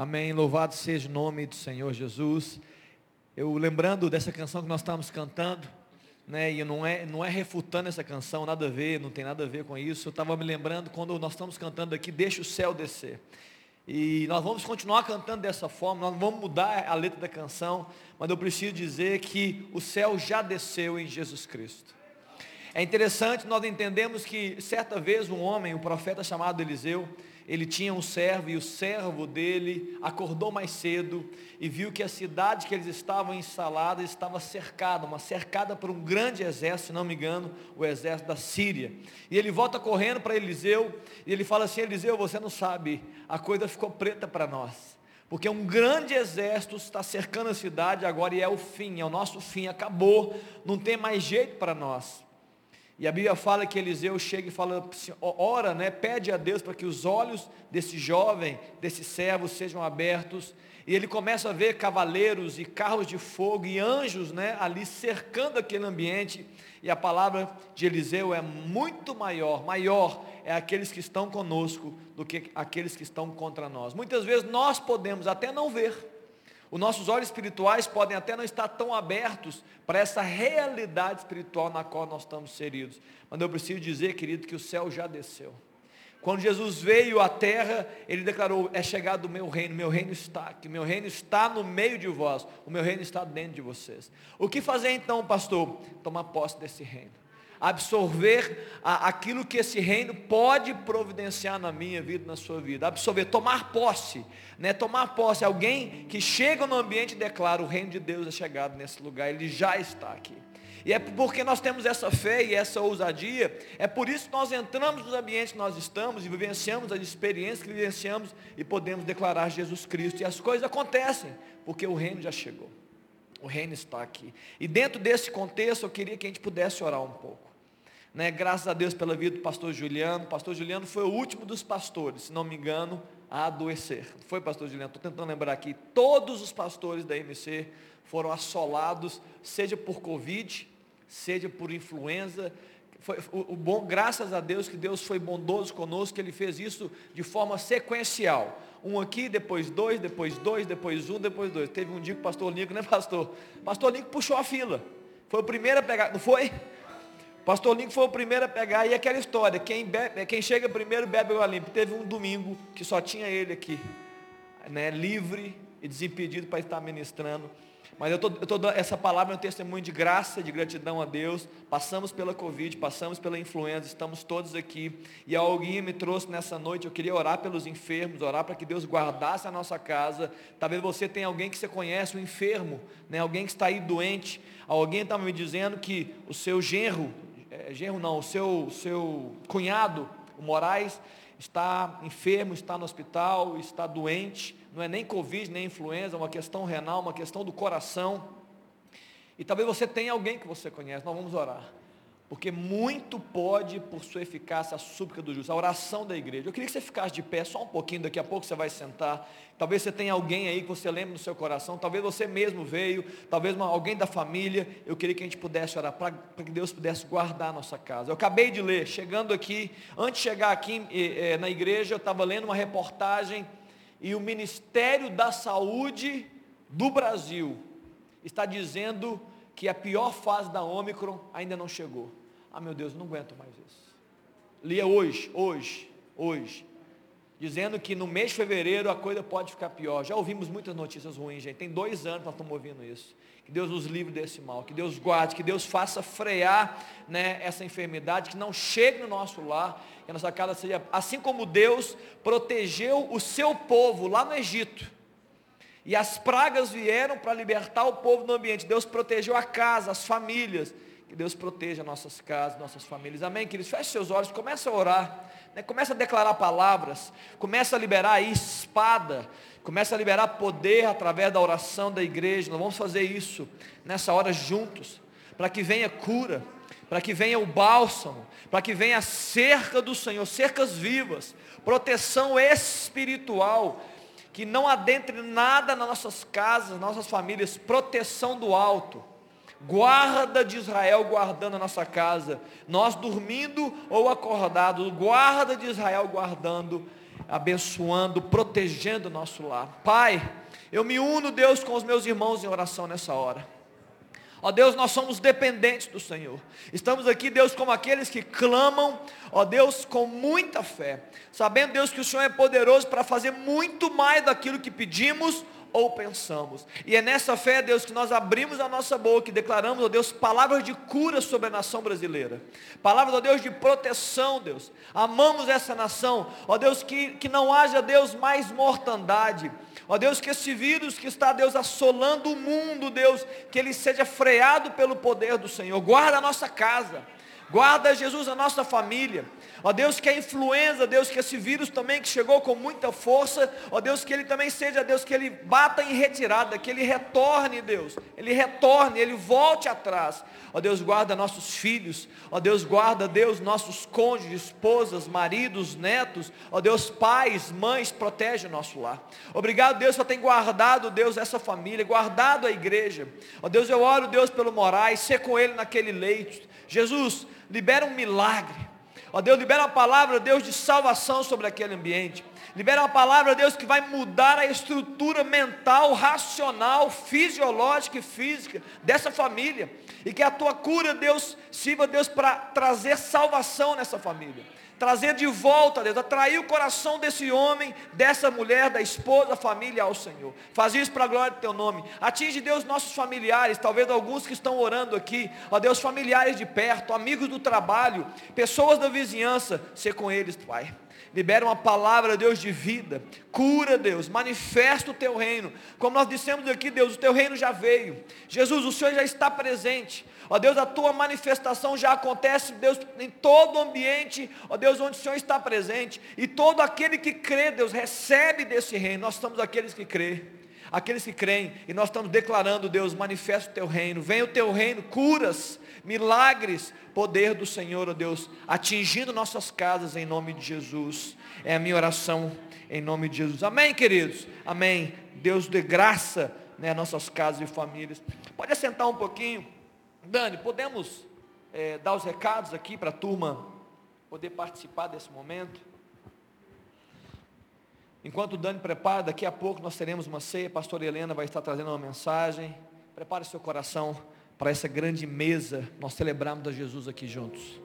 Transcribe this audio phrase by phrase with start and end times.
[0.00, 0.32] Amém.
[0.32, 2.58] Louvado seja o nome do Senhor Jesus.
[3.36, 5.68] Eu lembrando dessa canção que nós estávamos cantando,
[6.26, 9.44] né, e não é, não é refutando essa canção, nada a ver, não tem nada
[9.44, 10.08] a ver com isso.
[10.08, 13.20] Eu estava me lembrando quando nós estamos cantando aqui, deixa o céu descer.
[13.86, 17.86] E nós vamos continuar cantando dessa forma, nós não vamos mudar a letra da canção,
[18.18, 21.94] mas eu preciso dizer que o céu já desceu em Jesus Cristo.
[22.72, 27.06] É interessante, nós entendemos que certa vez um homem, um profeta chamado Eliseu,
[27.50, 31.28] ele tinha um servo e o servo dele acordou mais cedo
[31.58, 36.00] e viu que a cidade que eles estavam instalados estava cercada, uma cercada por um
[36.00, 38.92] grande exército, se não me engano, o exército da Síria.
[39.28, 43.36] E ele volta correndo para Eliseu e ele fala assim: Eliseu, você não sabe, a
[43.36, 44.96] coisa ficou preta para nós.
[45.28, 49.10] Porque um grande exército está cercando a cidade agora e é o fim, é o
[49.10, 52.24] nosso fim, acabou, não tem mais jeito para nós.
[53.00, 54.86] E a Bíblia fala que Eliseu chega e fala,
[55.22, 60.54] ora, né, pede a Deus para que os olhos desse jovem, desse servo sejam abertos.
[60.86, 65.58] E ele começa a ver cavaleiros e carros de fogo e anjos, né, ali cercando
[65.58, 66.44] aquele ambiente.
[66.82, 72.22] E a palavra de Eliseu é muito maior, maior é aqueles que estão conosco do
[72.22, 73.94] que aqueles que estão contra nós.
[73.94, 75.94] Muitas vezes nós podemos até não ver,
[76.70, 81.82] os nossos olhos espirituais podem até não estar tão abertos para essa realidade espiritual na
[81.82, 83.00] qual nós estamos inseridos.
[83.28, 85.52] Mas eu preciso dizer, querido, que o céu já desceu.
[86.20, 90.46] Quando Jesus veio à terra, ele declarou: É chegado o meu reino, meu reino está
[90.48, 94.12] aqui, meu reino está no meio de vós, o meu reino está dentro de vocês.
[94.38, 95.80] O que fazer então, pastor?
[96.02, 97.20] Tomar posse desse reino
[97.60, 102.86] absorver a, aquilo que esse reino pode providenciar na minha vida, na sua vida.
[102.86, 104.24] Absorver, tomar posse,
[104.58, 104.72] né?
[104.72, 105.44] Tomar posse.
[105.44, 109.28] Alguém que chega no ambiente e declara: o reino de Deus é chegado nesse lugar,
[109.28, 110.36] ele já está aqui.
[110.84, 114.50] E é porque nós temos essa fé e essa ousadia, é por isso que nós
[114.50, 119.50] entramos nos ambientes que nós estamos e vivenciamos as experiências que vivenciamos e podemos declarar
[119.50, 120.22] Jesus Cristo.
[120.22, 122.70] E as coisas acontecem, porque o reino já chegou.
[123.42, 124.32] O reino está aqui.
[124.58, 127.49] E dentro desse contexto, eu queria que a gente pudesse orar um pouco.
[128.12, 128.30] Né?
[128.30, 130.24] Graças a Deus pela vida do pastor Juliano.
[130.24, 133.00] O pastor Juliano foi o último dos pastores, se não me engano,
[133.30, 134.06] a adoecer.
[134.26, 134.92] Foi, pastor Juliano?
[134.92, 135.74] Estou tentando lembrar aqui.
[135.94, 137.68] Todos os pastores da MC
[138.04, 140.68] foram assolados, seja por Covid,
[141.06, 142.52] seja por influenza.
[142.98, 146.58] Foi, o, o, bom, graças a Deus que Deus foi bondoso conosco, que Ele fez
[146.58, 148.60] isso de forma sequencial.
[148.82, 151.70] Um aqui, depois dois, depois dois, depois um, depois dois.
[151.70, 153.34] Teve um dia que o pastor Lincoln, né pastor?
[153.64, 154.82] Pastor Lincoln puxou a fila.
[155.28, 156.50] Foi o primeiro a pegar, não foi?
[157.44, 161.06] Pastor Lincoln foi o primeiro a pegar, e aquela história, quem, bebe, quem chega primeiro
[161.06, 161.70] bebe água limpa.
[161.70, 163.78] Teve um domingo que só tinha ele aqui,
[164.68, 167.50] né, livre e desimpedido para estar ministrando.
[168.00, 171.04] Mas eu tô, eu tô essa palavra é um testemunho de graça, de gratidão a
[171.04, 171.46] Deus.
[171.68, 175.00] Passamos pela Covid, passamos pela influenza, estamos todos aqui.
[175.26, 178.86] E alguém me trouxe nessa noite, eu queria orar pelos enfermos, orar para que Deus
[178.86, 180.32] guardasse a nossa casa.
[180.58, 182.80] Talvez você tenha alguém que você conhece, um enfermo,
[183.10, 183.18] né?
[183.18, 184.40] alguém que está aí doente.
[184.66, 187.12] Alguém estava me dizendo que o seu genro
[187.66, 191.00] é, genro não, o seu, seu cunhado, o Moraes,
[191.38, 196.28] está enfermo, está no hospital, está doente, não é nem Covid, nem influenza, é uma
[196.28, 198.28] questão renal, uma questão do coração.
[199.38, 201.72] E talvez você tenha alguém que você conhece, nós vamos orar.
[202.30, 206.48] Porque muito pode, por sua eficácia, a súplica do justo, a oração da igreja.
[206.48, 208.70] Eu queria que você ficasse de pé só um pouquinho, daqui a pouco você vai
[208.70, 209.28] sentar.
[209.58, 213.04] Talvez você tenha alguém aí que você lembre no seu coração, talvez você mesmo veio,
[213.28, 214.68] talvez uma, alguém da família.
[214.86, 216.12] Eu queria que a gente pudesse orar para
[216.44, 218.10] que Deus pudesse guardar a nossa casa.
[218.10, 222.22] Eu acabei de ler, chegando aqui, antes de chegar aqui eh, na igreja, eu estava
[222.22, 223.44] lendo uma reportagem
[224.00, 226.28] e o Ministério da Saúde
[226.68, 227.58] do Brasil
[228.22, 229.20] está dizendo
[229.56, 232.19] que a pior fase da Ômicron ainda não chegou.
[232.52, 233.94] Ah, meu Deus, não aguento mais isso.
[234.62, 236.66] Lia hoje, hoje, hoje,
[237.38, 240.04] dizendo que no mês de fevereiro a coisa pode ficar pior.
[240.04, 241.56] Já ouvimos muitas notícias ruins, gente.
[241.56, 243.16] Tem dois anos que nós estamos ouvindo isso.
[243.44, 247.64] Que Deus nos livre desse mal, que Deus guarde, que Deus faça frear né, essa
[247.64, 251.96] enfermidade, que não chegue no nosso lar, que a nossa casa seja, assim como Deus
[252.22, 254.90] protegeu o seu povo lá no Egito.
[255.84, 258.66] E as pragas vieram para libertar o povo do ambiente.
[258.66, 260.74] Deus protegeu a casa, as famílias.
[261.10, 263.24] Que Deus proteja nossas casas, nossas famílias.
[263.24, 263.68] Amém, queridos?
[263.68, 265.24] Feche seus olhos, começa a orar.
[265.56, 265.60] Né?
[265.60, 267.12] Começa a declarar palavras.
[267.36, 269.28] Começa a liberar aí espada.
[269.64, 272.48] Começa a liberar poder através da oração da igreja.
[272.48, 273.48] Nós vamos fazer isso
[273.84, 275.00] nessa hora juntos.
[275.36, 276.44] Para que venha cura.
[276.88, 278.24] Para que venha o bálsamo.
[278.48, 280.24] Para que venha a cerca do Senhor.
[280.26, 281.34] Cercas vivas.
[281.64, 283.84] Proteção espiritual
[284.32, 289.10] que não adentre nada nas nossas casas, nas nossas famílias, proteção do alto
[289.66, 296.88] guarda de Israel guardando a nossa casa, nós dormindo ou acordados, guarda de Israel guardando
[297.30, 299.80] abençoando, protegendo o nosso lar.
[299.84, 300.20] Pai,
[300.72, 303.46] eu me uno, Deus, com os meus irmãos em oração nessa hora.
[304.42, 306.40] Ó Deus, nós somos dependentes do Senhor.
[306.72, 308.98] Estamos aqui, Deus, como aqueles que clamam,
[309.30, 311.04] ó Deus, com muita fé.
[311.30, 315.90] Sabendo, Deus, que o Senhor é poderoso para fazer muito mais daquilo que pedimos ou
[315.90, 316.66] pensamos.
[316.84, 320.12] E é nessa fé, Deus, que nós abrimos a nossa boca e declaramos, ó Deus,
[320.12, 322.40] palavras de cura sobre a nação brasileira.
[322.82, 324.72] Palavras, ó Deus, de proteção, Deus.
[324.94, 326.32] Amamos essa nação.
[326.48, 329.50] Ó Deus, que, que não haja, Deus, mais mortandade.
[329.88, 334.04] Ó Deus, que esse vírus que está, Deus, assolando o mundo, Deus, que ele seja
[334.04, 335.80] freado pelo poder do Senhor.
[335.80, 337.02] Guarda a nossa casa.
[337.50, 339.24] Guarda, Jesus, a nossa família.
[339.62, 343.52] Ó Deus, que a influenza, Deus, que esse vírus também que chegou com muita força,
[343.70, 347.60] ó Deus, que ele também seja, Deus, que ele bata em retirada, que ele retorne,
[347.60, 350.24] Deus, ele retorne, ele volte atrás.
[350.52, 356.60] Ó Deus, guarda nossos filhos, ó Deus, guarda, Deus, nossos cônjuges, esposas, maridos, netos, ó
[356.60, 359.00] Deus, pais, mães, protege o nosso lar.
[359.32, 363.06] Obrigado, Deus, por ter guardado, Deus, essa família, guardado a igreja.
[363.42, 366.48] Ó Deus, eu oro, Deus, pelo Moraes, ser com ele naquele leito.
[366.66, 368.69] Jesus, libera um milagre.
[369.12, 372.24] Ó Deus, libera uma palavra, Deus, de salvação sobre aquele ambiente.
[372.54, 379.10] Libera uma palavra, Deus, que vai mudar a estrutura mental, racional, fisiológica e física dessa
[379.10, 379.70] família.
[380.04, 385.26] E que a tua cura, Deus, sirva, Deus, para trazer salvação nessa família trazer de
[385.26, 390.32] volta, Deus, atrair o coração desse homem, dessa mulher, da esposa, da família ao Senhor.
[390.54, 391.84] Faz isso para a glória do teu nome.
[392.00, 396.94] Atinge, Deus, nossos familiares, talvez alguns que estão orando aqui, ó Deus, familiares de perto,
[396.94, 400.74] amigos do trabalho, pessoas da vizinhança, ser com eles, Pai.
[401.12, 403.02] Libera uma palavra, Deus, de vida.
[403.30, 404.08] Cura, Deus.
[404.08, 405.52] Manifesta o teu reino.
[405.78, 408.02] Como nós dissemos aqui, Deus, o teu reino já veio.
[408.28, 410.06] Jesus, o Senhor já está presente.
[410.32, 414.96] Ó Deus, a tua manifestação já acontece, Deus, em todo o ambiente, ó Deus, onde
[414.96, 416.00] o Senhor está presente.
[416.16, 419.00] E todo aquele que crê, Deus, recebe desse reino.
[419.00, 420.22] Nós estamos aqueles que crê.
[420.70, 424.52] Aqueles que creem, e nós estamos declarando, Deus, manifesta o teu reino, vem o teu
[424.52, 431.16] reino, curas, milagres, poder do Senhor, ó Deus, atingindo nossas casas em nome de Jesus.
[431.44, 432.30] É a minha oração
[432.70, 433.42] em nome de Jesus.
[433.42, 434.28] Amém, queridos?
[434.46, 434.94] Amém.
[435.16, 438.00] Deus dê graça né, nossas casas e famílias.
[438.36, 439.44] Pode assentar um pouquinho.
[440.04, 441.04] Dani, podemos
[441.52, 443.46] é, dar os recados aqui para a turma
[444.08, 445.60] poder participar desse momento?
[448.02, 451.26] Enquanto o Dani prepara, daqui a pouco nós teremos uma ceia, a pastora Helena vai
[451.26, 452.56] estar trazendo uma mensagem.
[452.94, 453.96] Prepare seu coração
[454.38, 457.60] para essa grande mesa, nós celebrarmos a Jesus aqui juntos.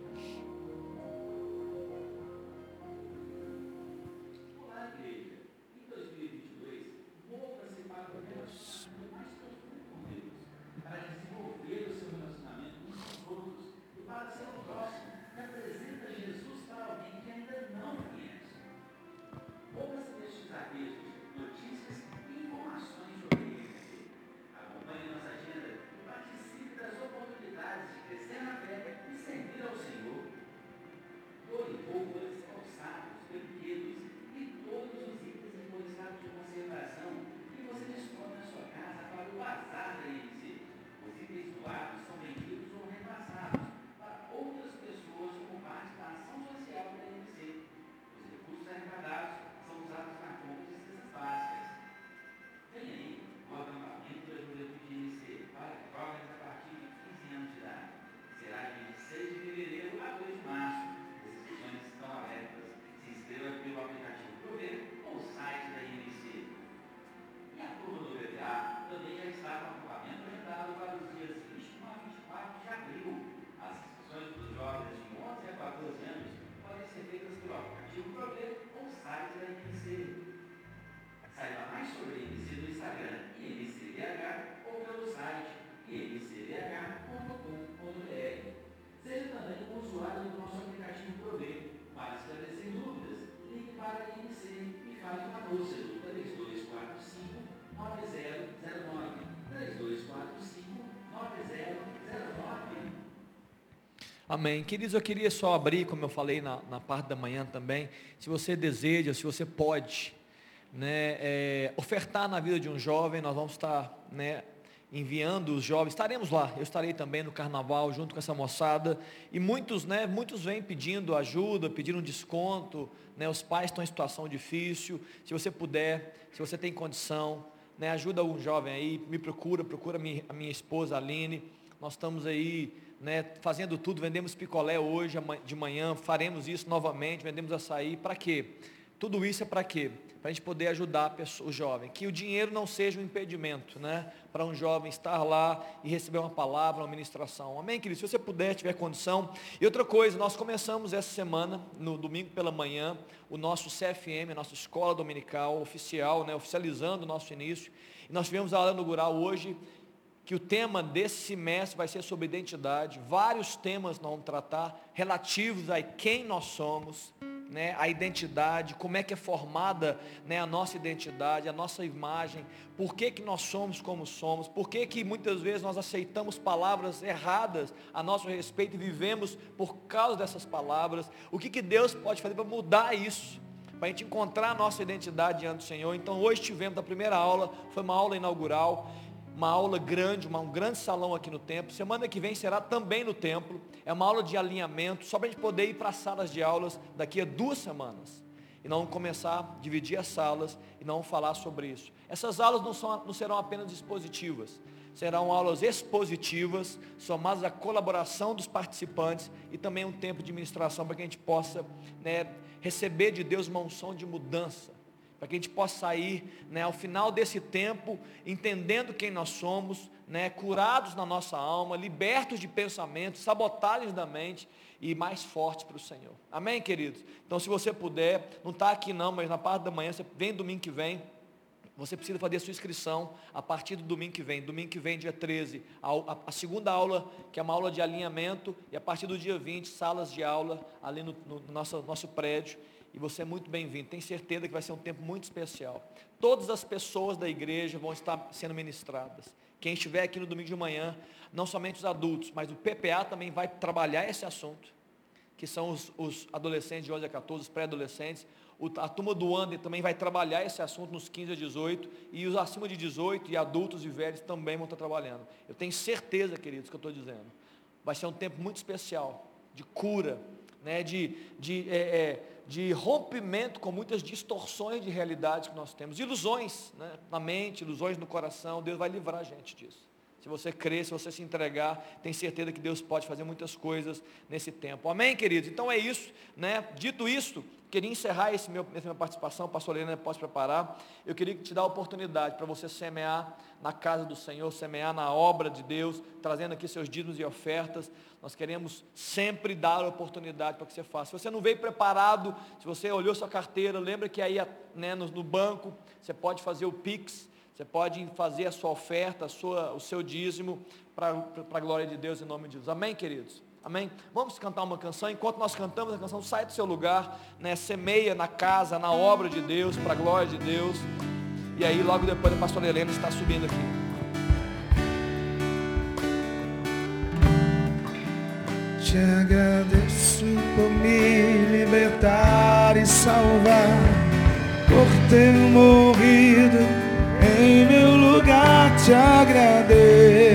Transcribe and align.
Amém. 104.36 104.66
Queridos, 104.66 104.94
eu 104.94 105.00
queria 105.00 105.32
só 105.32 105.54
abrir, 105.54 105.86
como 105.86 106.04
eu 106.04 106.10
falei 106.10 106.42
na, 106.42 106.60
na 106.70 106.78
parte 106.78 107.08
da 107.08 107.16
manhã 107.16 107.46
também, 107.46 107.88
se 108.20 108.28
você 108.28 108.54
deseja, 108.54 109.14
se 109.14 109.24
você 109.24 109.46
pode, 109.46 110.14
né, 110.74 111.16
é, 111.22 111.74
ofertar 111.78 112.28
na 112.28 112.38
vida 112.42 112.60
de 112.60 112.68
um 112.68 112.78
jovem, 112.78 113.22
nós 113.22 113.34
vamos 113.34 113.54
estar 113.54 113.98
né, 114.12 114.44
enviando 114.92 115.56
os 115.56 115.64
jovens, 115.64 115.94
estaremos 115.94 116.32
lá, 116.32 116.52
eu 116.58 116.64
estarei 116.64 116.94
também 116.94 117.24
no 117.24 117.32
carnaval 117.32 117.94
junto 117.94 118.14
com 118.14 118.20
essa 118.20 118.34
moçada, 118.34 119.00
e 119.32 119.40
muitos, 119.40 119.86
né, 119.86 120.06
muitos 120.06 120.44
vêm 120.44 120.62
pedindo 120.62 121.16
ajuda, 121.16 121.70
pedindo 121.70 122.02
desconto, 122.02 122.90
né, 123.16 123.30
os 123.30 123.42
pais 123.42 123.72
estão 123.72 123.82
em 123.82 123.88
situação 123.88 124.28
difícil, 124.28 125.00
se 125.24 125.32
você 125.32 125.50
puder, 125.50 126.28
se 126.34 126.40
você 126.40 126.58
tem 126.58 126.74
condição, 126.74 127.46
né, 127.80 127.90
ajuda 127.92 128.22
um 128.22 128.38
jovem 128.38 128.74
aí, 128.74 129.02
me 129.08 129.18
procura, 129.18 129.64
procura 129.64 129.98
a 129.98 130.02
minha, 130.02 130.26
a 130.28 130.34
minha 130.34 130.52
esposa 130.52 130.98
Aline, 130.98 131.42
nós 131.80 131.94
estamos 131.94 132.26
aí 132.26 132.84
né, 133.00 133.26
fazendo 133.42 133.78
tudo, 133.78 134.02
vendemos 134.02 134.34
picolé 134.34 134.80
hoje 134.80 135.18
de 135.46 135.56
manhã, 135.56 135.96
faremos 135.96 136.48
isso 136.48 136.70
novamente, 136.70 137.24
vendemos 137.24 137.52
açaí, 137.52 137.98
para 137.98 138.16
quê? 138.16 138.46
Tudo 138.98 139.26
isso 139.26 139.44
é 139.44 139.46
para 139.46 139.64
quê? 139.64 139.92
Para 140.22 140.30
a 140.30 140.34
gente 140.34 140.42
poder 140.42 140.68
ajudar 140.70 141.12
pessoa, 141.12 141.50
o 141.50 141.54
jovem. 141.54 141.90
Que 141.92 142.08
o 142.08 142.12
dinheiro 142.12 142.52
não 142.52 142.66
seja 142.66 143.00
um 143.00 143.04
impedimento, 143.04 143.78
né? 143.78 144.12
Para 144.32 144.44
um 144.46 144.56
jovem 144.56 144.90
estar 144.90 145.22
lá 145.24 145.64
e 145.84 145.90
receber 145.90 146.18
uma 146.18 146.30
palavra, 146.30 146.82
uma 146.82 146.90
ministração. 146.90 147.60
Amém, 147.60 147.80
querido? 147.80 148.00
Se 148.00 148.08
você 148.08 148.18
puder, 148.18 148.56
tiver 148.56 148.74
condição. 148.74 149.30
E 149.60 149.66
outra 149.66 149.86
coisa, 149.86 150.18
nós 150.18 150.36
começamos 150.36 150.94
essa 150.94 151.14
semana, 151.14 151.62
no 151.78 151.98
domingo 151.98 152.32
pela 152.32 152.52
manhã, 152.52 152.98
o 153.30 153.38
nosso 153.38 153.70
CFM, 153.70 154.32
a 154.32 154.36
nossa 154.36 154.54
escola 154.54 154.96
dominical 154.96 155.62
oficial, 155.62 156.26
né? 156.26 156.34
Oficializando 156.34 157.04
o 157.04 157.08
nosso 157.08 157.32
início. 157.34 157.72
E 158.10 158.14
nós 158.14 158.28
tivemos 158.28 158.54
a 158.54 158.58
aula 158.58 158.72
inaugural 158.72 159.14
hoje 159.16 159.58
que 160.26 160.34
o 160.34 160.40
tema 160.40 160.82
desse 160.82 161.28
semestre 161.28 161.78
vai 161.78 161.88
ser 161.88 162.02
sobre 162.02 162.26
identidade. 162.26 163.00
Vários 163.08 163.56
temas 163.56 164.00
nós 164.00 164.10
vamos 164.10 164.26
tratar 164.26 164.90
relativos 164.94 165.70
a 165.70 165.82
quem 165.84 166.24
nós 166.24 166.46
somos, 166.46 167.14
né, 167.50 167.76
a 167.78 167.88
identidade, 167.88 168.74
como 168.74 168.98
é 168.98 169.04
que 169.04 169.14
é 169.14 169.18
formada 169.18 170.00
né, 170.26 170.40
a 170.40 170.48
nossa 170.48 170.76
identidade, 170.76 171.48
a 171.48 171.54
nossa 171.54 171.86
imagem, 171.86 172.44
por 172.76 172.96
que, 172.96 173.12
que 173.12 173.22
nós 173.22 173.44
somos 173.44 173.80
como 173.80 174.06
somos, 174.06 174.48
por 174.48 174.68
que, 174.68 174.86
que 174.88 175.04
muitas 175.04 175.42
vezes 175.42 175.62
nós 175.62 175.78
aceitamos 175.78 176.40
palavras 176.40 177.04
erradas 177.04 177.72
a 177.94 178.02
nosso 178.02 178.28
respeito 178.28 178.76
e 178.76 178.80
vivemos 178.80 179.38
por 179.56 179.78
causa 179.88 180.18
dessas 180.18 180.44
palavras, 180.44 181.10
o 181.32 181.38
que, 181.38 181.52
que 181.52 181.62
Deus 181.62 181.94
pode 181.94 182.22
fazer 182.22 182.34
para 182.34 182.44
mudar 182.44 182.96
isso 182.96 183.46
para 183.80 183.88
a 183.88 183.90
gente 183.90 184.06
encontrar 184.06 184.52
a 184.52 184.56
nossa 184.56 184.82
identidade 184.82 185.42
diante 185.42 185.58
do 185.58 185.64
Senhor. 185.64 185.94
Então 185.94 186.22
hoje 186.22 186.42
tivemos 186.42 186.78
a 186.78 186.84
primeira 186.84 187.16
aula, 187.16 187.54
foi 187.72 187.84
uma 187.84 187.94
aula 187.94 188.16
inaugural, 188.16 188.90
uma 189.36 189.50
aula 189.50 189.78
grande, 189.78 190.28
uma, 190.28 190.40
um 190.40 190.50
grande 190.50 190.78
salão 190.78 191.14
aqui 191.14 191.30
no 191.30 191.38
templo. 191.38 191.72
Semana 191.74 192.08
que 192.08 192.22
vem 192.22 192.34
será 192.34 192.62
também 192.62 193.04
no 193.04 193.14
templo. 193.14 193.62
É 193.86 193.92
uma 193.92 194.06
aula 194.06 194.24
de 194.24 194.38
alinhamento, 194.38 195.06
só 195.06 195.20
para 195.20 195.28
a 195.28 195.32
gente 195.32 195.42
poder 195.42 195.70
ir 195.70 195.74
para 195.74 195.90
as 195.90 195.98
salas 195.98 196.32
de 196.32 196.42
aulas 196.42 196.80
daqui 196.96 197.20
a 197.20 197.26
duas 197.26 197.58
semanas. 197.58 198.24
E 198.64 198.70
não 198.70 198.86
começar 198.86 199.40
a 199.40 199.60
dividir 199.62 200.00
as 200.00 200.08
salas 200.08 200.58
e 200.80 200.86
não 200.86 201.04
falar 201.04 201.34
sobre 201.34 201.68
isso. 201.68 201.92
Essas 202.08 202.40
aulas 202.40 202.64
não, 202.64 202.74
são, 202.74 203.06
não 203.06 203.14
serão 203.14 203.38
apenas 203.38 203.72
expositivas, 203.72 204.60
serão 204.94 205.32
aulas 205.32 205.62
expositivas, 205.62 206.80
somadas 206.98 207.44
à 207.44 207.52
colaboração 207.52 208.34
dos 208.34 208.48
participantes 208.48 209.30
e 209.52 209.58
também 209.58 209.86
um 209.86 209.92
tempo 209.92 210.24
de 210.24 210.32
ministração 210.32 210.86
para 210.86 210.96
que 210.96 211.02
a 211.02 211.06
gente 211.06 211.18
possa 211.18 211.64
né, 212.02 212.34
receber 212.62 213.12
de 213.12 213.24
Deus 213.24 213.48
uma 213.48 213.60
unção 213.60 213.94
de 213.94 214.06
mudança 214.06 214.75
para 215.20 215.28
que 215.28 215.36
a 215.36 215.38
gente 215.38 215.50
possa 215.50 215.80
sair 215.80 216.46
né, 216.50 216.62
ao 216.62 216.74
final 216.74 217.12
desse 217.12 217.40
tempo, 217.40 218.00
entendendo 218.26 218.94
quem 218.94 219.10
nós 219.10 219.30
somos, 219.30 219.90
né, 220.08 220.30
curados 220.30 220.96
na 220.96 221.06
nossa 221.06 221.38
alma, 221.38 221.76
libertos 221.76 222.40
de 222.40 222.48
pensamentos, 222.48 223.22
sabotagens 223.22 223.94
da 223.94 224.06
mente 224.06 224.48
e 224.80 224.94
mais 224.94 225.24
fortes 225.24 225.64
para 225.64 225.78
o 225.78 225.80
Senhor. 225.80 226.14
Amém, 226.32 226.62
queridos? 226.62 227.04
Então, 227.26 227.40
se 227.40 227.50
você 227.50 227.74
puder, 227.74 228.40
não 228.44 228.52
está 228.52 228.72
aqui 228.72 228.94
não, 228.94 229.12
mas 229.12 229.30
na 229.30 229.38
parte 229.38 229.64
da 229.64 229.72
manhã, 229.72 229.92
você 229.92 230.06
vem 230.16 230.34
domingo 230.34 230.62
que 230.62 230.70
vem, 230.70 231.02
você 231.78 231.98
precisa 231.98 232.18
fazer 232.18 232.38
a 232.38 232.40
sua 232.40 232.52
inscrição 232.52 233.14
a 233.34 233.42
partir 233.42 233.76
do 233.76 233.84
domingo 233.84 234.14
que 234.14 234.24
vem. 234.24 234.42
Domingo 234.42 234.70
que 234.70 234.80
vem, 234.80 234.98
dia 234.98 235.12
13, 235.12 235.62
a, 235.84 235.90
a, 236.28 236.32
segunda 236.32 236.72
aula, 236.72 237.12
que 237.34 237.40
é 237.40 237.44
uma 237.44 237.54
aula 237.54 237.70
de 237.70 237.82
alinhamento, 237.82 238.56
e 238.72 238.78
a 238.78 238.82
partir 238.82 239.08
do 239.08 239.18
dia 239.18 239.38
20, 239.38 239.68
salas 239.68 240.12
de 240.12 240.24
aula 240.24 240.66
ali 240.82 241.04
no, 241.04 241.14
no 241.26 241.42
nosso, 241.52 241.82
nosso 241.82 242.08
prédio 242.08 242.58
e 242.96 243.00
você 243.00 243.24
é 243.24 243.26
muito 243.26 243.52
bem-vindo. 243.52 243.90
Tenho 243.90 244.02
certeza 244.02 244.48
que 244.48 244.54
vai 244.54 244.62
ser 244.62 244.72
um 244.72 244.78
tempo 244.78 245.02
muito 245.02 245.26
especial. 245.26 245.86
Todas 246.18 246.50
as 246.50 246.64
pessoas 246.64 247.18
da 247.18 247.28
igreja 247.28 247.78
vão 247.78 247.92
estar 247.92 248.30
sendo 248.32 248.54
ministradas. 248.54 249.34
Quem 249.60 249.74
estiver 249.74 250.02
aqui 250.02 250.18
no 250.18 250.26
domingo 250.26 250.48
de 250.48 250.56
manhã, 250.56 250.98
não 251.34 251.46
somente 251.46 251.76
os 251.76 251.84
adultos, 251.84 252.32
mas 252.34 252.50
o 252.50 252.56
PPA 252.56 253.04
também 253.04 253.32
vai 253.32 253.50
trabalhar 253.50 254.10
esse 254.10 254.26
assunto, 254.26 254.74
que 255.36 255.46
são 255.46 255.72
os, 255.72 255.92
os 255.98 256.26
adolescentes 256.32 256.86
de 256.86 256.94
11 256.94 257.06
a 257.06 257.10
14, 257.10 257.42
os 257.42 257.50
pré-adolescentes. 257.50 258.26
A 258.78 258.88
turma 258.88 259.14
do 259.14 259.36
Ander 259.36 259.60
também 259.60 259.82
vai 259.82 259.94
trabalhar 259.94 260.46
esse 260.46 260.62
assunto 260.62 260.94
nos 260.94 261.10
15 261.10 261.34
a 261.34 261.36
18, 261.36 261.90
e 262.14 262.26
os 262.26 262.38
acima 262.38 262.66
de 262.66 262.78
18 262.78 263.30
e 263.30 263.36
adultos 263.36 263.84
e 263.84 263.90
velhos 263.90 264.22
também 264.22 264.56
vão 264.56 264.64
estar 264.64 264.78
trabalhando. 264.78 265.28
Eu 265.50 265.54
tenho 265.54 265.74
certeza, 265.74 266.38
queridos, 266.38 266.70
que 266.70 266.76
eu 266.78 266.80
estou 266.80 266.94
dizendo. 266.94 267.30
Vai 267.84 267.94
ser 267.94 268.06
um 268.06 268.14
tempo 268.14 268.42
muito 268.42 268.56
especial, 268.56 269.30
de 269.54 269.66
cura, 269.66 270.18
né, 270.66 270.84
de, 270.84 271.16
de 271.40 271.70
é, 271.70 271.78
é, 271.78 272.24
de 272.48 272.72
rompimento 272.72 273.60
com 273.60 273.72
muitas 273.72 274.04
distorções 274.04 274.84
de 274.84 274.90
realidade 274.90 275.50
que 275.50 275.56
nós 275.56 275.74
temos, 275.74 276.00
ilusões 276.00 276.74
né, 276.78 276.92
na 277.12 277.20
mente, 277.20 277.64
ilusões 277.64 277.98
no 277.98 278.06
coração, 278.06 278.62
Deus 278.62 278.78
vai 278.78 278.90
livrar 278.90 279.22
a 279.22 279.24
gente 279.24 279.56
disso. 279.56 279.86
Se 280.20 280.30
você 280.30 280.52
crer, 280.52 280.84
se 280.84 280.92
você 280.92 281.12
se 281.12 281.22
entregar, 281.22 282.00
tem 282.02 282.12
certeza 282.12 282.52
que 282.52 282.60
Deus 282.60 282.82
pode 282.82 283.06
fazer 283.06 283.24
muitas 283.24 283.56
coisas 283.56 284.02
nesse 284.28 284.52
tempo. 284.52 284.90
Amém, 284.90 285.16
queridos? 285.16 285.50
Então 285.50 285.72
é 285.72 285.78
isso, 285.78 286.12
né? 286.36 286.68
Dito 286.76 287.08
isto, 287.08 287.46
queria 287.76 287.92
encerrar 287.92 288.34
esse 288.34 288.50
meu, 288.50 288.66
essa 288.74 288.88
minha 288.88 288.96
participação, 288.96 289.50
pastor 289.50 289.76
Helena 289.76 289.98
pode 289.98 290.18
preparar. 290.18 290.80
Eu 291.06 291.14
queria 291.14 291.36
te 291.36 291.54
dar 291.54 291.64
a 291.64 291.66
oportunidade 291.66 292.38
para 292.38 292.46
você 292.46 292.70
semear 292.70 293.38
na 293.62 293.74
casa 293.74 294.06
do 294.06 294.16
Senhor, 294.16 294.50
semear 294.50 294.94
na 294.94 295.12
obra 295.12 295.50
de 295.50 295.62
Deus, 295.62 296.02
trazendo 296.22 296.54
aqui 296.54 296.70
seus 296.70 296.88
dízimos 296.88 297.20
e 297.20 297.26
ofertas. 297.26 297.92
Nós 298.22 298.34
queremos 298.34 298.86
sempre 298.94 299.54
dar 299.54 299.84
a 299.84 299.88
oportunidade 299.90 300.58
para 300.58 300.66
que 300.66 300.72
você 300.72 300.84
faça. 300.84 301.12
Se 301.12 301.24
você 301.24 301.30
não 301.30 301.42
veio 301.42 301.58
preparado, 301.58 302.34
se 302.60 302.66
você 302.66 302.90
olhou 302.90 303.14
sua 303.14 303.28
carteira, 303.28 303.78
lembra 303.78 304.08
que 304.08 304.22
aí 304.22 304.38
né, 304.74 304.96
no, 304.96 305.08
no 305.08 305.22
banco 305.22 305.74
você 306.02 306.14
pode 306.14 306.42
fazer 306.42 306.66
o 306.66 306.72
Pix 306.72 307.28
você 307.54 307.64
pode 307.64 308.06
fazer 308.18 308.48
a 308.48 308.52
sua 308.52 308.70
oferta, 308.70 309.24
a 309.24 309.30
sua, 309.30 309.72
o 309.72 309.80
seu 309.80 310.04
dízimo 310.04 310.62
para 310.94 311.26
a 311.54 311.60
glória 311.62 311.88
de 311.88 311.96
Deus 311.96 312.22
em 312.22 312.26
nome 312.26 312.50
de 312.50 312.58
Deus. 312.58 312.68
Amém, 312.68 312.94
queridos? 312.94 313.45
Amém? 313.66 313.90
Vamos 314.14 314.38
cantar 314.38 314.62
uma 314.62 314.78
canção. 314.78 315.10
Enquanto 315.10 315.40
nós 315.40 315.56
cantamos 315.56 315.96
a 315.96 315.98
canção, 315.98 316.22
sai 316.22 316.46
do 316.46 316.52
seu 316.52 316.66
lugar, 316.66 317.20
né? 317.40 317.56
semeia 317.56 318.14
na 318.14 318.28
casa, 318.28 318.78
na 318.78 318.92
obra 318.92 319.28
de 319.28 319.42
Deus, 319.42 319.76
para 319.76 319.94
a 319.94 319.96
glória 319.96 320.28
de 320.28 320.38
Deus. 320.38 320.78
E 321.58 321.66
aí, 321.66 321.82
logo 321.82 322.06
depois, 322.06 322.32
a 322.32 322.38
pastora 322.38 322.68
Helena 322.68 322.92
está 322.92 323.10
subindo 323.10 323.46
aqui. 323.46 323.56
Te 328.84 329.00
agradeço 329.00 330.26
por 330.56 330.70
me 330.70 331.48
libertar 331.58 332.78
e 332.78 332.86
salvar, 332.86 333.68
por 334.68 335.10
ter 335.10 335.34
morrido 335.34 336.60
em 337.36 337.66
meu 337.66 337.96
lugar 337.96 338.76
te 338.78 338.94
agradeço. 338.94 340.35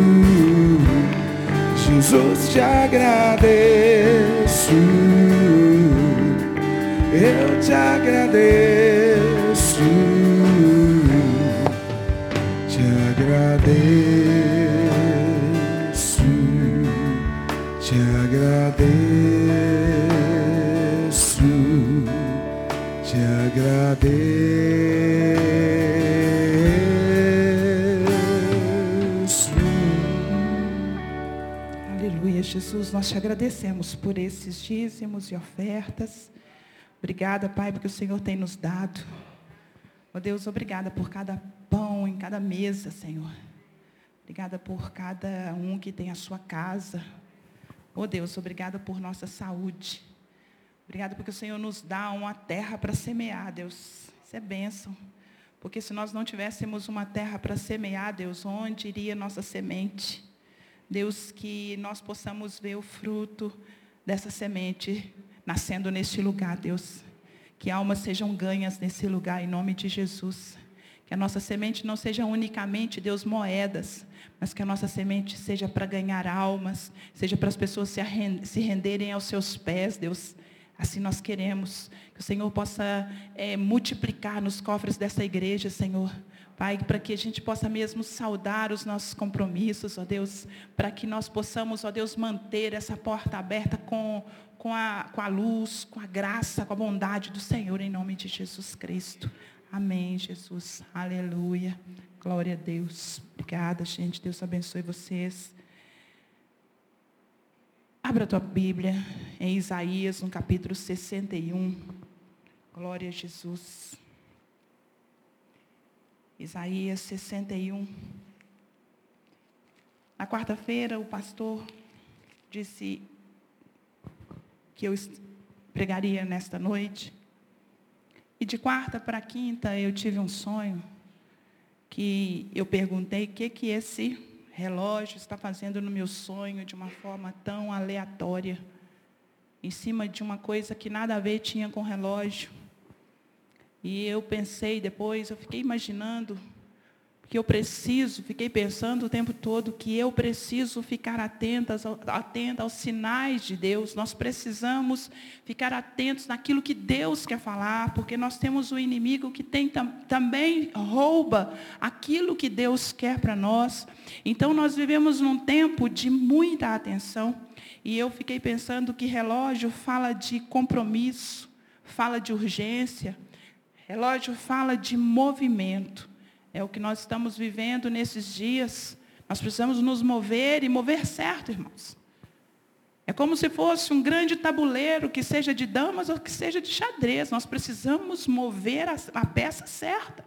Jesus, 2.01 2.49
te 2.49 2.59
agradeço. 2.59 3.45
Eu 7.13 7.61
te 7.61 7.71
agradeço. 7.71 9.21
Te 12.67 12.81
agradeço. 13.11 13.83
Te 17.79 17.95
agradeço. 18.25 18.81
Te 23.03 23.17
agradeço. 23.45 25.50
Jesus, 32.51 32.91
nós 32.91 33.07
te 33.07 33.15
agradecemos 33.15 33.95
por 33.95 34.17
esses 34.17 34.61
dízimos 34.61 35.31
e 35.31 35.35
ofertas. 35.37 36.29
Obrigada, 36.99 37.47
Pai, 37.47 37.71
porque 37.71 37.87
o 37.87 37.89
Senhor 37.89 38.19
tem 38.19 38.35
nos 38.35 38.57
dado. 38.57 38.99
Ó 40.13 40.17
oh, 40.17 40.19
Deus, 40.19 40.47
obrigada 40.47 40.91
por 40.91 41.09
cada 41.09 41.41
pão 41.69 42.05
em 42.05 42.17
cada 42.17 42.41
mesa, 42.41 42.91
Senhor. 42.91 43.31
Obrigada 44.21 44.59
por 44.59 44.91
cada 44.91 45.53
um 45.53 45.79
que 45.79 45.93
tem 45.93 46.11
a 46.11 46.15
sua 46.15 46.37
casa. 46.37 47.01
Ó 47.95 48.01
oh, 48.01 48.07
Deus, 48.07 48.37
obrigada 48.37 48.77
por 48.77 48.99
nossa 48.99 49.25
saúde. 49.27 50.03
Obrigada 50.83 51.15
porque 51.15 51.31
o 51.31 51.33
Senhor 51.33 51.57
nos 51.57 51.81
dá 51.81 52.11
uma 52.11 52.33
terra 52.33 52.77
para 52.77 52.93
semear, 52.93 53.53
Deus. 53.53 54.09
Isso 54.25 54.35
é 54.35 54.41
bênção. 54.41 54.97
Porque 55.57 55.79
se 55.79 55.93
nós 55.93 56.11
não 56.11 56.25
tivéssemos 56.25 56.89
uma 56.89 57.05
terra 57.05 57.39
para 57.39 57.55
semear, 57.55 58.13
Deus, 58.13 58.45
onde 58.45 58.89
iria 58.89 59.15
nossa 59.15 59.41
semente? 59.41 60.29
Deus, 60.91 61.31
que 61.31 61.77
nós 61.77 62.01
possamos 62.01 62.59
ver 62.59 62.75
o 62.75 62.81
fruto 62.81 63.57
dessa 64.05 64.29
semente 64.29 65.15
nascendo 65.45 65.89
neste 65.89 66.21
lugar, 66.21 66.57
Deus. 66.57 66.99
que 67.57 67.71
almas 67.71 67.99
sejam 67.99 68.35
ganhas 68.35 68.77
nesse 68.77 69.07
lugar, 69.07 69.41
em 69.41 69.47
nome 69.47 69.73
de 69.73 69.87
Jesus. 69.87 70.57
Que 71.05 71.13
a 71.13 71.17
nossa 71.17 71.39
semente 71.39 71.87
não 71.87 71.95
seja 71.95 72.25
unicamente, 72.25 72.99
Deus, 72.99 73.23
moedas, 73.23 74.05
mas 74.37 74.53
que 74.53 74.61
a 74.61 74.65
nossa 74.65 74.87
semente 74.87 75.37
seja 75.37 75.69
para 75.69 75.85
ganhar 75.85 76.27
almas, 76.27 76.91
seja 77.13 77.37
para 77.37 77.47
as 77.47 77.55
pessoas 77.55 77.87
se 77.87 78.59
renderem 78.59 79.13
aos 79.13 79.23
seus 79.23 79.55
pés, 79.55 79.95
Deus. 79.95 80.35
Assim 80.81 80.99
nós 80.99 81.21
queremos. 81.21 81.91
Que 82.11 82.21
o 82.21 82.23
Senhor 82.23 82.49
possa 82.49 83.07
é, 83.35 83.55
multiplicar 83.55 84.41
nos 84.41 84.59
cofres 84.59 84.97
dessa 84.97 85.23
igreja, 85.23 85.69
Senhor. 85.69 86.11
Pai, 86.57 86.79
para 86.79 86.97
que 86.97 87.13
a 87.13 87.17
gente 87.17 87.39
possa 87.39 87.69
mesmo 87.69 88.03
saudar 88.03 88.71
os 88.71 88.83
nossos 88.83 89.13
compromissos, 89.13 89.99
ó 89.99 90.03
Deus, 90.03 90.47
para 90.75 90.89
que 90.89 91.05
nós 91.05 91.29
possamos, 91.29 91.83
ó 91.83 91.91
Deus, 91.91 92.15
manter 92.15 92.73
essa 92.73 92.97
porta 92.97 93.37
aberta 93.37 93.77
com, 93.77 94.23
com, 94.57 94.73
a, 94.73 95.07
com 95.13 95.21
a 95.21 95.27
luz, 95.27 95.83
com 95.83 95.99
a 95.99 96.07
graça, 96.07 96.65
com 96.65 96.73
a 96.73 96.75
bondade 96.75 97.29
do 97.29 97.39
Senhor, 97.39 97.79
em 97.79 97.89
nome 97.89 98.15
de 98.15 98.27
Jesus 98.27 98.73
Cristo. 98.73 99.29
Amém, 99.71 100.17
Jesus. 100.17 100.81
Aleluia. 100.93 101.79
Glória 102.19 102.53
a 102.53 102.57
Deus. 102.57 103.21
Obrigada, 103.33 103.85
gente. 103.85 104.19
Deus 104.19 104.41
abençoe 104.41 104.81
vocês. 104.81 105.53
Abra 108.03 108.23
a 108.23 108.27
tua 108.27 108.39
Bíblia 108.39 108.95
em 109.39 109.57
Isaías, 109.57 110.21
no 110.21 110.29
capítulo 110.29 110.73
61. 110.73 111.79
Glória 112.73 113.09
a 113.09 113.11
Jesus. 113.11 113.93
Isaías 116.39 116.99
61. 117.01 117.87
Na 120.17 120.25
quarta-feira, 120.25 120.99
o 120.99 121.05
pastor 121.05 121.63
disse 122.49 123.03
que 124.75 124.87
eu 124.87 124.95
pregaria 125.71 126.25
nesta 126.25 126.57
noite. 126.57 127.13
E 128.39 128.45
de 128.45 128.57
quarta 128.57 128.99
para 128.99 129.21
quinta 129.21 129.79
eu 129.79 129.93
tive 129.93 130.17
um 130.17 130.27
sonho 130.27 130.83
que 131.87 132.49
eu 132.55 132.65
perguntei 132.65 133.25
o 133.25 133.27
que, 133.27 133.47
que 133.47 133.67
esse 133.67 134.30
relógio 134.51 135.17
está 135.17 135.37
fazendo 135.37 135.81
no 135.81 135.89
meu 135.89 136.05
sonho 136.05 136.65
de 136.65 136.75
uma 136.75 136.89
forma 136.89 137.33
tão 137.43 137.71
aleatória, 137.71 138.59
em 139.63 139.71
cima 139.71 140.07
de 140.07 140.21
uma 140.21 140.37
coisa 140.37 140.75
que 140.75 140.89
nada 140.89 141.15
a 141.15 141.19
ver 141.19 141.39
tinha 141.39 141.69
com 141.69 141.81
relógio. 141.81 142.49
E 143.83 144.05
eu 144.05 144.21
pensei 144.21 144.79
depois, 144.79 145.29
eu 145.29 145.37
fiquei 145.37 145.59
imaginando 145.59 146.37
que 147.31 147.37
eu 147.37 147.45
preciso, 147.45 148.21
fiquei 148.23 148.49
pensando 148.49 149.05
o 149.05 149.09
tempo 149.09 149.31
todo 149.31 149.71
que 149.71 149.95
eu 149.95 150.11
preciso 150.11 150.83
ficar 150.83 151.17
atenta, 151.17 151.77
atenta 152.07 152.61
aos 152.61 152.73
sinais 152.73 153.45
de 153.45 153.55
Deus. 153.55 153.95
Nós 153.95 154.13
precisamos 154.13 155.09
ficar 155.45 155.71
atentos 155.71 156.27
naquilo 156.27 156.61
que 156.61 156.73
Deus 156.73 157.25
quer 157.25 157.39
falar, 157.39 157.93
porque 157.93 158.17
nós 158.17 158.37
temos 158.37 158.73
o 158.73 158.75
um 158.75 158.79
inimigo 158.79 159.31
que 159.31 159.43
tem, 159.43 159.71
também 160.09 160.71
rouba 160.75 161.57
aquilo 161.79 162.35
que 162.35 162.49
Deus 162.49 162.91
quer 162.91 163.17
para 163.17 163.33
nós. 163.33 163.87
Então 164.25 164.53
nós 164.53 164.75
vivemos 164.75 165.21
num 165.21 165.39
tempo 165.39 165.87
de 165.87 166.09
muita 166.09 166.75
atenção. 166.75 167.33
E 167.81 167.97
eu 167.97 168.11
fiquei 168.11 168.41
pensando 168.41 168.93
que 168.93 169.05
relógio 169.05 169.71
fala 169.71 170.11
de 170.11 170.41
compromisso, 170.41 171.49
fala 171.81 172.19
de 172.19 172.33
urgência, 172.33 173.17
Relógio 173.91 174.33
fala 174.33 174.77
de 174.77 174.95
movimento. 174.95 176.10
É 176.53 176.63
o 176.63 176.69
que 176.69 176.79
nós 176.79 176.99
estamos 176.99 177.37
vivendo 177.37 177.89
nesses 177.89 178.33
dias. 178.33 178.97
Nós 179.27 179.39
precisamos 179.39 179.81
nos 179.81 180.01
mover 180.01 180.63
e 180.63 180.69
mover 180.69 181.05
certo, 181.05 181.51
irmãos. 181.51 181.97
É 183.07 183.13
como 183.13 183.35
se 183.35 183.49
fosse 183.49 183.91
um 183.91 184.01
grande 184.01 184.35
tabuleiro, 184.35 185.09
que 185.09 185.23
seja 185.23 185.53
de 185.53 185.65
damas 185.65 186.09
ou 186.09 186.19
que 186.19 186.31
seja 186.31 186.61
de 186.61 186.67
xadrez. 186.67 187.31
Nós 187.31 187.45
precisamos 187.45 188.27
mover 188.27 188.87
a, 188.89 188.95
a 189.13 189.25
peça 189.25 189.65
certa. 189.65 190.25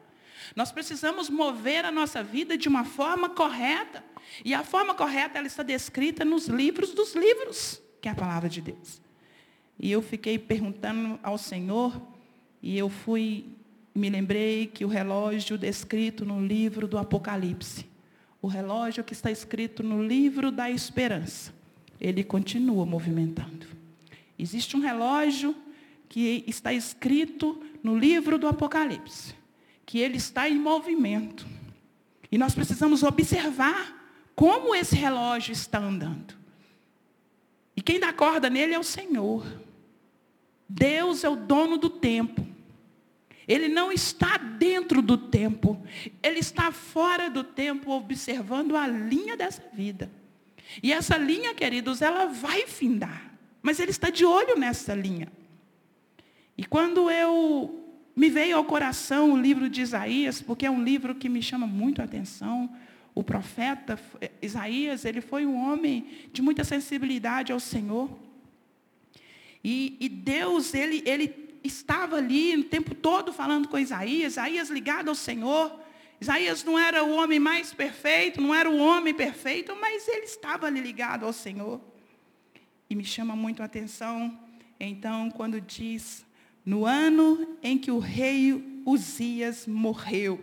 Nós 0.57 0.73
precisamos 0.73 1.29
mover 1.31 1.85
a 1.85 1.91
nossa 1.91 2.23
vida 2.23 2.57
de 2.57 2.69
uma 2.69 2.85
forma 2.85 3.29
correta. 3.29 4.05
E 4.45 4.55
a 4.55 4.65
forma 4.65 4.95
correta 4.95 5.39
ela 5.39 5.47
está 5.47 5.63
descrita 5.63 6.25
nos 6.25 6.47
livros 6.47 6.93
dos 6.93 7.15
livros, 7.15 7.81
que 8.01 8.09
é 8.09 8.13
a 8.13 8.15
palavra 8.15 8.49
de 8.49 8.61
Deus. 8.61 9.01
E 9.79 9.91
eu 9.91 10.01
fiquei 10.01 10.39
perguntando 10.39 11.19
ao 11.23 11.37
Senhor, 11.37 12.01
e 12.63 12.77
eu 12.79 12.89
fui 12.89 13.47
me 13.95 14.11
lembrei 14.11 14.67
que 14.67 14.85
o 14.85 14.89
relógio 14.89 15.57
descrito 15.57 16.25
no 16.25 16.45
livro 16.45 16.89
do 16.89 16.99
Apocalipse, 16.99 17.87
o 18.43 18.49
relógio 18.49 19.05
que 19.05 19.13
está 19.13 19.31
escrito 19.31 19.83
no 19.83 20.03
livro 20.03 20.51
da 20.51 20.69
esperança, 20.69 21.55
ele 22.01 22.25
continua 22.25 22.85
movimentando. 22.85 23.67
Existe 24.39 24.77
um 24.77 24.81
relógio 24.81 25.55
que 26.09 26.45
está 26.47 26.73
escrito 26.73 27.63
no 27.83 27.97
livro 27.97 28.37
do 28.37 28.49
Apocalipse, 28.49 29.35
que 29.87 30.01
ele 30.01 30.17
está 30.17 30.49
em 30.49 30.59
movimento. 30.59 31.47
E 32.31 32.37
nós 32.37 32.55
precisamos 32.55 33.03
observar 33.03 34.05
como 34.35 34.75
esse 34.75 34.97
relógio 34.97 35.53
está 35.53 35.79
andando. 35.79 36.35
E 37.77 37.81
quem 37.81 38.01
dá 38.01 38.13
corda 38.13 38.51
nele 38.51 38.75
é 38.75 38.79
o 38.79 38.85
Senhor. 38.85 39.47
Deus 40.69 41.23
é 41.23 41.29
o 41.29 41.37
dono 41.37 41.79
do 41.79 41.89
tempo. 41.89 42.54
Ele 43.47 43.69
não 43.69 43.93
está 43.93 44.39
dentro 44.39 45.03
do 45.03 45.19
tempo, 45.19 45.81
ele 46.23 46.39
está 46.39 46.73
fora 46.73 47.29
do 47.29 47.45
tempo, 47.45 47.91
observando 47.91 48.77
a 48.77 48.87
linha 48.87 49.37
dessa 49.37 49.63
vida. 49.73 50.11
E 50.83 50.93
essa 50.93 51.17
linha, 51.17 51.55
queridos, 51.55 52.01
ela 52.01 52.27
vai 52.27 52.67
findar, 52.67 53.35
mas 53.63 53.79
ele 53.79 53.91
está 53.91 54.11
de 54.11 54.25
olho 54.25 54.59
nessa 54.59 54.95
linha. 54.95 55.31
E 56.57 56.65
quando 56.65 57.11
eu 57.11 57.85
me 58.17 58.31
veio 58.31 58.57
ao 58.57 58.65
coração 58.65 59.33
o 59.33 59.37
livro 59.37 59.69
de 59.69 59.83
Isaías, 59.83 60.41
porque 60.41 60.65
é 60.65 60.71
um 60.71 60.83
livro 60.83 61.15
que 61.15 61.29
me 61.29 61.43
chama 61.43 61.67
muito 61.67 62.01
a 62.01 62.05
atenção, 62.05 62.75
o 63.15 63.23
profeta 63.23 63.99
Isaías, 64.41 65.05
ele 65.05 65.21
foi 65.21 65.47
um 65.47 65.57
homem 65.57 66.07
de 66.33 66.43
muita 66.43 66.65
sensibilidade 66.65 67.53
ao 67.53 67.61
Senhor. 67.61 68.11
E, 69.63 69.97
e 70.01 70.09
Deus, 70.09 70.75
ele, 70.75 71.03
ele 71.07 71.29
estava 71.65 72.17
ali 72.17 72.57
o 72.57 72.65
tempo 72.65 72.95
todo 72.95 73.33
falando 73.33 73.69
com 73.69 73.79
Isaías, 73.79 74.35
Isaías 74.35 74.69
ligado 74.69 75.09
ao 75.09 75.15
Senhor. 75.15 75.81
Isaías 76.21 76.63
não 76.63 76.79
era 76.79 77.03
o 77.03 77.17
homem 77.17 77.41
mais 77.41 77.73
perfeito, 77.73 78.41
não 78.41 78.55
era 78.55 78.71
o 78.71 78.79
homem 78.79 79.13
perfeito, 79.13 79.75
mas 79.81 80.07
ele 80.07 80.27
estava 80.27 80.67
ali 80.67 80.81
ligado 80.81 81.25
ao 81.25 81.33
Senhor. 81.33 81.81
E 82.89 82.95
me 82.95 83.05
chama 83.05 83.35
muito 83.35 83.63
a 83.63 83.65
atenção, 83.65 84.39
então, 84.79 85.31
quando 85.31 85.61
diz, 85.61 86.25
no 86.65 86.85
ano 86.85 87.57
em 87.63 87.79
que 87.79 87.91
o 87.91 87.99
rei 87.99 88.83
Uzias 88.87 89.67
morreu, 89.67 90.41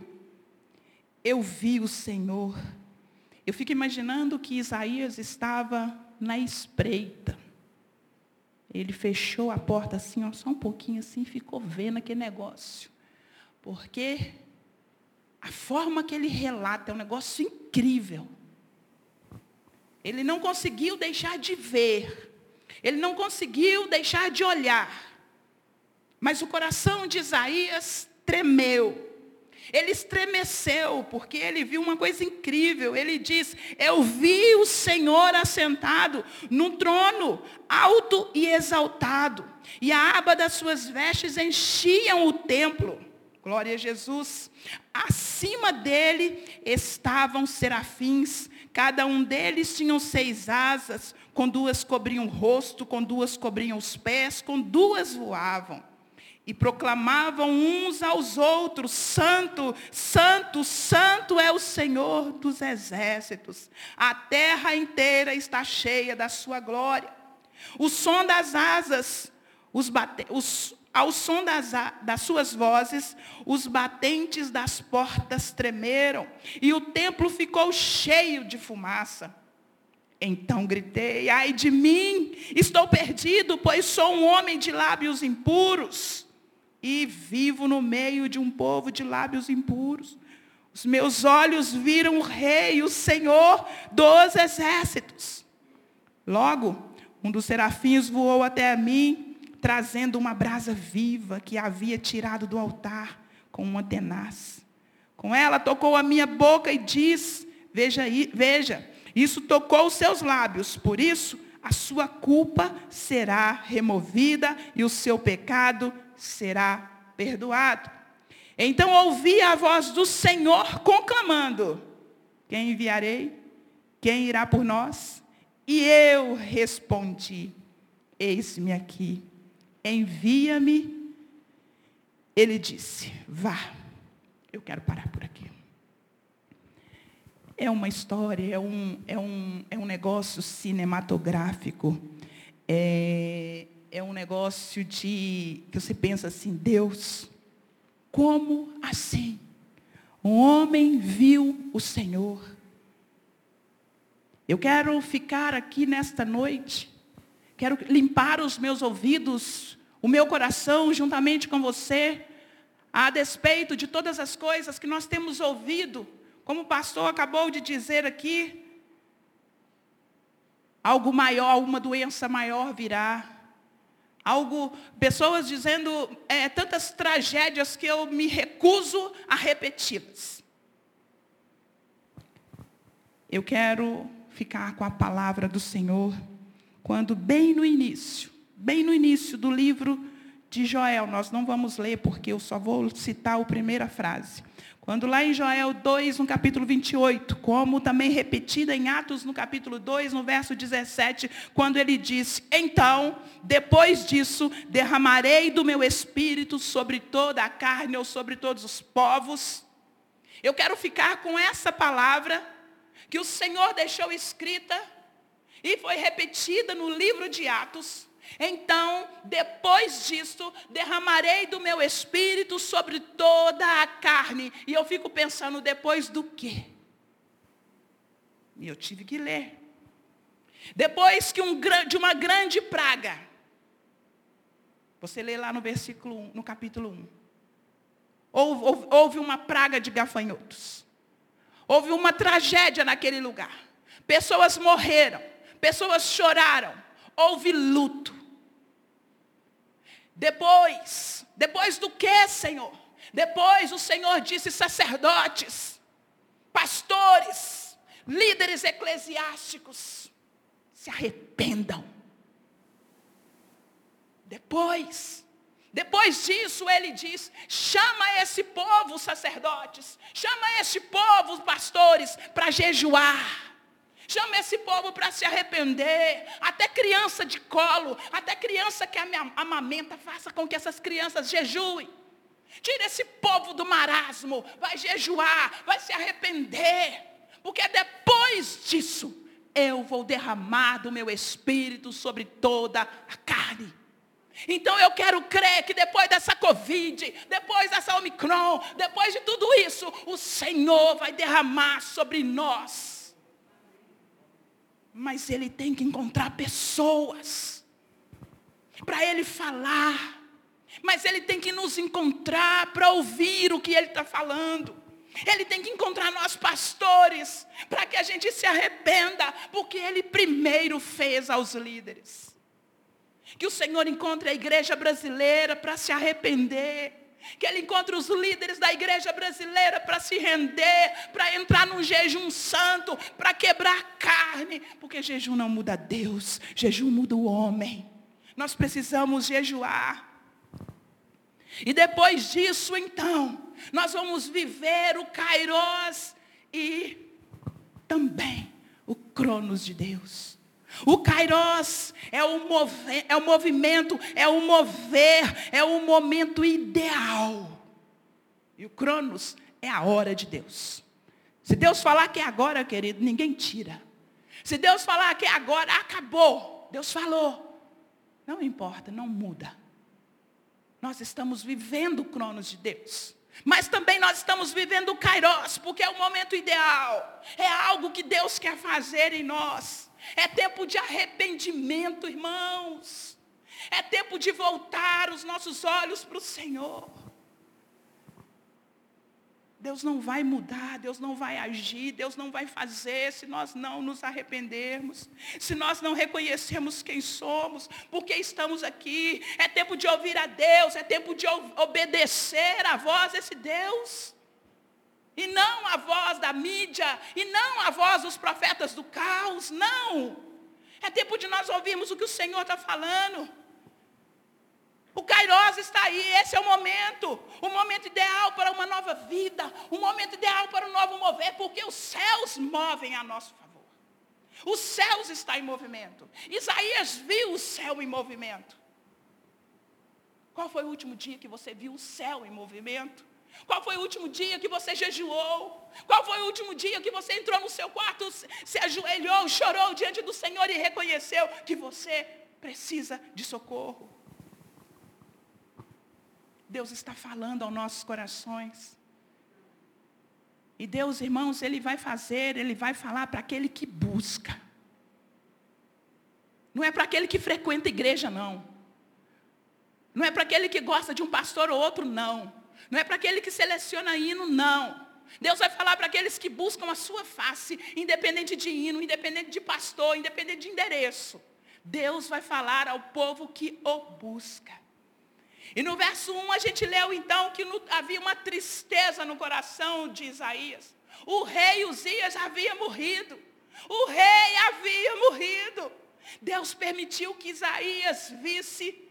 eu 1.24 1.42
vi 1.42 1.80
o 1.80 1.88
Senhor. 1.88 2.58
Eu 3.46 3.54
fico 3.54 3.72
imaginando 3.72 4.40
que 4.40 4.58
Isaías 4.58 5.18
estava 5.18 5.96
na 6.20 6.38
espreita. 6.38 7.38
Ele 8.74 8.94
fechou 8.94 9.52
a 9.52 9.58
porta 9.58 9.98
assim, 9.98 10.24
ó, 10.24 10.32
só 10.32 10.50
um 10.50 10.56
pouquinho 10.56 11.00
assim, 11.00 11.26
ficou 11.26 11.60
vendo 11.60 11.98
aquele 11.98 12.20
negócio. 12.20 12.90
Porque 13.62 14.34
a 15.42 15.52
forma 15.52 16.04
que 16.04 16.16
ele 16.16 16.28
relata 16.28 16.92
é 16.92 16.94
um 16.94 16.98
negócio 16.98 17.46
incrível. 17.46 18.28
Ele 20.04 20.24
não 20.24 20.40
conseguiu 20.40 20.96
deixar 20.96 21.38
de 21.38 21.54
ver. 21.54 22.34
Ele 22.82 22.98
não 22.98 23.14
conseguiu 23.14 23.88
deixar 23.88 24.32
de 24.32 24.44
olhar. 24.44 25.12
Mas 26.20 26.42
o 26.42 26.48
coração 26.48 27.06
de 27.06 27.18
Isaías 27.18 28.08
tremeu. 28.26 29.11
Ele 29.72 29.92
estremeceu, 29.92 31.06
porque 31.10 31.38
ele 31.38 31.64
viu 31.64 31.82
uma 31.82 31.96
coisa 31.96 32.24
incrível. 32.24 32.96
Ele 32.96 33.18
diz: 33.18 33.56
Eu 33.78 34.04
vi 34.04 34.56
o 34.56 34.66
Senhor 34.66 35.34
assentado 35.36 36.24
no 36.50 36.72
trono, 36.72 37.42
alto 37.70 38.30
e 38.34 38.48
exaltado, 38.48 39.46
e 39.82 39.92
a 39.92 40.18
aba 40.18 40.36
das 40.36 40.54
suas 40.54 40.90
vestes 40.90 41.38
enchiam 41.38 42.28
o 42.28 42.34
templo. 42.34 43.00
Glória 43.44 43.74
a 43.74 43.78
Jesus. 43.78 44.52
Acima 44.94 45.74
dele 45.74 46.44
estavam 46.66 47.46
serafins, 47.46 48.50
cada 48.72 49.06
um 49.06 49.24
deles 49.24 49.76
tinha 49.76 49.98
seis 50.00 50.48
asas, 50.48 51.16
com 51.34 51.48
duas 51.48 51.84
cobriam 51.84 52.26
o 52.26 52.30
rosto, 52.30 52.86
com 52.86 53.02
duas 53.02 53.38
cobriam 53.38 53.78
os 53.78 53.98
pés, 53.98 54.42
com 54.42 54.60
duas 54.60 55.16
voavam 55.16 55.91
e 56.46 56.54
proclamavam 56.54 57.50
uns 57.50 58.02
aos 58.02 58.38
outros: 58.38 58.92
Santo, 58.92 59.76
Santo, 59.92 60.64
Santo 60.64 61.40
é 61.40 61.52
o 61.52 61.60
Senhor 61.60 62.34
dos 62.34 62.62
exércitos. 62.62 63.70
A 63.96 64.14
terra 64.16 64.76
inteira 64.76 65.34
está 65.36 65.64
cheia 65.64 66.16
da 66.16 66.30
sua 66.30 66.60
glória. 66.60 67.10
O 67.78 67.90
som 67.90 68.26
das 68.26 68.56
asas, 68.56 69.32
os 69.72 69.88
bate, 69.88 70.26
os, 70.30 70.74
ao 70.92 71.12
som 71.12 71.44
das, 71.44 71.74
das 72.02 72.22
suas 72.22 72.56
vozes, 72.56 73.16
os 73.46 73.68
batentes 73.68 74.50
das 74.50 74.82
portas 74.82 75.52
tremeram, 75.52 76.28
e 76.60 76.74
o 76.74 76.82
templo 76.82 77.30
ficou 77.30 77.72
cheio 77.72 78.44
de 78.44 78.58
fumaça. 78.58 79.34
Então 80.20 80.66
gritei: 80.66 81.30
Ai 81.30 81.54
de 81.54 81.70
mim, 81.70 82.36
estou 82.56 82.88
perdido, 82.88 83.60
pois 83.60 83.86
sou 83.86 84.16
um 84.16 84.26
homem 84.26 84.58
de 84.58 84.72
lábios 84.72 85.22
impuros 85.22 86.31
e 86.82 87.06
vivo 87.06 87.68
no 87.68 87.82
meio 87.82 88.28
de 88.28 88.40
um 88.40 88.50
povo 88.50 88.92
de 88.92 89.04
lábios 89.04 89.50
impuros. 89.50 90.18
Os 90.74 90.86
meus 90.86 91.24
olhos 91.26 91.74
viram 91.74 92.18
o 92.18 92.22
Rei, 92.22 92.82
o 92.82 92.90
Senhor 92.90 93.68
dos 93.92 94.36
exércitos. 94.36 95.46
Logo, 96.26 96.92
um 97.24 97.30
dos 97.30 97.46
serafins 97.46 98.10
voou 98.10 98.42
até 98.42 98.72
a 98.72 98.78
mim, 98.78 99.38
trazendo 99.60 100.18
uma 100.18 100.34
brasa 100.34 100.74
viva 100.74 101.40
que 101.40 101.58
havia 101.58 101.98
tirado 101.98 102.48
do 102.48 102.58
altar 102.58 103.22
com 103.52 103.64
uma 103.64 103.84
tenaz. 103.84 104.66
Com 105.16 105.36
ela 105.36 105.60
tocou 105.60 105.96
a 105.96 106.02
minha 106.02 106.26
boca 106.26 106.72
e 106.72 106.78
diz: 106.78 107.46
Veja, 107.74 108.04
veja, 108.34 108.90
isso 109.16 109.42
tocou 109.42 109.88
os 109.88 109.94
seus 109.94 110.22
lábios, 110.22 110.78
por 110.78 111.00
isso 111.00 111.38
a 111.62 111.72
sua 111.72 112.08
culpa 112.08 112.74
será 112.90 113.52
removida 113.52 114.58
e 114.76 114.84
o 114.84 114.90
seu 114.90 115.20
pecado 115.20 115.94
será 116.22 117.14
perdoado. 117.18 117.90
Então 118.58 118.92
ouvi 118.92 119.42
a 119.42 119.56
voz 119.56 119.92
do 119.92 120.06
Senhor 120.06 120.80
conclamando: 120.82 121.82
Quem 122.48 122.72
enviarei? 122.72 123.40
Quem 124.00 124.28
irá 124.28 124.46
por 124.46 124.64
nós? 124.64 125.24
E 125.68 125.84
eu 125.84 126.36
respondi: 126.36 127.52
Eis-me 128.20 128.72
aqui, 128.72 129.24
envia-me. 129.84 131.16
Ele 132.36 132.60
disse: 132.60 133.12
Vá. 133.28 133.58
Eu 134.54 134.62
quero 134.62 134.82
parar 134.82 135.08
por 135.08 135.24
aqui. 135.24 135.50
É 137.58 137.70
uma 137.70 137.88
história, 137.88 138.54
é 138.54 138.60
um, 138.60 139.00
é 139.08 139.18
um, 139.18 139.64
é 139.72 139.78
um 139.78 139.86
negócio 139.86 140.42
cinematográfico. 140.42 141.98
É, 142.68 143.66
é 143.92 144.02
um 144.02 144.14
negócio 144.14 144.86
de 144.86 145.62
que 145.70 145.80
você 145.80 145.94
pensa 145.94 146.28
assim, 146.28 146.56
Deus, 146.56 147.30
como 148.10 148.74
assim? 148.82 149.38
Um 150.24 150.38
homem 150.38 150.98
viu 150.98 151.70
o 151.74 151.80
Senhor. 151.80 152.42
Eu 154.48 154.58
quero 154.58 155.00
ficar 155.02 155.54
aqui 155.54 155.86
nesta 155.86 156.24
noite, 156.24 156.90
quero 157.58 157.78
limpar 157.90 158.40
os 158.40 158.58
meus 158.58 158.82
ouvidos, 158.82 159.78
o 160.02 160.08
meu 160.08 160.26
coração, 160.26 160.94
juntamente 160.94 161.50
com 161.50 161.62
você, 161.62 162.26
a 162.94 163.10
despeito 163.10 163.76
de 163.76 163.88
todas 163.88 164.20
as 164.20 164.38
coisas 164.38 164.80
que 164.80 164.88
nós 164.88 165.06
temos 165.06 165.42
ouvido, 165.42 166.08
como 166.46 166.62
o 166.62 166.66
pastor 166.66 167.10
acabou 167.10 167.52
de 167.52 167.60
dizer 167.60 168.06
aqui, 168.06 168.66
algo 170.82 171.12
maior, 171.12 171.58
uma 171.60 171.80
doença 171.80 172.30
maior 172.30 172.74
virá. 172.74 173.41
Algo, 174.24 174.72
pessoas 175.00 175.48
dizendo 175.48 176.10
é, 176.30 176.48
tantas 176.48 176.92
tragédias 176.92 177.76
que 177.76 177.88
eu 177.88 178.06
me 178.06 178.28
recuso 178.28 179.12
a 179.28 179.36
repeti-las. 179.36 180.44
Eu 183.30 183.42
quero 183.42 184.10
ficar 184.30 184.76
com 184.76 184.84
a 184.84 184.92
palavra 184.92 185.48
do 185.48 185.60
Senhor, 185.60 186.14
quando 186.84 187.16
bem 187.16 187.54
no 187.54 187.66
início, 187.66 188.30
bem 188.56 188.84
no 188.84 188.94
início 188.94 189.38
do 189.38 189.52
livro 189.52 190.06
de 190.50 190.66
Joel, 190.66 191.08
nós 191.08 191.32
não 191.32 191.46
vamos 191.46 191.78
ler 191.78 192.00
porque 192.00 192.32
eu 192.32 192.40
só 192.40 192.60
vou 192.60 192.90
citar 192.90 193.40
a 193.40 193.46
primeira 193.46 193.88
frase. 193.88 194.44
Quando 194.82 195.06
lá 195.06 195.24
em 195.24 195.32
Joel 195.32 195.76
2, 195.76 196.18
no 196.18 196.26
capítulo 196.26 196.66
28, 196.66 197.36
como 197.36 197.80
também 197.80 198.10
repetida 198.10 198.76
em 198.76 198.90
Atos 198.90 199.24
no 199.24 199.32
capítulo 199.32 199.78
2, 199.78 200.12
no 200.12 200.24
verso 200.24 200.56
17, 200.56 201.30
quando 201.54 201.78
ele 201.78 201.98
diz: 201.98 202.42
Então, 202.52 203.20
depois 203.44 204.08
disso, 204.08 204.52
derramarei 204.70 205.52
do 205.52 205.64
meu 205.64 205.84
espírito 205.84 206.58
sobre 206.58 207.00
toda 207.00 207.44
a 207.44 207.50
carne 207.50 207.96
ou 207.96 208.04
sobre 208.04 208.36
todos 208.36 208.64
os 208.64 208.82
povos. 208.82 209.64
Eu 210.42 210.54
quero 210.54 210.76
ficar 210.76 211.22
com 211.22 211.38
essa 211.38 211.72
palavra 211.72 212.44
que 213.08 213.20
o 213.20 213.24
Senhor 213.24 213.76
deixou 213.76 214.12
escrita 214.12 214.76
e 215.64 215.78
foi 215.78 215.96
repetida 215.98 216.74
no 216.74 216.90
livro 216.90 217.30
de 217.30 217.48
Atos 217.48 218.08
então, 218.40 219.08
depois 219.24 220.08
disso, 220.08 220.54
derramarei 220.70 221.48
do 221.48 221.60
meu 221.60 221.82
espírito 221.82 222.58
sobre 222.60 223.00
toda 223.00 223.82
a 223.82 223.88
carne. 223.88 224.52
E 224.66 224.74
eu 224.74 224.86
fico 224.86 225.10
pensando, 225.10 225.62
depois 225.62 226.08
do 226.08 226.24
quê? 226.24 226.66
E 228.58 228.68
eu 228.68 228.76
tive 228.76 229.04
que 229.04 229.18
ler. 229.18 229.58
Depois 230.76 231.32
que 231.32 231.42
um, 231.42 231.60
de 231.88 231.98
uma 231.98 232.14
grande 232.14 232.62
praga. 232.62 233.18
Você 235.00 235.24
lê 235.24 235.36
lá 235.36 235.52
no 235.52 235.62
versículo 235.62 236.16
1, 236.16 236.32
no 236.34 236.44
capítulo 236.44 236.90
1. 236.90 237.08
Houve, 238.32 238.88
houve 238.92 239.20
uma 239.20 239.38
praga 239.38 239.82
de 239.82 239.90
gafanhotos. 239.90 240.86
Houve 241.68 241.92
uma 241.92 242.14
tragédia 242.14 242.86
naquele 242.86 243.20
lugar. 243.20 243.68
Pessoas 244.06 244.58
morreram. 244.58 245.22
Pessoas 245.60 246.04
choraram. 246.04 246.81
Houve 247.22 247.52
luto. 247.52 248.14
Depois, 250.16 251.26
depois 251.36 251.78
do 251.78 251.90
que, 251.90 252.28
Senhor? 252.28 252.74
Depois 253.14 253.72
o 253.72 253.80
Senhor 253.80 254.22
disse 254.22 254.52
sacerdotes, 254.52 255.80
pastores, 256.54 257.78
líderes 258.08 258.64
eclesiásticos, 258.64 260.12
se 260.74 260.90
arrependam. 260.90 261.84
Depois, 264.26 265.26
depois 265.74 266.26
disso 266.26 266.70
ele 266.70 266.92
diz: 266.92 267.32
chama 267.48 268.22
esse 268.22 268.44
povo, 268.44 268.98
sacerdotes, 268.98 270.00
chama 270.14 270.60
esse 270.60 270.80
povo, 270.80 271.42
pastores, 271.42 272.16
para 272.34 272.50
jejuar. 272.52 273.51
Chama 274.12 274.40
esse 274.40 274.58
povo 274.58 274.92
para 274.92 275.10
se 275.10 275.24
arrepender. 275.24 276.28
Até 276.42 276.68
criança 276.68 277.24
de 277.24 277.40
colo, 277.40 277.98
até 278.12 278.36
criança 278.36 278.86
que 278.86 279.00
amamenta, 279.38 279.98
faça 279.98 280.30
com 280.30 280.46
que 280.46 280.54
essas 280.54 280.82
crianças 280.82 281.30
jejuem. 281.30 281.90
Tira 282.62 282.88
esse 282.88 283.06
povo 283.06 283.54
do 283.54 283.64
marasmo, 283.64 284.44
vai 284.60 284.78
jejuar, 284.78 285.64
vai 285.66 285.80
se 285.80 285.94
arrepender. 285.94 287.02
Porque 287.42 287.66
depois 287.70 288.60
disso, 288.66 289.26
eu 289.56 289.82
vou 289.84 290.04
derramar 290.04 290.80
do 290.80 290.92
meu 290.92 291.10
espírito 291.10 291.94
sobre 291.94 292.26
toda 292.26 292.82
a 292.82 293.18
carne. 293.26 293.74
Então 294.46 294.78
eu 294.78 294.92
quero 294.92 295.22
crer 295.22 295.64
que 295.64 295.74
depois 295.74 296.10
dessa 296.10 296.36
Covid, 296.36 297.10
depois 297.30 297.72
dessa 297.72 297.96
Omicron, 297.96 298.62
depois 298.76 299.14
de 299.14 299.22
tudo 299.22 299.48
isso, 299.66 299.88
o 300.06 300.18
Senhor 300.18 300.98
vai 300.98 301.14
derramar 301.14 301.80
sobre 301.80 302.22
nós 302.22 303.01
mas 304.94 305.30
ele 305.30 305.50
tem 305.50 305.74
que 305.74 305.84
encontrar 305.84 306.36
pessoas 306.36 307.64
para 308.86 309.06
ele 309.06 309.24
falar. 309.24 310.20
Mas 310.82 311.06
ele 311.06 311.22
tem 311.22 311.40
que 311.40 311.52
nos 311.52 311.78
encontrar 311.78 312.72
para 312.74 312.92
ouvir 312.92 313.54
o 313.54 313.60
que 313.60 313.74
ele 313.74 313.88
está 313.88 314.04
falando. 314.04 314.82
Ele 315.28 315.44
tem 315.44 315.62
que 315.62 315.70
encontrar 315.70 316.12
nós 316.12 316.36
pastores 316.36 317.46
para 317.70 317.86
que 317.86 317.98
a 317.98 318.04
gente 318.04 318.32
se 318.32 318.46
arrependa, 318.46 319.32
porque 319.52 319.78
ele 319.78 320.02
primeiro 320.02 320.80
fez 320.80 321.30
aos 321.30 321.54
líderes. 321.54 322.36
Que 323.38 323.46
o 323.46 323.52
Senhor 323.52 323.88
encontre 323.88 324.30
a 324.30 324.34
igreja 324.34 324.76
brasileira 324.76 325.56
para 325.56 325.76
se 325.76 325.92
arrepender 325.92 327.01
que 327.40 327.46
ele 327.46 327.60
encontre 327.60 327.96
os 327.96 328.08
líderes 328.10 328.60
da 328.60 328.72
igreja 328.74 329.12
brasileira 329.12 329.80
para 329.80 330.00
se 330.00 330.18
render, 330.18 331.10
para 331.14 331.36
entrar 331.36 331.68
num 331.68 331.84
jejum 331.84 332.30
santo, 332.30 332.98
para 333.18 333.34
quebrar 333.34 333.98
carne, 333.98 334.62
porque 334.80 335.02
jejum 335.02 335.36
não 335.36 335.50
muda 335.50 335.76
Deus, 335.76 336.40
jejum 336.56 336.90
muda 336.90 337.16
o 337.16 337.26
homem. 337.26 337.90
Nós 338.36 338.56
precisamos 338.56 339.26
jejuar. 339.26 340.10
E 341.66 341.74
depois 341.74 342.32
disso, 342.32 342.76
então, 342.78 343.54
nós 343.72 343.94
vamos 343.94 344.28
viver 344.28 344.98
o 344.98 345.06
Kairos 345.06 346.16
e 346.54 346.98
também 347.88 348.52
o 348.86 348.96
Cronos 348.96 349.66
de 349.66 349.74
Deus. 349.74 350.40
O 350.86 350.98
Kairos 351.00 351.94
é 352.12 352.24
o, 352.24 352.40
é 353.08 353.16
o 353.16 353.26
movimento, 353.26 354.00
é 354.16 354.28
o 354.28 354.42
mover, 354.42 355.50
é 355.52 355.64
o 355.64 355.86
momento 355.86 356.44
ideal. 356.44 357.60
E 358.58 358.66
o 358.66 358.70
Cronos 358.70 359.36
é 359.62 359.70
a 359.70 359.82
hora 359.82 360.16
de 360.16 360.26
Deus. 360.26 360.84
Se 361.44 361.56
Deus 361.56 361.82
falar 361.82 362.08
que 362.08 362.20
é 362.20 362.24
agora, 362.24 362.64
querido, 362.64 363.04
ninguém 363.04 363.34
tira. 363.34 363.82
Se 364.44 364.58
Deus 364.58 364.84
falar 364.84 365.14
que 365.16 365.26
é 365.26 365.30
agora, 365.30 365.74
acabou. 365.74 366.70
Deus 366.72 366.92
falou. 366.92 367.48
Não 368.26 368.42
importa, 368.42 368.92
não 368.92 369.08
muda. 369.08 369.56
Nós 370.82 371.02
estamos 371.02 371.44
vivendo 371.44 372.00
o 372.00 372.06
Cronos 372.06 372.50
de 372.50 372.58
Deus. 372.58 373.16
Mas 373.44 373.68
também 373.68 374.00
nós 374.00 374.18
estamos 374.18 374.54
vivendo 374.54 374.90
o 374.90 374.98
Kairos, 374.98 375.58
porque 375.58 375.84
é 375.84 375.90
o 375.90 375.98
momento 375.98 376.36
ideal. 376.36 377.22
É 377.38 377.48
algo 377.48 377.92
que 377.92 378.04
Deus 378.04 378.40
quer 378.40 378.58
fazer 378.58 379.14
em 379.14 379.24
nós. 379.24 379.91
É 380.16 380.28
tempo 380.28 380.66
de 380.66 380.78
arrependimento, 380.78 382.08
irmãos. 382.08 383.18
É 383.70 383.82
tempo 383.82 384.18
de 384.18 384.32
voltar 384.32 385.12
os 385.12 385.24
nossos 385.24 385.64
olhos 385.64 386.04
para 386.04 386.18
o 386.18 386.22
Senhor. 386.22 386.90
Deus 389.62 389.84
não 389.84 390.02
vai 390.02 390.24
mudar, 390.24 390.80
Deus 390.80 391.00
não 391.00 391.16
vai 391.16 391.38
agir, 391.38 391.92
Deus 391.92 392.16
não 392.16 392.32
vai 392.32 392.48
fazer 392.48 393.14
se 393.14 393.28
nós 393.28 393.54
não 393.54 393.80
nos 393.80 394.04
arrependermos, 394.04 395.08
se 395.40 395.54
nós 395.54 395.82
não 395.82 395.94
reconhecermos 395.94 396.82
quem 396.82 397.00
somos, 397.00 397.70
porque 397.92 398.16
estamos 398.16 398.64
aqui. 398.64 399.24
É 399.38 399.48
tempo 399.48 399.78
de 399.78 399.86
ouvir 399.86 400.18
a 400.18 400.26
Deus, 400.26 400.76
é 400.76 400.82
tempo 400.82 401.14
de 401.14 401.28
obedecer 401.28 402.66
a 402.66 402.76
voz 402.76 403.12
desse 403.12 403.36
Deus. 403.36 404.16
E 405.16 405.28
não 405.28 405.68
a 405.68 405.78
voz 405.78 406.20
da 406.20 406.32
mídia, 406.32 407.00
e 407.16 407.26
não 407.26 407.62
a 407.62 407.70
voz 407.70 408.04
dos 408.04 408.18
profetas 408.18 408.74
do 408.74 408.84
caos, 408.84 409.52
não. 409.52 410.18
É 410.82 410.90
tempo 410.90 411.18
de 411.18 411.28
nós 411.28 411.50
ouvirmos 411.50 411.92
o 411.92 411.98
que 411.98 412.04
o 412.04 412.08
Senhor 412.08 412.42
está 412.42 412.58
falando. 412.58 413.30
O 414.94 415.04
Kairos 415.04 415.58
está 415.58 415.84
aí, 415.84 416.14
esse 416.16 416.36
é 416.36 416.40
o 416.40 416.46
momento, 416.46 417.18
o 417.42 417.50
momento 417.50 417.88
ideal 417.88 418.34
para 418.34 418.52
uma 418.52 418.66
nova 418.66 418.94
vida, 418.94 419.52
o 419.70 419.78
momento 419.78 420.16
ideal 420.16 420.50
para 420.50 420.68
um 420.68 420.72
novo 420.72 420.98
mover, 420.98 421.34
porque 421.36 421.64
os 421.64 421.74
céus 421.74 422.38
movem 422.38 422.94
a 422.96 423.04
nosso 423.04 423.34
favor. 423.36 423.64
Os 424.46 424.60
céus 424.60 425.10
estão 425.10 425.36
em 425.36 425.42
movimento. 425.42 426.10
Isaías 426.30 426.96
viu 426.96 427.34
o 427.34 427.40
céu 427.40 427.82
em 427.82 427.88
movimento. 427.88 428.60
Qual 430.34 430.50
foi 430.50 430.64
o 430.64 430.68
último 430.68 430.96
dia 430.96 431.18
que 431.18 431.28
você 431.28 431.54
viu 431.54 431.74
o 431.74 431.80
céu 431.80 432.26
em 432.26 432.32
movimento? 432.32 433.06
Qual 433.46 433.64
foi 433.64 433.78
o 433.78 433.82
último 433.82 434.08
dia 434.08 434.40
que 434.40 434.48
você 434.48 434.76
jejuou? 434.76 435.70
Qual 435.88 436.04
foi 436.06 436.22
o 436.22 436.26
último 436.26 436.54
dia 436.54 436.82
que 436.82 436.92
você 436.92 437.14
entrou 437.14 437.40
no 437.40 437.50
seu 437.50 437.70
quarto, 437.70 438.12
se 438.46 438.58
ajoelhou, 438.60 439.28
chorou 439.28 439.74
diante 439.74 440.02
do 440.02 440.14
Senhor 440.14 440.50
e 440.50 440.54
reconheceu 440.54 441.28
que 441.46 441.56
você 441.56 442.08
precisa 442.40 443.02
de 443.14 443.24
socorro? 443.24 443.90
Deus 446.48 446.72
está 446.72 446.94
falando 446.94 447.44
aos 447.44 447.54
nossos 447.54 447.84
corações. 447.84 448.78
E 450.60 450.68
Deus, 450.68 451.02
irmãos, 451.02 451.42
Ele 451.42 451.60
vai 451.60 451.78
fazer, 451.78 452.38
Ele 452.38 452.54
vai 452.54 452.74
falar 452.74 453.08
para 453.08 453.22
aquele 453.22 453.48
que 453.48 453.66
busca. 453.66 454.40
Não 456.54 456.64
é 456.64 456.72
para 456.72 456.84
aquele 456.84 457.08
que 457.08 457.18
frequenta 457.18 457.70
igreja, 457.70 458.10
não. 458.10 458.46
Não 459.94 460.06
é 460.06 460.12
para 460.12 460.24
aquele 460.24 460.50
que 460.50 460.60
gosta 460.60 460.94
de 460.94 461.02
um 461.02 461.08
pastor 461.08 461.50
ou 461.50 461.60
outro, 461.60 461.86
não. 461.86 462.41
Não 462.70 462.80
é 462.80 462.84
para 462.84 462.96
aquele 462.96 463.22
que 463.22 463.32
seleciona 463.32 463.98
hino, 463.98 464.26
não. 464.26 464.88
Deus 465.20 465.40
vai 465.40 465.50
falar 465.50 465.76
para 465.76 465.88
aqueles 465.88 466.18
que 466.18 466.30
buscam 466.30 466.72
a 466.72 466.76
sua 466.76 467.04
face, 467.04 467.60
independente 467.76 468.36
de 468.36 468.50
hino, 468.50 468.82
independente 468.82 469.30
de 469.30 469.42
pastor, 469.42 469.98
independente 469.98 470.42
de 470.42 470.50
endereço. 470.50 471.22
Deus 471.64 472.08
vai 472.08 472.22
falar 472.22 472.68
ao 472.68 472.80
povo 472.80 473.28
que 473.28 473.60
o 473.64 473.80
busca. 473.92 474.54
E 475.56 475.62
no 475.62 475.76
verso 475.76 476.14
1 476.14 476.32
a 476.32 476.40
gente 476.40 476.66
leu 476.66 476.94
então 476.94 477.32
que 477.32 477.44
no, 477.44 477.62
havia 477.70 478.00
uma 478.00 478.16
tristeza 478.16 479.04
no 479.04 479.18
coração 479.18 479.90
de 479.90 480.06
Isaías. 480.06 480.74
O 481.06 481.24
rei 481.24 481.66
Uzias 481.66 482.16
havia 482.16 482.56
morrido. 482.56 483.20
O 483.68 483.86
rei 483.88 484.36
havia 484.48 484.96
morrido. 484.98 485.72
Deus 486.22 486.54
permitiu 486.54 487.14
que 487.16 487.30
Isaías 487.30 488.14
visse, 488.22 488.91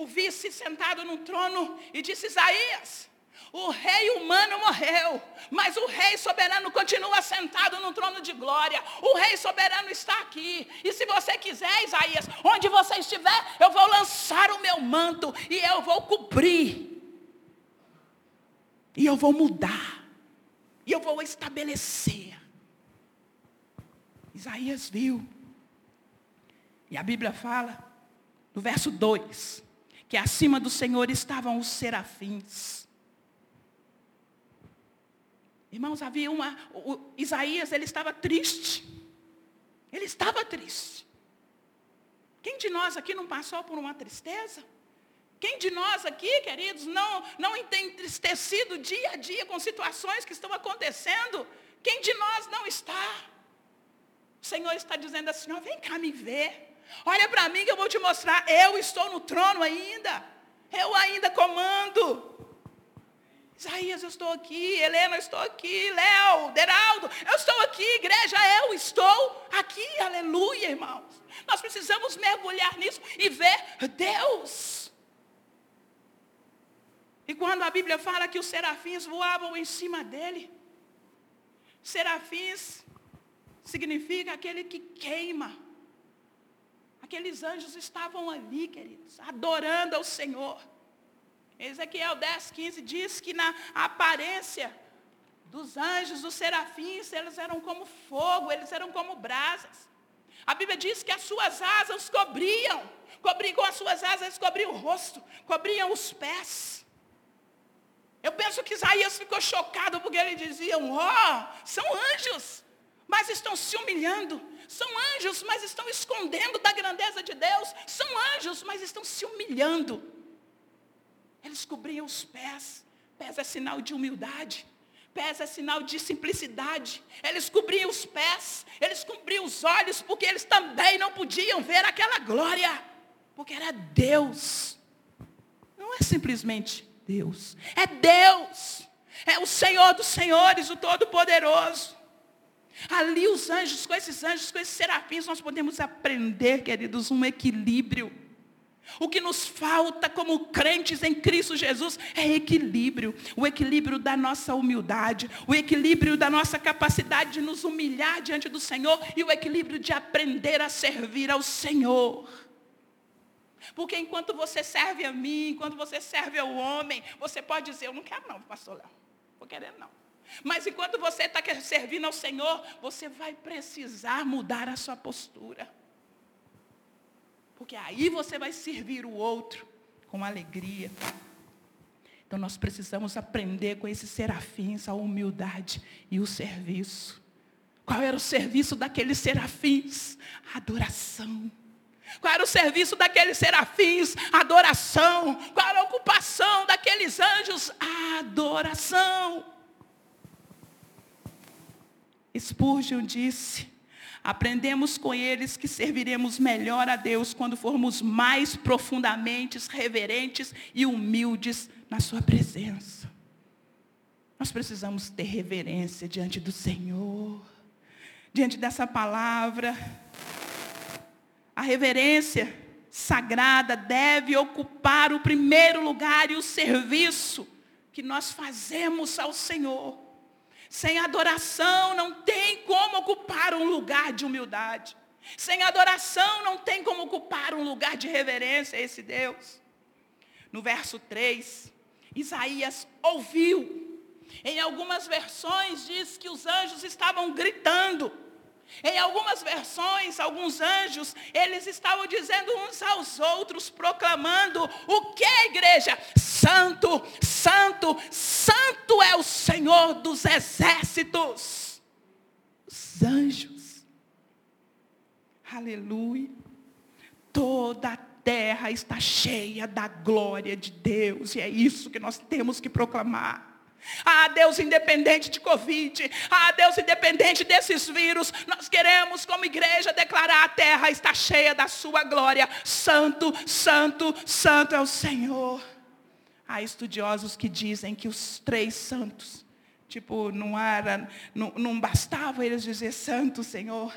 o 0.00 0.06
visse 0.06 0.50
sentado 0.50 1.04
no 1.04 1.18
trono 1.18 1.78
e 1.92 2.00
disse, 2.00 2.26
Isaías, 2.26 3.10
o 3.52 3.68
rei 3.70 4.10
humano 4.12 4.58
morreu, 4.60 5.20
mas 5.50 5.76
o 5.76 5.86
rei 5.86 6.16
soberano 6.16 6.70
continua 6.70 7.20
sentado 7.20 7.78
no 7.80 7.92
trono 7.92 8.22
de 8.22 8.32
glória. 8.32 8.82
O 9.02 9.18
rei 9.18 9.36
soberano 9.36 9.90
está 9.90 10.18
aqui. 10.20 10.66
E 10.82 10.92
se 10.92 11.04
você 11.04 11.36
quiser, 11.36 11.84
Isaías, 11.84 12.26
onde 12.42 12.68
você 12.68 12.94
estiver, 12.98 13.56
eu 13.60 13.70
vou 13.70 13.86
lançar 13.88 14.50
o 14.52 14.62
meu 14.62 14.80
manto 14.80 15.34
e 15.50 15.58
eu 15.58 15.82
vou 15.82 16.00
cobrir. 16.02 17.02
E 18.96 19.04
eu 19.04 19.16
vou 19.16 19.34
mudar. 19.34 20.02
E 20.86 20.92
eu 20.92 21.00
vou 21.00 21.20
estabelecer. 21.20 22.40
Isaías 24.34 24.88
viu. 24.88 25.26
E 26.90 26.96
a 26.96 27.02
Bíblia 27.02 27.32
fala, 27.32 27.84
no 28.54 28.62
verso 28.62 28.90
2, 28.90 29.69
que 30.10 30.18
acima 30.18 30.60
do 30.60 30.68
Senhor 30.68 31.10
estavam 31.10 31.58
os 31.58 31.68
serafins 31.68 32.80
Irmãos, 35.72 36.02
havia 36.02 36.30
uma. 36.30 36.58
O, 36.74 37.12
Isaías, 37.16 37.70
ele 37.70 37.84
estava 37.84 38.12
triste. 38.12 38.84
Ele 39.92 40.04
estava 40.04 40.44
triste. 40.44 41.06
Quem 42.42 42.58
de 42.58 42.70
nós 42.70 42.96
aqui 42.96 43.14
não 43.14 43.26
passou 43.26 43.62
por 43.62 43.78
uma 43.78 43.94
tristeza? 43.94 44.64
Quem 45.38 45.58
de 45.58 45.70
nós 45.70 46.04
aqui, 46.04 46.40
queridos, 46.42 46.86
não, 46.86 47.24
não 47.38 47.64
tem 47.64 47.86
entristecido 47.86 48.78
dia 48.78 49.10
a 49.12 49.16
dia 49.16 49.46
com 49.46 49.58
situações 49.58 50.24
que 50.24 50.32
estão 50.32 50.52
acontecendo? 50.52 51.46
Quem 51.82 52.00
de 52.00 52.12
nós 52.14 52.46
não 52.48 52.66
está? 52.66 53.24
O 54.42 54.46
Senhor 54.46 54.72
está 54.72 54.96
dizendo 54.96 55.28
assim: 55.28 55.52
ó, 55.52 55.60
vem 55.60 55.78
cá 55.80 55.98
me 55.98 56.10
ver. 56.10 56.69
Olha 57.04 57.28
para 57.28 57.48
mim 57.48 57.64
que 57.64 57.70
eu 57.70 57.76
vou 57.76 57.88
te 57.88 57.98
mostrar. 57.98 58.44
Eu 58.48 58.78
estou 58.78 59.10
no 59.12 59.20
trono 59.20 59.62
ainda. 59.62 60.24
Eu 60.72 60.94
ainda 60.94 61.30
comando. 61.30 62.30
Isaías, 63.56 64.02
eu 64.02 64.08
estou 64.08 64.32
aqui. 64.32 64.80
Helena, 64.80 65.16
eu 65.16 65.20
estou 65.20 65.38
aqui. 65.38 65.90
Léo, 65.90 66.52
Deraldo, 66.52 67.10
eu 67.30 67.36
estou 67.36 67.60
aqui. 67.62 67.82
Igreja, 67.96 68.36
eu 68.58 68.74
estou 68.74 69.46
aqui. 69.52 69.86
Aleluia, 70.00 70.70
irmãos. 70.70 71.22
Nós 71.46 71.60
precisamos 71.60 72.16
mergulhar 72.16 72.76
nisso 72.78 73.00
e 73.18 73.28
ver 73.28 73.58
Deus. 73.96 74.92
E 77.28 77.34
quando 77.34 77.62
a 77.62 77.70
Bíblia 77.70 77.98
fala 77.98 78.26
que 78.26 78.38
os 78.38 78.46
serafins 78.46 79.06
voavam 79.06 79.56
em 79.56 79.64
cima 79.64 80.02
dele, 80.02 80.50
serafins 81.82 82.84
significa 83.62 84.32
aquele 84.32 84.64
que 84.64 84.80
queima. 84.80 85.56
Aqueles 87.02 87.42
anjos 87.42 87.74
estavam 87.74 88.30
ali, 88.30 88.68
queridos, 88.68 89.18
adorando 89.20 89.96
ao 89.96 90.04
Senhor. 90.04 90.58
Ezequiel 91.58 92.16
10, 92.16 92.50
15 92.52 92.82
diz 92.82 93.20
que 93.20 93.32
na 93.34 93.54
aparência 93.74 94.74
dos 95.46 95.76
anjos, 95.76 96.22
dos 96.22 96.34
serafins, 96.34 97.12
eles 97.12 97.36
eram 97.36 97.60
como 97.60 97.84
fogo, 98.08 98.50
eles 98.52 98.70
eram 98.72 98.90
como 98.92 99.16
brasas. 99.16 99.88
A 100.46 100.54
Bíblia 100.54 100.76
diz 100.76 101.02
que 101.02 101.12
as 101.12 101.22
suas 101.22 101.60
asas 101.60 102.08
cobriam, 102.08 102.80
cobriam 103.20 103.54
com 103.56 103.64
as 103.64 103.74
suas 103.74 104.02
asas, 104.02 104.38
cobriam 104.38 104.70
o 104.72 104.76
rosto, 104.76 105.22
cobriam 105.46 105.92
os 105.92 106.12
pés. 106.12 106.86
Eu 108.22 108.32
penso 108.32 108.62
que 108.62 108.74
Isaías 108.74 109.18
ficou 109.18 109.40
chocado 109.40 110.00
porque 110.00 110.16
ele 110.16 110.36
diziam, 110.36 110.92
ó, 110.92 110.98
oh, 111.00 111.66
são 111.66 111.84
anjos, 112.12 112.64
mas 113.10 113.28
estão 113.28 113.54
se 113.56 113.76
humilhando. 113.76 114.40
São 114.68 114.88
anjos, 115.16 115.42
mas 115.42 115.64
estão 115.64 115.88
escondendo 115.88 116.58
da 116.60 116.72
grandeza 116.72 117.22
de 117.22 117.34
Deus. 117.34 117.74
São 117.86 118.06
anjos, 118.34 118.62
mas 118.62 118.80
estão 118.80 119.02
se 119.04 119.24
humilhando. 119.24 120.00
Eles 121.42 121.64
cobriam 121.64 122.06
os 122.06 122.22
pés. 122.22 122.84
Pés 123.18 123.36
é 123.36 123.44
sinal 123.44 123.80
de 123.80 123.92
humildade. 123.92 124.64
Pés 125.12 125.40
é 125.40 125.46
sinal 125.46 125.82
de 125.82 125.98
simplicidade. 125.98 127.02
Eles 127.22 127.50
cobriam 127.50 127.90
os 127.90 128.06
pés, 128.06 128.64
eles 128.80 129.02
cobriam 129.02 129.44
os 129.44 129.64
olhos, 129.64 130.00
porque 130.00 130.24
eles 130.24 130.44
também 130.44 130.98
não 130.98 131.10
podiam 131.10 131.60
ver 131.60 131.84
aquela 131.84 132.20
glória. 132.20 132.72
Porque 133.34 133.52
era 133.52 133.72
Deus. 133.72 134.78
Não 135.76 135.92
é 135.94 135.98
simplesmente 135.98 136.88
Deus. 137.04 137.56
É 137.74 137.86
Deus. 137.88 138.88
É 139.26 139.40
o 139.40 139.46
Senhor 139.46 139.94
dos 139.94 140.06
Senhores, 140.06 140.70
o 140.70 140.76
Todo-Poderoso. 140.76 141.99
Ali 142.88 143.28
os 143.28 143.50
anjos, 143.50 143.86
com 143.86 143.94
esses 143.94 144.22
anjos, 144.24 144.50
com 144.50 144.58
esses 144.58 144.74
serafins, 144.74 145.26
nós 145.26 145.40
podemos 145.40 145.80
aprender, 145.80 146.62
queridos, 146.62 147.10
um 147.10 147.24
equilíbrio. 147.24 148.10
O 148.98 149.08
que 149.08 149.20
nos 149.20 149.46
falta 149.46 150.08
como 150.08 150.46
crentes 150.46 151.02
em 151.02 151.14
Cristo 151.14 151.56
Jesus 151.56 151.98
é 152.14 152.26
equilíbrio. 152.26 153.14
O 153.36 153.46
equilíbrio 153.46 153.98
da 153.98 154.16
nossa 154.16 154.54
humildade, 154.54 155.30
o 155.46 155.54
equilíbrio 155.54 156.16
da 156.16 156.28
nossa 156.28 156.58
capacidade 156.58 157.32
de 157.32 157.40
nos 157.40 157.62
humilhar 157.62 158.20
diante 158.22 158.48
do 158.48 158.58
Senhor 158.58 158.98
e 159.16 159.22
o 159.22 159.30
equilíbrio 159.30 159.78
de 159.78 159.92
aprender 159.92 160.60
a 160.60 160.68
servir 160.68 161.30
ao 161.30 161.42
Senhor. 161.42 162.28
Porque 163.74 163.96
enquanto 163.96 164.34
você 164.34 164.64
serve 164.64 165.04
a 165.04 165.12
mim, 165.12 165.50
enquanto 165.50 165.76
você 165.76 166.00
serve 166.00 166.38
ao 166.38 166.52
homem, 166.52 167.02
você 167.18 167.40
pode 167.40 167.70
dizer, 167.70 167.86
eu 167.86 167.92
não 167.92 168.02
quero 168.02 168.26
não, 168.26 168.40
pastor 168.42 168.76
Léo. 168.76 168.90
Vou 169.38 169.46
querer 169.46 169.72
não. 169.78 169.99
Mas 170.44 170.66
enquanto 170.66 170.98
você 170.98 171.24
está 171.24 171.42
servindo 171.60 172.06
ao 172.06 172.12
Senhor, 172.12 172.64
você 172.80 173.08
vai 173.08 173.34
precisar 173.34 174.24
mudar 174.24 174.68
a 174.68 174.76
sua 174.76 174.96
postura. 174.96 175.68
Porque 177.56 177.76
aí 177.76 178.08
você 178.08 178.38
vai 178.38 178.52
servir 178.52 179.04
o 179.04 179.12
outro 179.12 179.68
com 180.08 180.24
alegria. 180.24 180.90
Então 182.26 182.38
nós 182.38 182.56
precisamos 182.56 183.16
aprender 183.16 183.76
com 183.78 183.88
esses 183.88 184.08
serafins 184.08 184.88
a 184.88 184.94
humildade 184.94 185.82
e 186.10 186.20
o 186.20 186.26
serviço. 186.26 187.20
Qual 187.84 188.00
era 188.00 188.16
o 188.16 188.20
serviço 188.20 188.76
daqueles 188.76 189.18
serafins? 189.18 190.16
Adoração. 190.54 191.50
Qual 192.20 192.32
era 192.32 192.42
o 192.42 192.46
serviço 192.46 192.96
daqueles 192.96 193.36
serafins? 193.36 194.14
Adoração. 194.32 195.34
Qual 195.52 195.68
era 195.68 195.80
a 195.80 195.84
ocupação 195.84 196.66
daqueles 196.66 197.20
anjos? 197.20 197.72
Adoração. 198.18 199.44
Spurgeon 202.38 203.02
disse: 203.02 203.68
Aprendemos 204.22 204.98
com 204.98 205.14
eles 205.14 205.56
que 205.56 205.66
serviremos 205.66 206.38
melhor 206.38 206.88
a 206.88 206.96
Deus 206.96 207.32
quando 207.32 207.56
formos 207.56 208.02
mais 208.02 208.54
profundamente 208.54 209.58
reverentes 209.70 210.54
e 210.74 210.84
humildes 210.84 211.70
na 211.88 212.00
Sua 212.00 212.20
presença. 212.20 213.10
Nós 214.38 214.52
precisamos 214.52 215.10
ter 215.10 215.24
reverência 215.24 216.08
diante 216.08 216.38
do 216.38 216.52
Senhor, 216.52 217.42
diante 218.32 218.56
dessa 218.56 218.86
palavra. 218.86 219.76
A 221.56 221.62
reverência 221.62 222.54
sagrada 222.90 223.76
deve 223.76 224.36
ocupar 224.36 225.12
o 225.12 225.20
primeiro 225.20 225.82
lugar 225.82 226.30
e 226.30 226.36
o 226.36 226.42
serviço 226.42 227.46
que 227.92 228.02
nós 228.02 228.32
fazemos 228.32 229.18
ao 229.18 229.32
Senhor. 229.32 230.09
Sem 230.70 231.00
adoração 231.00 231.94
não 231.96 232.22
tem 232.22 232.58
como 232.58 232.98
ocupar 232.98 233.52
um 233.54 233.64
lugar 233.64 234.12
de 234.12 234.24
humildade. 234.24 234.96
Sem 235.36 235.64
adoração 235.64 236.44
não 236.44 236.58
tem 236.58 236.84
como 236.84 237.02
ocupar 237.02 237.52
um 237.54 237.64
lugar 237.64 237.96
de 237.96 238.06
reverência 238.06 238.78
a 238.78 238.80
esse 238.80 239.02
Deus. 239.02 239.60
No 240.52 240.62
verso 240.62 241.00
3, 241.00 241.72
Isaías 242.14 242.86
ouviu. 243.02 244.00
Em 244.44 244.60
algumas 244.60 245.08
versões 245.08 245.88
diz 245.88 246.16
que 246.16 246.28
os 246.28 246.46
anjos 246.46 246.84
estavam 246.84 247.32
gritando. 247.34 248.12
Em 248.82 248.98
algumas 248.98 249.42
versões, 249.42 250.18
alguns 250.18 250.60
anjos, 250.60 251.14
eles 251.34 251.66
estavam 251.66 252.06
dizendo 252.06 252.52
uns 252.58 252.82
aos 252.82 253.18
outros, 253.18 253.68
proclamando 253.68 254.62
o 254.86 255.12
que, 255.12 255.24
igreja? 255.46 255.98
Santo, 256.16 257.02
santo, 257.20 257.96
santo 258.10 259.02
é 259.02 259.16
o 259.16 259.22
Senhor 259.22 259.94
dos 259.94 260.24
exércitos. 260.24 261.82
Os 262.66 263.02
anjos. 263.02 263.84
Aleluia. 265.52 266.30
Toda 267.32 267.92
a 267.92 267.96
terra 267.96 268.70
está 268.70 268.98
cheia 269.00 269.66
da 269.66 269.88
glória 269.88 270.56
de 270.56 270.70
Deus, 270.70 271.34
e 271.34 271.40
é 271.40 271.48
isso 271.48 271.90
que 271.90 271.98
nós 271.98 272.18
temos 272.18 272.60
que 272.60 272.68
proclamar. 272.68 273.49
Ah, 274.04 274.28
Deus 274.28 274.58
independente 274.58 275.30
de 275.30 275.40
Covid. 275.40 276.10
Ah, 276.30 276.52
Deus 276.52 276.78
independente 276.78 277.44
desses 277.44 277.88
vírus. 277.88 278.32
Nós 278.46 278.68
queremos, 278.68 279.24
como 279.24 279.44
igreja, 279.44 279.92
declarar 279.92 280.44
a 280.44 280.48
terra 280.48 280.90
está 280.90 281.12
cheia 281.14 281.54
da 281.54 281.68
sua 281.68 282.04
glória. 282.04 282.48
Santo, 282.64 283.32
santo, 283.46 284.14
santo 284.26 284.74
é 284.74 284.80
o 284.80 284.86
Senhor. 284.86 285.62
Há 286.46 286.62
estudiosos 286.62 287.36
que 287.36 287.48
dizem 287.48 287.94
que 287.94 288.08
os 288.08 288.40
três 288.40 288.74
santos, 288.74 289.46
tipo, 289.88 290.32
não 290.32 290.58
era, 290.58 291.08
não, 291.34 291.52
não 291.56 291.78
bastava 291.80 292.44
eles 292.44 292.62
dizer 292.62 292.92
santo, 292.92 293.44
Senhor. 293.44 293.92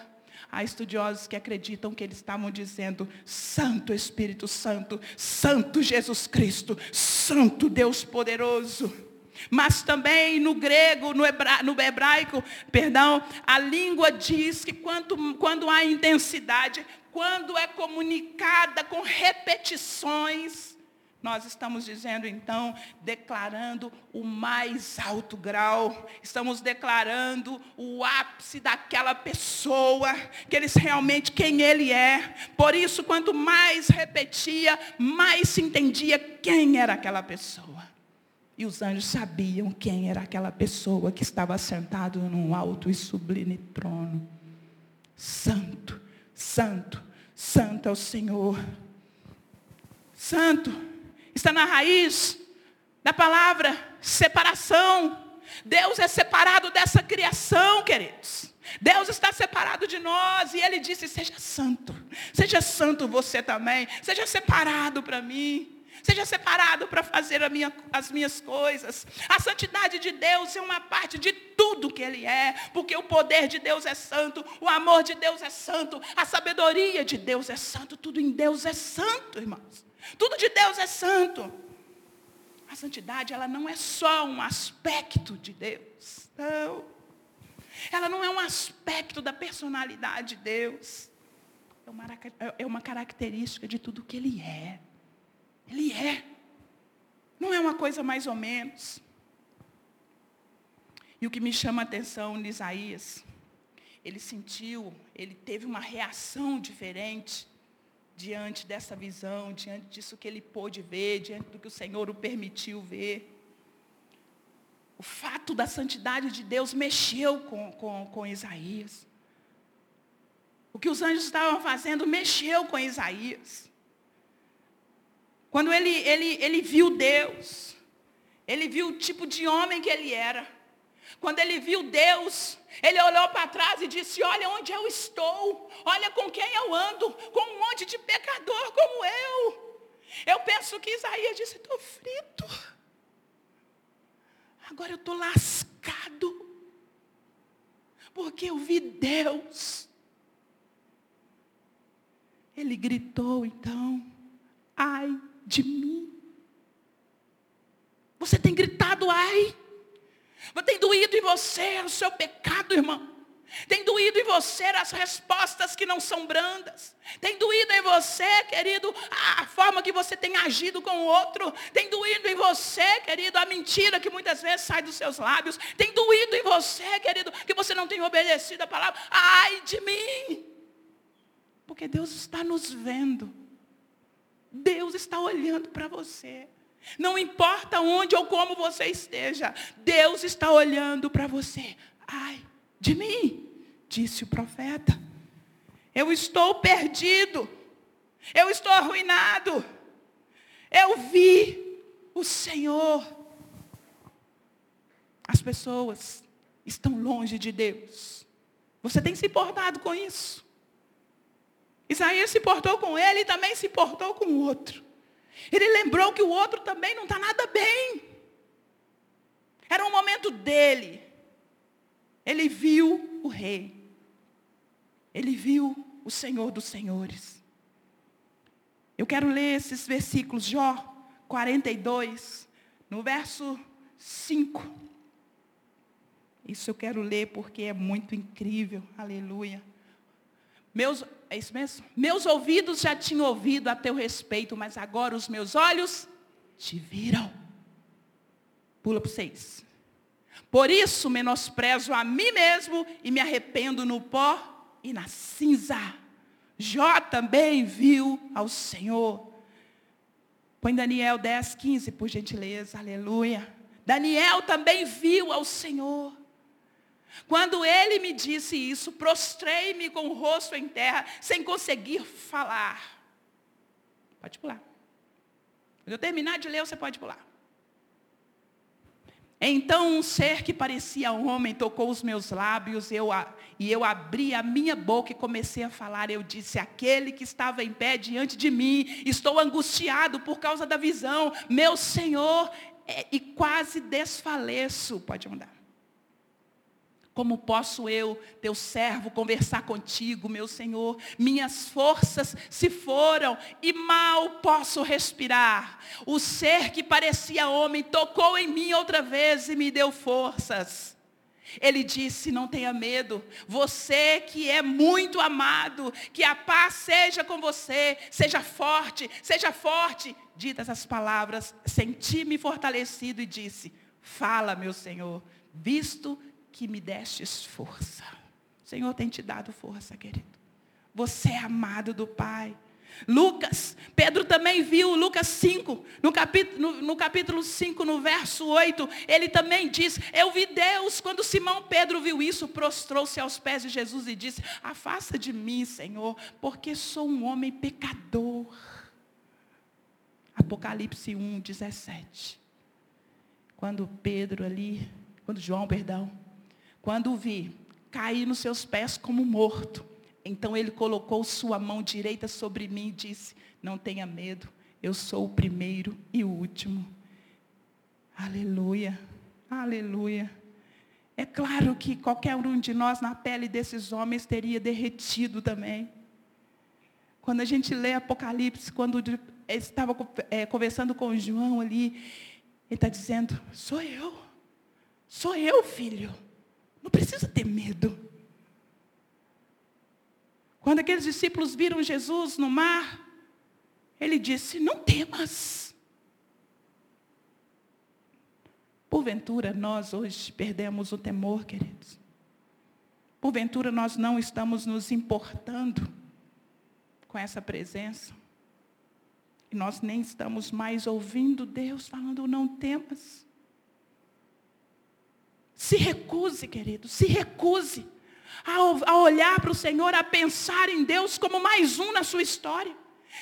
Há 0.51 0.63
estudiosos 0.63 1.25
que 1.25 1.35
acreditam 1.35 1.95
que 1.95 2.03
eles 2.03 2.17
estavam 2.17 2.51
dizendo 2.51 3.09
Santo 3.25 3.91
Espírito 3.91 4.47
Santo, 4.47 5.01
Santo 5.17 5.81
Jesus 5.81 6.27
Cristo, 6.27 6.77
Santo 6.91 7.67
Deus 7.69 8.03
poderoso. 8.03 9.12
Mas 9.49 9.81
também 9.81 10.39
no 10.39 10.53
grego, 10.53 11.13
no, 11.13 11.25
hebra, 11.25 11.61
no 11.63 11.79
hebraico, 11.79 12.43
perdão, 12.71 13.23
a 13.45 13.59
língua 13.59 14.11
diz 14.11 14.63
que 14.63 14.73
quando, 14.73 15.35
quando 15.35 15.69
há 15.69 15.83
intensidade, 15.83 16.85
quando 17.11 17.57
é 17.57 17.67
comunicada 17.67 18.83
com 18.83 19.01
repetições, 19.01 20.73
nós 21.23 21.45
estamos 21.45 21.85
dizendo 21.85 22.27
então, 22.27 22.75
declarando 22.99 23.89
o 24.11 24.25
mais 24.25 24.99
alto 24.99 25.37
grau, 25.37 26.05
estamos 26.21 26.59
declarando 26.59 27.61
o 27.77 28.03
ápice 28.03 28.59
daquela 28.59 29.15
pessoa, 29.15 30.13
que 30.49 30.55
eles 30.55 30.75
realmente 30.75 31.31
quem 31.31 31.61
ele 31.61 31.93
é. 31.93 32.35
Por 32.57 32.75
isso, 32.75 33.05
quanto 33.05 33.33
mais 33.33 33.87
repetia, 33.87 34.77
mais 34.97 35.47
se 35.47 35.61
entendia 35.61 36.19
quem 36.19 36.77
era 36.77 36.91
aquela 36.91 37.23
pessoa. 37.23 37.92
E 38.57 38.65
os 38.65 38.81
anjos 38.81 39.05
sabiam 39.05 39.71
quem 39.71 40.09
era 40.09 40.21
aquela 40.21 40.51
pessoa 40.51 41.11
que 41.11 41.23
estava 41.23 41.57
sentado 41.57 42.19
num 42.19 42.53
alto 42.53 42.89
e 42.89 42.93
sublime 42.93 43.57
trono. 43.73 44.27
Santo, 45.15 45.99
santo, 46.33 47.01
santo 47.33 47.89
é 47.89 47.91
o 47.91 47.95
Senhor. 47.95 48.59
Santo, 50.13 50.71
está 51.33 51.51
na 51.51 51.65
raiz 51.65 52.37
da 53.03 53.11
palavra 53.11 53.75
separação. 53.99 55.19
Deus 55.65 55.97
é 55.99 56.07
separado 56.07 56.69
dessa 56.71 57.01
criação, 57.01 57.83
queridos. 57.83 58.53
Deus 58.81 59.09
está 59.09 59.31
separado 59.31 59.87
de 59.87 59.99
nós 59.99 60.53
e 60.53 60.59
Ele 60.59 60.79
disse: 60.79 61.07
seja 61.07 61.33
santo, 61.37 61.95
seja 62.33 62.61
santo 62.61 63.07
você 63.07 63.41
também, 63.41 63.87
seja 64.01 64.25
separado 64.25 65.03
para 65.03 65.21
mim. 65.21 65.72
Seja 66.03 66.25
separado 66.25 66.85
para 66.85 67.01
fazer 67.01 67.49
minha, 67.49 67.73
as 67.91 68.11
minhas 68.11 68.41
coisas. 68.41 69.07
A 69.29 69.39
santidade 69.39 69.99
de 69.99 70.11
Deus 70.11 70.53
é 70.53 70.61
uma 70.61 70.81
parte 70.81 71.17
de 71.17 71.31
tudo 71.31 71.89
que 71.89 72.03
Ele 72.03 72.25
é, 72.25 72.53
porque 72.73 72.93
o 72.95 73.03
poder 73.03 73.47
de 73.47 73.57
Deus 73.57 73.85
é 73.85 73.93
santo, 73.93 74.43
o 74.59 74.67
amor 74.67 75.01
de 75.01 75.15
Deus 75.15 75.41
é 75.41 75.49
santo, 75.49 76.01
a 76.13 76.25
sabedoria 76.25 77.05
de 77.05 77.17
Deus 77.17 77.49
é 77.49 77.55
santo, 77.55 77.95
tudo 77.95 78.19
em 78.19 78.31
Deus 78.31 78.65
é 78.65 78.73
santo, 78.73 79.39
irmãos. 79.39 79.85
Tudo 80.17 80.35
de 80.37 80.49
Deus 80.49 80.77
é 80.77 80.85
santo. 80.85 81.51
A 82.69 82.75
santidade, 82.75 83.33
ela 83.33 83.47
não 83.47 83.69
é 83.69 83.75
só 83.77 84.25
um 84.25 84.41
aspecto 84.41 85.37
de 85.37 85.53
Deus. 85.53 86.29
Não. 86.37 86.83
Ela 87.91 88.09
não 88.09 88.21
é 88.21 88.29
um 88.29 88.39
aspecto 88.39 89.21
da 89.21 89.31
personalidade 89.31 90.35
de 90.35 90.43
Deus. 90.43 91.09
É 91.87 91.89
uma, 91.89 92.05
é 92.59 92.65
uma 92.65 92.81
característica 92.81 93.69
de 93.69 93.79
tudo 93.79 94.03
que 94.03 94.17
Ele 94.17 94.41
é. 94.41 94.81
Ele 95.67 95.91
é. 95.93 96.23
Não 97.39 97.53
é 97.53 97.59
uma 97.59 97.73
coisa 97.73 98.01
mais 98.01 98.27
ou 98.27 98.35
menos. 98.35 99.01
E 101.19 101.27
o 101.27 101.31
que 101.31 101.39
me 101.39 101.53
chama 101.53 101.81
a 101.81 101.85
atenção 101.85 102.37
em 102.37 102.47
Isaías, 102.47 103.23
ele 104.03 104.19
sentiu, 104.19 104.93
ele 105.15 105.33
teve 105.33 105.65
uma 105.65 105.79
reação 105.79 106.59
diferente 106.59 107.47
diante 108.15 108.67
dessa 108.67 108.95
visão, 108.95 109.53
diante 109.53 109.85
disso 109.87 110.17
que 110.17 110.27
ele 110.27 110.41
pôde 110.41 110.81
ver, 110.81 111.19
diante 111.19 111.49
do 111.49 111.59
que 111.59 111.67
o 111.67 111.71
Senhor 111.71 112.09
o 112.09 112.13
permitiu 112.13 112.81
ver. 112.81 113.29
O 114.97 115.03
fato 115.03 115.55
da 115.55 115.65
santidade 115.65 116.31
de 116.31 116.43
Deus 116.43 116.73
mexeu 116.73 117.39
com, 117.41 117.71
com, 117.71 118.05
com 118.07 118.27
Isaías. 118.27 119.07
O 120.71 120.79
que 120.79 120.89
os 120.89 121.01
anjos 121.01 121.25
estavam 121.25 121.61
fazendo 121.61 122.05
mexeu 122.05 122.65
com 122.65 122.77
Isaías. 122.77 123.69
Quando 125.53 125.71
ele, 125.71 125.91
ele, 125.91 126.43
ele 126.43 126.61
viu 126.63 126.97
Deus, 126.97 127.77
ele 128.47 128.67
viu 128.67 128.87
o 128.87 128.97
tipo 128.97 129.27
de 129.27 129.47
homem 129.47 129.83
que 129.83 129.89
ele 129.95 130.11
era. 130.11 130.51
Quando 131.21 131.37
ele 131.37 131.59
viu 131.59 131.83
Deus, 131.83 132.57
ele 132.81 132.99
olhou 132.99 133.29
para 133.29 133.47
trás 133.47 133.79
e 133.79 133.87
disse: 133.87 134.23
Olha 134.23 134.49
onde 134.49 134.71
eu 134.71 134.87
estou, 134.87 135.69
olha 135.85 136.09
com 136.09 136.31
quem 136.31 136.51
eu 136.55 136.73
ando, 136.73 137.07
com 137.31 137.51
um 137.51 137.59
monte 137.59 137.85
de 137.85 137.99
pecador 137.99 138.71
como 138.71 139.05
eu. 139.05 139.91
Eu 140.25 140.39
penso 140.39 140.79
que 140.79 140.89
Isaías 140.89 141.37
disse: 141.37 141.57
Estou 141.57 141.77
frito. 141.77 142.45
Agora 144.71 144.93
eu 144.93 144.95
estou 144.95 145.15
lascado. 145.15 146.49
Porque 148.11 148.49
eu 148.49 148.57
vi 148.57 148.79
Deus. 148.79 149.87
Ele 152.57 152.75
gritou 152.75 153.45
então: 153.45 154.03
Ai 154.75 155.15
de 155.45 155.63
mim. 155.63 156.11
Você 158.19 158.37
tem 158.37 158.53
gritado, 158.53 159.09
ai. 159.09 159.55
Tem 160.65 160.79
doído 160.79 161.15
em 161.17 161.21
você 161.21 161.81
o 161.81 161.89
seu 161.89 162.11
pecado, 162.11 162.73
irmão. 162.73 163.13
Tem 163.67 163.83
doído 163.83 164.17
em 164.17 164.23
você 164.23 164.63
as 164.63 164.91
respostas 164.91 165.75
que 165.75 165.85
não 165.85 165.99
são 165.99 166.25
brandas. 166.25 166.95
Tem 167.21 167.37
doído 167.37 167.71
em 167.73 167.81
você, 167.81 168.43
querido, 168.45 168.93
a 169.37 169.45
forma 169.45 169.81
que 169.81 169.91
você 169.91 170.17
tem 170.17 170.35
agido 170.37 170.81
com 170.81 170.91
o 170.91 171.05
outro. 171.05 171.53
Tem 171.71 171.89
doído 171.89 172.27
em 172.27 172.35
você, 172.35 173.01
querido, 173.01 173.37
a 173.37 173.45
mentira 173.45 173.99
que 173.99 174.09
muitas 174.09 174.41
vezes 174.41 174.65
sai 174.65 174.81
dos 174.81 174.95
seus 174.95 175.19
lábios. 175.19 175.59
Tem 175.77 175.93
doído 175.93 176.35
em 176.35 176.43
você, 176.43 176.99
querido, 176.99 177.31
que 177.31 177.53
você 177.53 177.75
não 177.75 177.87
tem 177.87 178.01
obedecido 178.01 178.63
a 178.63 178.67
palavra. 178.67 178.99
Ai 179.11 179.61
de 179.61 179.79
mim. 179.81 180.45
Porque 181.67 181.87
Deus 181.87 182.11
está 182.11 182.43
nos 182.43 182.71
vendo. 182.71 183.42
Deus 184.53 184.93
está 184.93 185.19
olhando 185.19 185.69
para 185.69 185.87
você. 185.87 186.47
Não 186.99 187.17
importa 187.17 187.81
onde 187.81 188.15
ou 188.15 188.27
como 188.27 188.55
você 188.55 188.85
esteja, 188.85 189.53
Deus 189.77 190.23
está 190.23 190.51
olhando 190.51 191.09
para 191.09 191.25
você. 191.25 191.75
Ai, 192.05 192.39
de 192.79 192.93
mim, 192.93 193.49
disse 193.89 194.23
o 194.23 194.27
profeta. 194.27 194.99
Eu 195.95 196.11
estou 196.11 196.55
perdido. 196.55 197.49
Eu 198.33 198.49
estou 198.49 198.71
arruinado. 198.71 199.65
Eu 200.69 200.97
vi 200.97 201.81
o 202.13 202.23
Senhor. 202.23 203.05
As 205.27 205.41
pessoas 205.41 206.23
estão 206.65 207.01
longe 207.01 207.39
de 207.39 207.51
Deus. 207.51 208.25
Você 208.81 209.01
tem 209.01 209.15
se 209.15 209.25
importado 209.25 209.79
com 209.79 209.95
isso? 209.95 210.42
Isaías 211.93 212.29
se 212.29 212.39
portou 212.39 212.77
com 212.77 212.97
ele 212.97 213.21
e 213.21 213.25
também 213.25 213.55
se 213.55 213.69
portou 213.69 214.13
com 214.13 214.25
o 214.25 214.41
outro. 214.41 214.83
Ele 215.51 215.67
lembrou 215.69 216.13
que 216.13 216.21
o 216.21 216.29
outro 216.29 216.61
também 216.61 216.93
não 216.95 217.03
está 217.03 217.17
nada 217.17 217.47
bem. 217.47 218.01
Era 219.69 219.85
um 219.85 219.91
momento 219.91 220.29
dele. 220.29 221.01
Ele 222.25 222.47
viu 222.47 223.21
o 223.23 223.27
rei. 223.27 223.73
Ele 225.13 225.35
viu 225.35 225.75
o 226.03 226.11
Senhor 226.11 226.51
dos 226.51 226.65
Senhores. 226.65 227.41
Eu 228.97 229.05
quero 229.05 229.27
ler 229.27 229.55
esses 229.55 229.87
versículos, 229.87 230.43
Jó 230.43 230.89
42, 231.27 232.47
no 232.89 233.01
verso 233.01 233.59
5. 233.97 234.63
Isso 236.47 236.69
eu 236.69 236.75
quero 236.75 237.01
ler 237.01 237.27
porque 237.27 237.63
é 237.63 237.73
muito 237.73 238.13
incrível. 238.13 238.83
Aleluia. 238.97 239.63
Meus, 240.73 241.03
é 241.33 241.37
isso 241.37 241.53
mesmo? 241.53 241.85
Meus 241.95 242.25
ouvidos 242.25 242.81
já 242.81 242.95
tinham 242.95 243.25
ouvido 243.25 243.67
a 243.67 243.75
teu 243.75 243.95
respeito, 243.95 244.55
mas 244.55 244.77
agora 244.77 245.15
os 245.15 245.27
meus 245.27 245.55
olhos 245.55 246.07
te 246.57 246.77
viram. 246.77 247.31
Pula 248.81 249.01
para 249.01 249.09
seis. 249.09 249.65
Por 250.51 250.69
isso 250.69 251.09
menosprezo 251.09 251.93
a 251.93 252.03
mim 252.03 252.31
mesmo 252.31 252.85
e 253.03 253.09
me 253.09 253.19
arrependo 253.19 253.83
no 253.85 253.99
pó 253.99 254.77
e 254.83 254.93
na 254.93 255.07
cinza. 255.07 255.95
Jó 256.57 256.99
também 257.01 257.65
viu 257.65 258.19
ao 258.35 258.47
Senhor. 258.47 259.33
Põe 260.61 260.75
Daniel 260.75 261.17
10, 261.17 261.55
15, 261.55 261.91
por 261.93 262.07
gentileza. 262.07 262.77
Aleluia. 262.77 263.51
Daniel 263.85 264.43
também 264.43 264.85
viu 264.85 265.33
ao 265.33 265.43
Senhor. 265.43 266.15
Quando 267.27 267.63
ele 267.63 267.99
me 267.99 268.13
disse 268.13 268.55
isso, 268.55 268.91
prostrei-me 268.91 269.89
com 269.89 270.07
o 270.07 270.13
rosto 270.13 270.55
em 270.55 270.67
terra, 270.67 271.05
sem 271.21 271.43
conseguir 271.43 272.03
falar. 272.03 272.81
Pode 274.19 274.39
pular. 274.39 274.61
Quando 275.83 275.93
eu 275.93 275.97
terminar 275.97 276.39
de 276.39 276.47
ler, 276.47 276.65
você 276.65 276.75
pode 276.75 276.97
pular. 276.97 277.19
Então 279.45 279.97
um 279.97 280.01
ser 280.01 280.41
que 280.41 280.53
parecia 280.53 281.11
homem 281.11 281.53
tocou 281.53 281.89
os 281.89 282.01
meus 282.01 282.31
lábios 282.31 282.93
eu, 282.93 283.09
e 283.59 283.69
eu 283.69 283.83
abri 283.83 284.33
a 284.33 284.41
minha 284.41 284.73
boca 284.73 285.11
e 285.11 285.15
comecei 285.15 285.63
a 285.63 285.69
falar. 285.69 286.09
Eu 286.09 286.23
disse, 286.23 286.57
aquele 286.57 287.11
que 287.11 287.25
estava 287.25 287.61
em 287.61 287.73
pé 287.73 287.97
diante 287.97 288.37
de 288.37 288.49
mim, 288.49 289.03
estou 289.05 289.37
angustiado 289.37 290.21
por 290.21 290.39
causa 290.39 290.65
da 290.65 290.77
visão, 290.77 291.33
meu 291.49 291.75
Senhor, 291.75 292.49
é, 292.87 293.05
e 293.11 293.19
quase 293.19 293.81
desfaleço. 293.81 295.01
Pode 295.01 295.27
mandar. 295.27 295.52
Como 297.13 297.37
posso 297.37 297.87
eu, 297.87 298.19
teu 298.41 298.55
servo, 298.55 299.11
conversar 299.11 299.63
contigo, 299.63 300.27
meu 300.27 300.47
Senhor? 300.47 300.97
Minhas 301.17 301.69
forças 301.69 302.35
se 302.49 302.71
foram 302.71 303.37
e 303.61 303.71
mal 303.71 304.39
posso 304.41 304.81
respirar. 304.81 305.77
O 306.07 306.17
ser 306.17 306.71
que 306.71 306.81
parecia 306.81 307.49
homem 307.49 307.83
tocou 307.83 308.35
em 308.35 308.47
mim 308.47 308.73
outra 308.73 309.03
vez 309.03 309.47
e 309.47 309.55
me 309.55 309.69
deu 309.69 309.91
forças. 309.91 310.97
Ele 311.61 311.83
disse: 311.83 312.31
Não 312.31 312.47
tenha 312.47 312.73
medo, 312.73 313.23
você 313.47 314.21
que 314.21 314.49
é 314.49 314.63
muito 314.63 315.19
amado, 315.19 315.93
que 316.11 316.23
a 316.23 316.33
paz 316.33 316.73
seja 316.73 317.23
com 317.23 317.39
você, 317.39 317.95
seja 318.09 318.41
forte, 318.41 319.07
seja 319.21 319.51
forte. 319.51 320.15
Ditas 320.35 320.67
as 320.67 320.83
palavras, 320.83 321.53
senti-me 321.63 322.39
fortalecido 322.39 323.21
e 323.21 323.25
disse: 323.27 323.71
Fala, 324.01 324.55
meu 324.55 324.73
Senhor, 324.73 325.21
visto 325.53 326.19
que 326.53 326.67
me 326.67 326.79
destes 326.79 327.43
força. 327.43 328.03
O 328.63 328.69
Senhor 328.69 328.93
tem 328.93 329.09
te 329.09 329.21
dado 329.21 329.51
força, 329.51 329.97
querido. 329.97 330.23
Você 330.93 331.29
é 331.29 331.39
amado 331.39 331.93
do 331.93 332.07
Pai. 332.07 332.55
Lucas, 333.07 333.75
Pedro 333.95 334.23
também 334.23 334.61
viu, 334.61 334.95
Lucas 334.95 335.27
5, 335.27 335.83
no 336.03 336.11
capítulo, 336.11 336.59
no, 336.59 336.81
no 336.83 336.95
capítulo 336.95 337.41
5, 337.41 337.83
no 337.83 337.99
verso 337.99 338.45
8, 338.45 338.87
ele 339.07 339.27
também 339.27 339.67
diz, 339.67 339.99
eu 340.13 340.31
vi 340.31 340.45
Deus, 340.45 341.01
quando 341.01 341.23
Simão 341.23 341.63
Pedro 341.63 341.99
viu 341.99 342.21
isso, 342.21 342.47
prostrou-se 342.47 343.19
aos 343.19 343.39
pés 343.39 343.63
de 343.63 343.69
Jesus 343.69 344.07
e 344.07 344.15
disse, 344.15 344.43
afasta 344.61 345.17
de 345.17 345.33
mim, 345.33 345.65
Senhor, 345.65 346.15
porque 346.39 346.75
sou 346.75 347.09
um 347.09 347.25
homem 347.25 347.51
pecador. 347.51 348.55
Apocalipse 350.35 351.15
1, 351.15 351.39
17. 351.39 352.39
Quando 353.57 353.89
Pedro 354.03 354.45
ali, 354.45 354.87
quando 355.25 355.39
João, 355.39 355.67
perdão, 355.67 356.11
quando 356.83 357.13
o 357.13 357.15
vi, 357.15 357.49
caí 357.89 358.25
nos 358.25 358.39
seus 358.39 358.65
pés 358.65 358.97
como 358.97 359.23
morto. 359.23 359.85
Então 360.25 360.55
ele 360.55 360.69
colocou 360.69 361.23
sua 361.23 361.57
mão 361.57 361.81
direita 361.81 362.27
sobre 362.27 362.67
mim 362.67 362.89
e 362.89 362.91
disse: 362.91 363.35
Não 363.61 363.77
tenha 363.77 364.05
medo, 364.05 364.49
eu 364.81 364.93
sou 364.93 365.23
o 365.23 365.29
primeiro 365.29 365.97
e 366.11 366.25
o 366.25 366.29
último. 366.29 366.85
Aleluia, 368.17 368.99
aleluia. 369.49 370.29
É 371.15 371.25
claro 371.25 371.73
que 371.73 371.95
qualquer 371.95 372.35
um 372.35 372.59
de 372.59 372.73
nós 372.73 372.99
na 372.99 373.15
pele 373.15 373.47
desses 373.47 373.93
homens 373.93 374.25
teria 374.25 374.59
derretido 374.59 375.41
também. 375.41 375.89
Quando 377.21 377.39
a 377.39 377.45
gente 377.45 377.73
lê 377.73 377.93
Apocalipse, 377.93 378.73
quando 378.73 378.99
ele 378.99 379.17
estava 379.47 379.95
é, 380.29 380.45
conversando 380.45 380.93
com 380.93 381.17
João 381.17 381.61
ali, 381.61 381.95
ele 382.69 382.75
está 382.75 382.89
dizendo: 382.89 383.39
Sou 383.53 383.81
eu, 383.81 384.13
sou 385.07 385.33
eu, 385.33 385.63
filho. 385.63 386.13
Não 386.83 386.91
precisa 386.91 387.27
ter 387.27 387.45
medo. 387.45 387.97
Quando 390.59 390.79
aqueles 390.79 391.05
discípulos 391.05 391.55
viram 391.55 391.81
Jesus 391.81 392.37
no 392.37 392.49
mar, 392.49 392.99
ele 393.99 394.19
disse: 394.19 394.59
Não 394.59 394.77
temas. 394.77 395.73
Porventura, 398.89 399.53
nós 399.53 399.93
hoje 399.93 400.31
perdemos 400.31 400.91
o 400.91 400.97
temor, 400.97 401.45
queridos. 401.45 401.99
Porventura, 403.19 403.71
nós 403.71 403.97
não 403.97 404.19
estamos 404.19 404.65
nos 404.65 404.91
importando 404.91 405.87
com 407.07 407.17
essa 407.17 407.41
presença. 407.41 408.13
E 409.49 409.55
nós 409.55 409.81
nem 409.81 410.01
estamos 410.01 410.51
mais 410.51 410.85
ouvindo 410.85 411.45
Deus 411.45 411.87
falando: 411.87 412.27
Não 412.27 412.47
temas. 412.47 413.25
Se 415.55 415.77
recuse, 415.77 416.47
querido, 416.47 416.87
se 416.87 417.05
recuse 417.05 417.85
a, 418.45 418.97
olhar 418.97 419.39
para 419.39 419.51
o 419.51 419.55
Senhor, 419.55 419.93
a 419.93 420.03
pensar 420.03 420.69
em 420.69 420.83
Deus 420.83 421.17
como 421.17 421.39
mais 421.39 421.79
um 421.79 421.91
na 421.91 422.03
sua 422.03 422.21
história. 422.21 422.75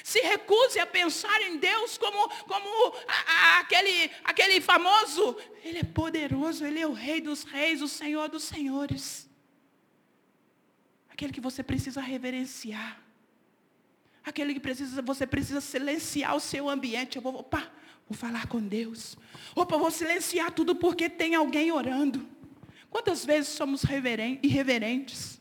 Se 0.03 0.19
recuse 0.21 0.79
a 0.79 0.87
pensar 0.87 1.41
em 1.41 1.57
Deus 1.57 1.97
como, 1.97 2.29
como 2.45 2.95
a, 3.07 3.31
a, 3.33 3.59
aquele, 3.59 4.09
aquele 4.23 4.61
famoso. 4.61 5.37
Ele 5.63 5.79
é 5.79 5.83
poderoso, 5.83 6.65
Ele 6.65 6.79
é 6.79 6.87
o 6.87 6.93
Rei 6.93 7.21
dos 7.21 7.43
Reis, 7.43 7.81
o 7.81 7.87
Senhor 7.87 8.29
dos 8.29 8.43
Senhores. 8.43 9.29
Aquele 11.09 11.33
que 11.33 11.41
você 11.41 11.61
precisa 11.61 12.01
reverenciar. 12.01 12.99
Aquele 14.23 14.53
que 14.53 14.59
precisa, 14.59 15.01
você 15.01 15.27
precisa 15.27 15.61
silenciar 15.61 16.35
o 16.35 16.39
seu 16.39 16.69
ambiente. 16.69 17.17
Eu 17.17 17.21
vou, 17.21 17.35
opa, 17.35 17.71
Vou 18.11 18.17
falar 18.17 18.45
com 18.47 18.59
Deus. 18.59 19.15
Opa, 19.55 19.77
vou 19.77 19.89
silenciar 19.89 20.51
tudo 20.51 20.75
porque 20.75 21.09
tem 21.09 21.33
alguém 21.33 21.71
orando. 21.71 22.27
Quantas 22.89 23.23
vezes 23.23 23.53
somos 23.53 23.85
irreverentes? 23.85 25.39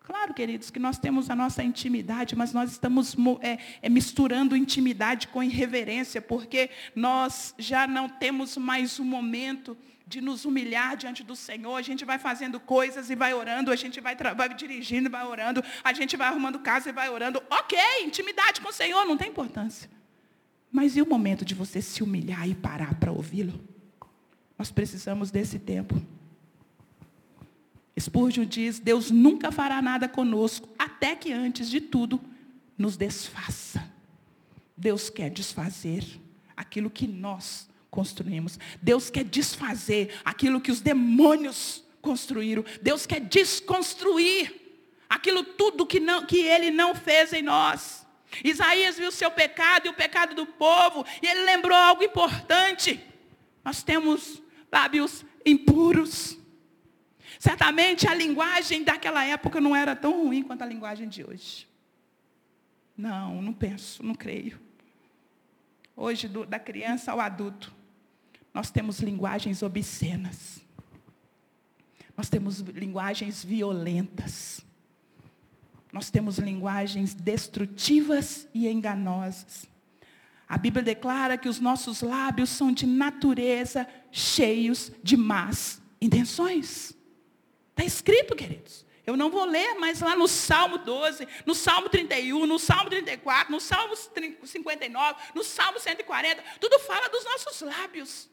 Claro, 0.00 0.34
queridos, 0.34 0.72
que 0.72 0.80
nós 0.80 0.98
temos 0.98 1.30
a 1.30 1.36
nossa 1.36 1.62
intimidade, 1.62 2.34
mas 2.34 2.52
nós 2.52 2.72
estamos 2.72 3.14
é, 3.40 3.58
é, 3.80 3.88
misturando 3.88 4.56
intimidade 4.56 5.28
com 5.28 5.40
irreverência, 5.40 6.20
porque 6.20 6.68
nós 6.96 7.54
já 7.56 7.86
não 7.86 8.08
temos 8.08 8.56
mais 8.56 8.98
o 8.98 9.04
momento 9.04 9.78
de 10.04 10.20
nos 10.20 10.44
humilhar 10.44 10.96
diante 10.96 11.22
do 11.22 11.36
Senhor. 11.36 11.76
A 11.76 11.82
gente 11.82 12.04
vai 12.04 12.18
fazendo 12.18 12.58
coisas 12.58 13.08
e 13.08 13.14
vai 13.14 13.32
orando, 13.32 13.70
a 13.70 13.76
gente 13.76 14.00
vai, 14.00 14.16
vai 14.16 14.52
dirigindo 14.52 15.08
e 15.08 15.12
vai 15.12 15.24
orando, 15.24 15.62
a 15.84 15.92
gente 15.92 16.16
vai 16.16 16.26
arrumando 16.26 16.58
casa 16.58 16.88
e 16.88 16.92
vai 16.92 17.08
orando. 17.08 17.40
Ok, 17.48 17.78
intimidade 18.02 18.60
com 18.60 18.70
o 18.70 18.72
Senhor 18.72 19.06
não 19.06 19.16
tem 19.16 19.28
importância. 19.28 19.88
Mas 20.74 20.96
e 20.96 21.00
o 21.00 21.06
momento 21.08 21.44
de 21.44 21.54
você 21.54 21.80
se 21.80 22.02
humilhar 22.02 22.48
e 22.48 22.52
parar 22.52 22.96
para 22.96 23.12
ouvi-lo? 23.12 23.60
Nós 24.58 24.72
precisamos 24.72 25.30
desse 25.30 25.56
tempo. 25.56 26.02
Spurgeon 27.96 28.44
diz: 28.44 28.80
Deus 28.80 29.08
nunca 29.08 29.52
fará 29.52 29.80
nada 29.80 30.08
conosco, 30.08 30.68
até 30.76 31.14
que 31.14 31.32
antes 31.32 31.70
de 31.70 31.80
tudo 31.80 32.20
nos 32.76 32.96
desfaça. 32.96 33.88
Deus 34.76 35.08
quer 35.08 35.30
desfazer 35.30 36.20
aquilo 36.56 36.90
que 36.90 37.06
nós 37.06 37.68
construímos. 37.88 38.58
Deus 38.82 39.10
quer 39.10 39.22
desfazer 39.22 40.12
aquilo 40.24 40.60
que 40.60 40.72
os 40.72 40.80
demônios 40.80 41.84
construíram. 42.02 42.64
Deus 42.82 43.06
quer 43.06 43.20
desconstruir 43.20 44.52
aquilo 45.08 45.44
tudo 45.44 45.86
que, 45.86 46.00
não, 46.00 46.26
que 46.26 46.38
Ele 46.38 46.72
não 46.72 46.96
fez 46.96 47.32
em 47.32 47.42
nós. 47.42 48.03
Isaías 48.42 48.96
viu 48.96 49.08
o 49.08 49.12
seu 49.12 49.30
pecado 49.30 49.86
e 49.86 49.90
o 49.90 49.94
pecado 49.94 50.34
do 50.34 50.46
povo, 50.46 51.04
e 51.22 51.26
ele 51.26 51.42
lembrou 51.42 51.76
algo 51.76 52.02
importante. 52.02 53.00
Nós 53.64 53.82
temos 53.82 54.42
lábios 54.70 55.24
impuros. 55.44 56.38
Certamente 57.38 58.08
a 58.08 58.14
linguagem 58.14 58.82
daquela 58.82 59.24
época 59.24 59.60
não 59.60 59.74
era 59.74 59.94
tão 59.94 60.24
ruim 60.24 60.42
quanto 60.42 60.62
a 60.62 60.66
linguagem 60.66 61.08
de 61.08 61.24
hoje. 61.24 61.68
Não, 62.96 63.42
não 63.42 63.52
penso, 63.52 64.02
não 64.02 64.14
creio. 64.14 64.60
Hoje, 65.96 66.26
do, 66.28 66.44
da 66.44 66.58
criança 66.58 67.12
ao 67.12 67.20
adulto, 67.20 67.72
nós 68.52 68.70
temos 68.70 69.00
linguagens 69.00 69.62
obscenas. 69.62 70.60
Nós 72.16 72.28
temos 72.28 72.60
linguagens 72.60 73.44
violentas. 73.44 74.63
Nós 75.94 76.10
temos 76.10 76.38
linguagens 76.38 77.14
destrutivas 77.14 78.48
e 78.52 78.66
enganosas. 78.66 79.64
A 80.48 80.58
Bíblia 80.58 80.82
declara 80.82 81.38
que 81.38 81.48
os 81.48 81.60
nossos 81.60 82.02
lábios 82.02 82.50
são 82.50 82.72
de 82.72 82.84
natureza 82.84 83.86
cheios 84.10 84.90
de 85.04 85.16
más 85.16 85.80
intenções. 86.00 86.98
Está 87.70 87.84
escrito, 87.84 88.34
queridos. 88.34 88.84
Eu 89.06 89.16
não 89.16 89.30
vou 89.30 89.44
ler, 89.44 89.76
mas 89.78 90.00
lá 90.00 90.16
no 90.16 90.26
Salmo 90.26 90.78
12, 90.78 91.28
no 91.46 91.54
Salmo 91.54 91.88
31, 91.88 92.44
no 92.44 92.58
Salmo 92.58 92.90
34, 92.90 93.52
no 93.52 93.60
Salmo 93.60 93.94
59, 93.94 95.20
no 95.32 95.44
Salmo 95.44 95.78
140, 95.78 96.42
tudo 96.58 96.76
fala 96.80 97.08
dos 97.08 97.24
nossos 97.24 97.60
lábios. 97.60 98.28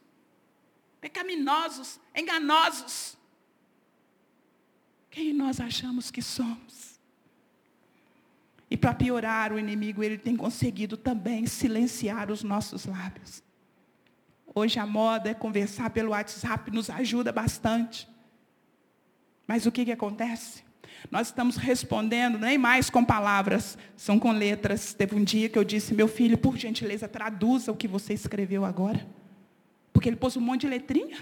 Pecaminosos, 0.99 1.99
enganosos. 2.15 3.15
Quem 5.11 5.31
nós 5.31 5.59
achamos 5.59 6.09
que 6.09 6.23
somos? 6.23 6.90
E 8.71 8.77
para 8.77 8.93
piorar, 8.93 9.51
o 9.51 9.59
inimigo 9.59 10.01
ele 10.01 10.17
tem 10.17 10.33
conseguido 10.33 10.95
também 10.95 11.45
silenciar 11.45 12.31
os 12.31 12.41
nossos 12.41 12.85
lábios. 12.85 13.43
Hoje 14.55 14.79
a 14.79 14.85
moda 14.85 15.29
é 15.29 15.33
conversar 15.33 15.89
pelo 15.89 16.11
WhatsApp, 16.11 16.71
nos 16.71 16.89
ajuda 16.89 17.33
bastante. 17.33 18.07
Mas 19.45 19.65
o 19.65 19.71
que, 19.73 19.83
que 19.83 19.91
acontece? 19.91 20.63
Nós 21.09 21.27
estamos 21.27 21.57
respondendo 21.57 22.39
nem 22.39 22.57
mais 22.57 22.89
com 22.89 23.03
palavras, 23.03 23.77
são 23.97 24.17
com 24.17 24.31
letras. 24.31 24.93
Teve 24.93 25.15
um 25.15 25.23
dia 25.23 25.49
que 25.49 25.59
eu 25.59 25.65
disse, 25.65 25.93
meu 25.93 26.07
filho, 26.07 26.37
por 26.37 26.55
gentileza, 26.55 27.09
traduza 27.09 27.73
o 27.73 27.75
que 27.75 27.89
você 27.89 28.13
escreveu 28.13 28.63
agora. 28.63 29.05
Porque 29.91 30.07
ele 30.07 30.15
pôs 30.15 30.37
um 30.37 30.41
monte 30.41 30.61
de 30.61 30.67
letrinha. 30.67 31.17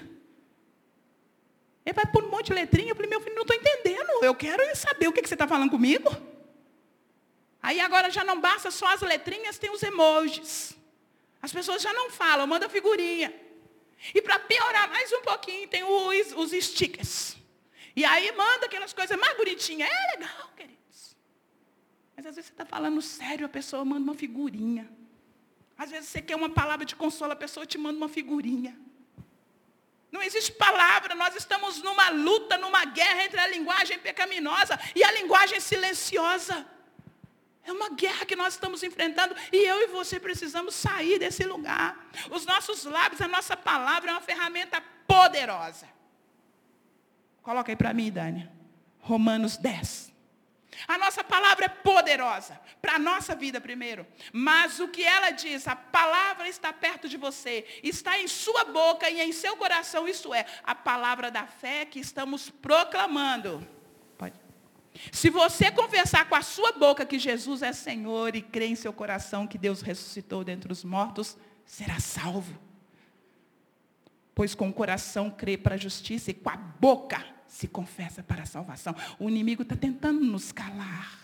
Ele 1.83 1.93
vai 1.95 2.05
pôr 2.05 2.23
um 2.23 2.29
monte 2.29 2.47
de 2.47 2.53
letrinha. 2.53 2.91
Eu 2.91 2.95
falei, 2.95 3.09
meu 3.09 3.21
filho, 3.21 3.35
não 3.35 3.41
estou 3.41 3.55
entendendo. 3.55 4.23
Eu 4.23 4.35
quero 4.35 4.61
saber 4.75 5.07
o 5.07 5.11
que, 5.11 5.23
que 5.23 5.27
você 5.27 5.33
está 5.33 5.47
falando 5.47 5.71
comigo. 5.71 6.15
Aí 7.61 7.79
agora 7.79 8.09
já 8.09 8.23
não 8.23 8.39
basta 8.39 8.71
só 8.71 8.87
as 8.93 9.01
letrinhas, 9.01 9.57
tem 9.57 9.69
os 9.69 9.83
emojis. 9.83 10.75
As 11.41 11.51
pessoas 11.51 11.81
já 11.81 11.93
não 11.93 12.09
falam, 12.09 12.47
manda 12.47 12.69
figurinha. 12.69 13.33
E 14.13 14.21
para 14.21 14.39
piorar 14.39 14.89
mais 14.89 15.11
um 15.11 15.21
pouquinho, 15.21 15.67
tem 15.67 15.83
os, 15.83 16.31
os 16.33 16.51
stickers. 16.65 17.37
E 17.95 18.05
aí 18.05 18.31
manda 18.31 18.65
aquelas 18.65 18.93
coisas 18.93 19.17
mais 19.19 19.35
bonitinhas. 19.35 19.89
É 19.89 20.17
legal, 20.17 20.49
queridos. 20.55 21.17
Mas 22.15 22.25
às 22.25 22.35
vezes 22.35 22.47
você 22.47 22.53
está 22.53 22.65
falando 22.65 23.01
sério, 23.01 23.45
a 23.45 23.49
pessoa 23.49 23.83
manda 23.83 24.03
uma 24.03 24.15
figurinha. 24.15 24.89
Às 25.77 25.91
vezes 25.91 26.09
você 26.09 26.21
quer 26.21 26.35
uma 26.35 26.49
palavra 26.49 26.85
de 26.85 26.95
consolo, 26.95 27.33
a 27.33 27.35
pessoa 27.35 27.65
te 27.65 27.77
manda 27.77 27.97
uma 27.97 28.09
figurinha. 28.09 28.77
Não 30.11 30.21
existe 30.21 30.51
palavra, 30.53 31.13
nós 31.13 31.35
estamos 31.35 31.81
numa 31.81 32.09
luta, 32.09 32.57
numa 32.57 32.83
guerra 32.85 33.25
entre 33.25 33.39
a 33.39 33.47
linguagem 33.47 33.99
pecaminosa 33.99 34.79
e 34.95 35.03
a 35.03 35.11
linguagem 35.11 35.59
silenciosa. 35.59 36.65
É 37.69 37.71
uma 37.71 37.89
guerra 37.89 38.25
que 38.25 38.35
nós 38.35 38.55
estamos 38.55 38.81
enfrentando 38.81 39.35
e 39.53 39.57
eu 39.57 39.83
e 39.83 39.87
você 39.87 40.19
precisamos 40.19 40.73
sair 40.73 41.19
desse 41.19 41.43
lugar. 41.43 42.09
Os 42.31 42.43
nossos 42.43 42.83
lábios, 42.83 43.21
a 43.21 43.27
nossa 43.27 43.55
palavra 43.55 44.09
é 44.09 44.13
uma 44.13 44.21
ferramenta 44.21 44.81
poderosa. 45.05 45.87
Coloca 47.43 47.71
aí 47.71 47.75
para 47.75 47.93
mim, 47.93 48.11
Dani. 48.11 48.49
Romanos 49.01 49.55
10. 49.55 50.11
A 50.87 50.97
nossa 50.97 51.23
palavra 51.23 51.65
é 51.65 51.69
poderosa, 51.69 52.59
para 52.81 52.95
a 52.95 52.99
nossa 52.99 53.35
vida 53.35 53.61
primeiro. 53.61 54.03
Mas 54.33 54.79
o 54.79 54.87
que 54.87 55.03
ela 55.03 55.29
diz, 55.29 55.67
a 55.67 55.75
palavra 55.75 56.49
está 56.49 56.73
perto 56.73 57.07
de 57.07 57.17
você, 57.17 57.67
está 57.83 58.19
em 58.19 58.27
sua 58.27 58.63
boca 58.63 59.07
e 59.11 59.21
em 59.21 59.31
seu 59.31 59.55
coração, 59.55 60.07
isso 60.07 60.33
é, 60.33 60.43
a 60.63 60.73
palavra 60.73 61.29
da 61.29 61.45
fé 61.45 61.85
que 61.85 61.99
estamos 61.99 62.49
proclamando. 62.49 63.67
Se 65.11 65.29
você 65.29 65.71
confessar 65.71 66.27
com 66.27 66.35
a 66.35 66.41
sua 66.41 66.73
boca 66.73 67.05
que 67.05 67.17
Jesus 67.17 67.61
é 67.61 67.71
Senhor 67.71 68.35
e 68.35 68.41
crer 68.41 68.69
em 68.69 68.75
seu 68.75 68.91
coração 68.91 69.47
que 69.47 69.57
Deus 69.57 69.81
ressuscitou 69.81 70.43
dentre 70.43 70.71
os 70.71 70.83
mortos, 70.83 71.37
será 71.65 71.99
salvo. 71.99 72.59
Pois 74.35 74.53
com 74.53 74.69
o 74.69 74.73
coração 74.73 75.29
crê 75.29 75.57
para 75.57 75.75
a 75.75 75.77
justiça 75.77 76.31
e 76.31 76.33
com 76.33 76.49
a 76.49 76.57
boca 76.57 77.25
se 77.47 77.67
confessa 77.67 78.21
para 78.21 78.43
a 78.43 78.45
salvação. 78.45 78.95
O 79.17 79.29
inimigo 79.29 79.63
está 79.63 79.75
tentando 79.75 80.19
nos 80.21 80.51
calar. 80.51 81.17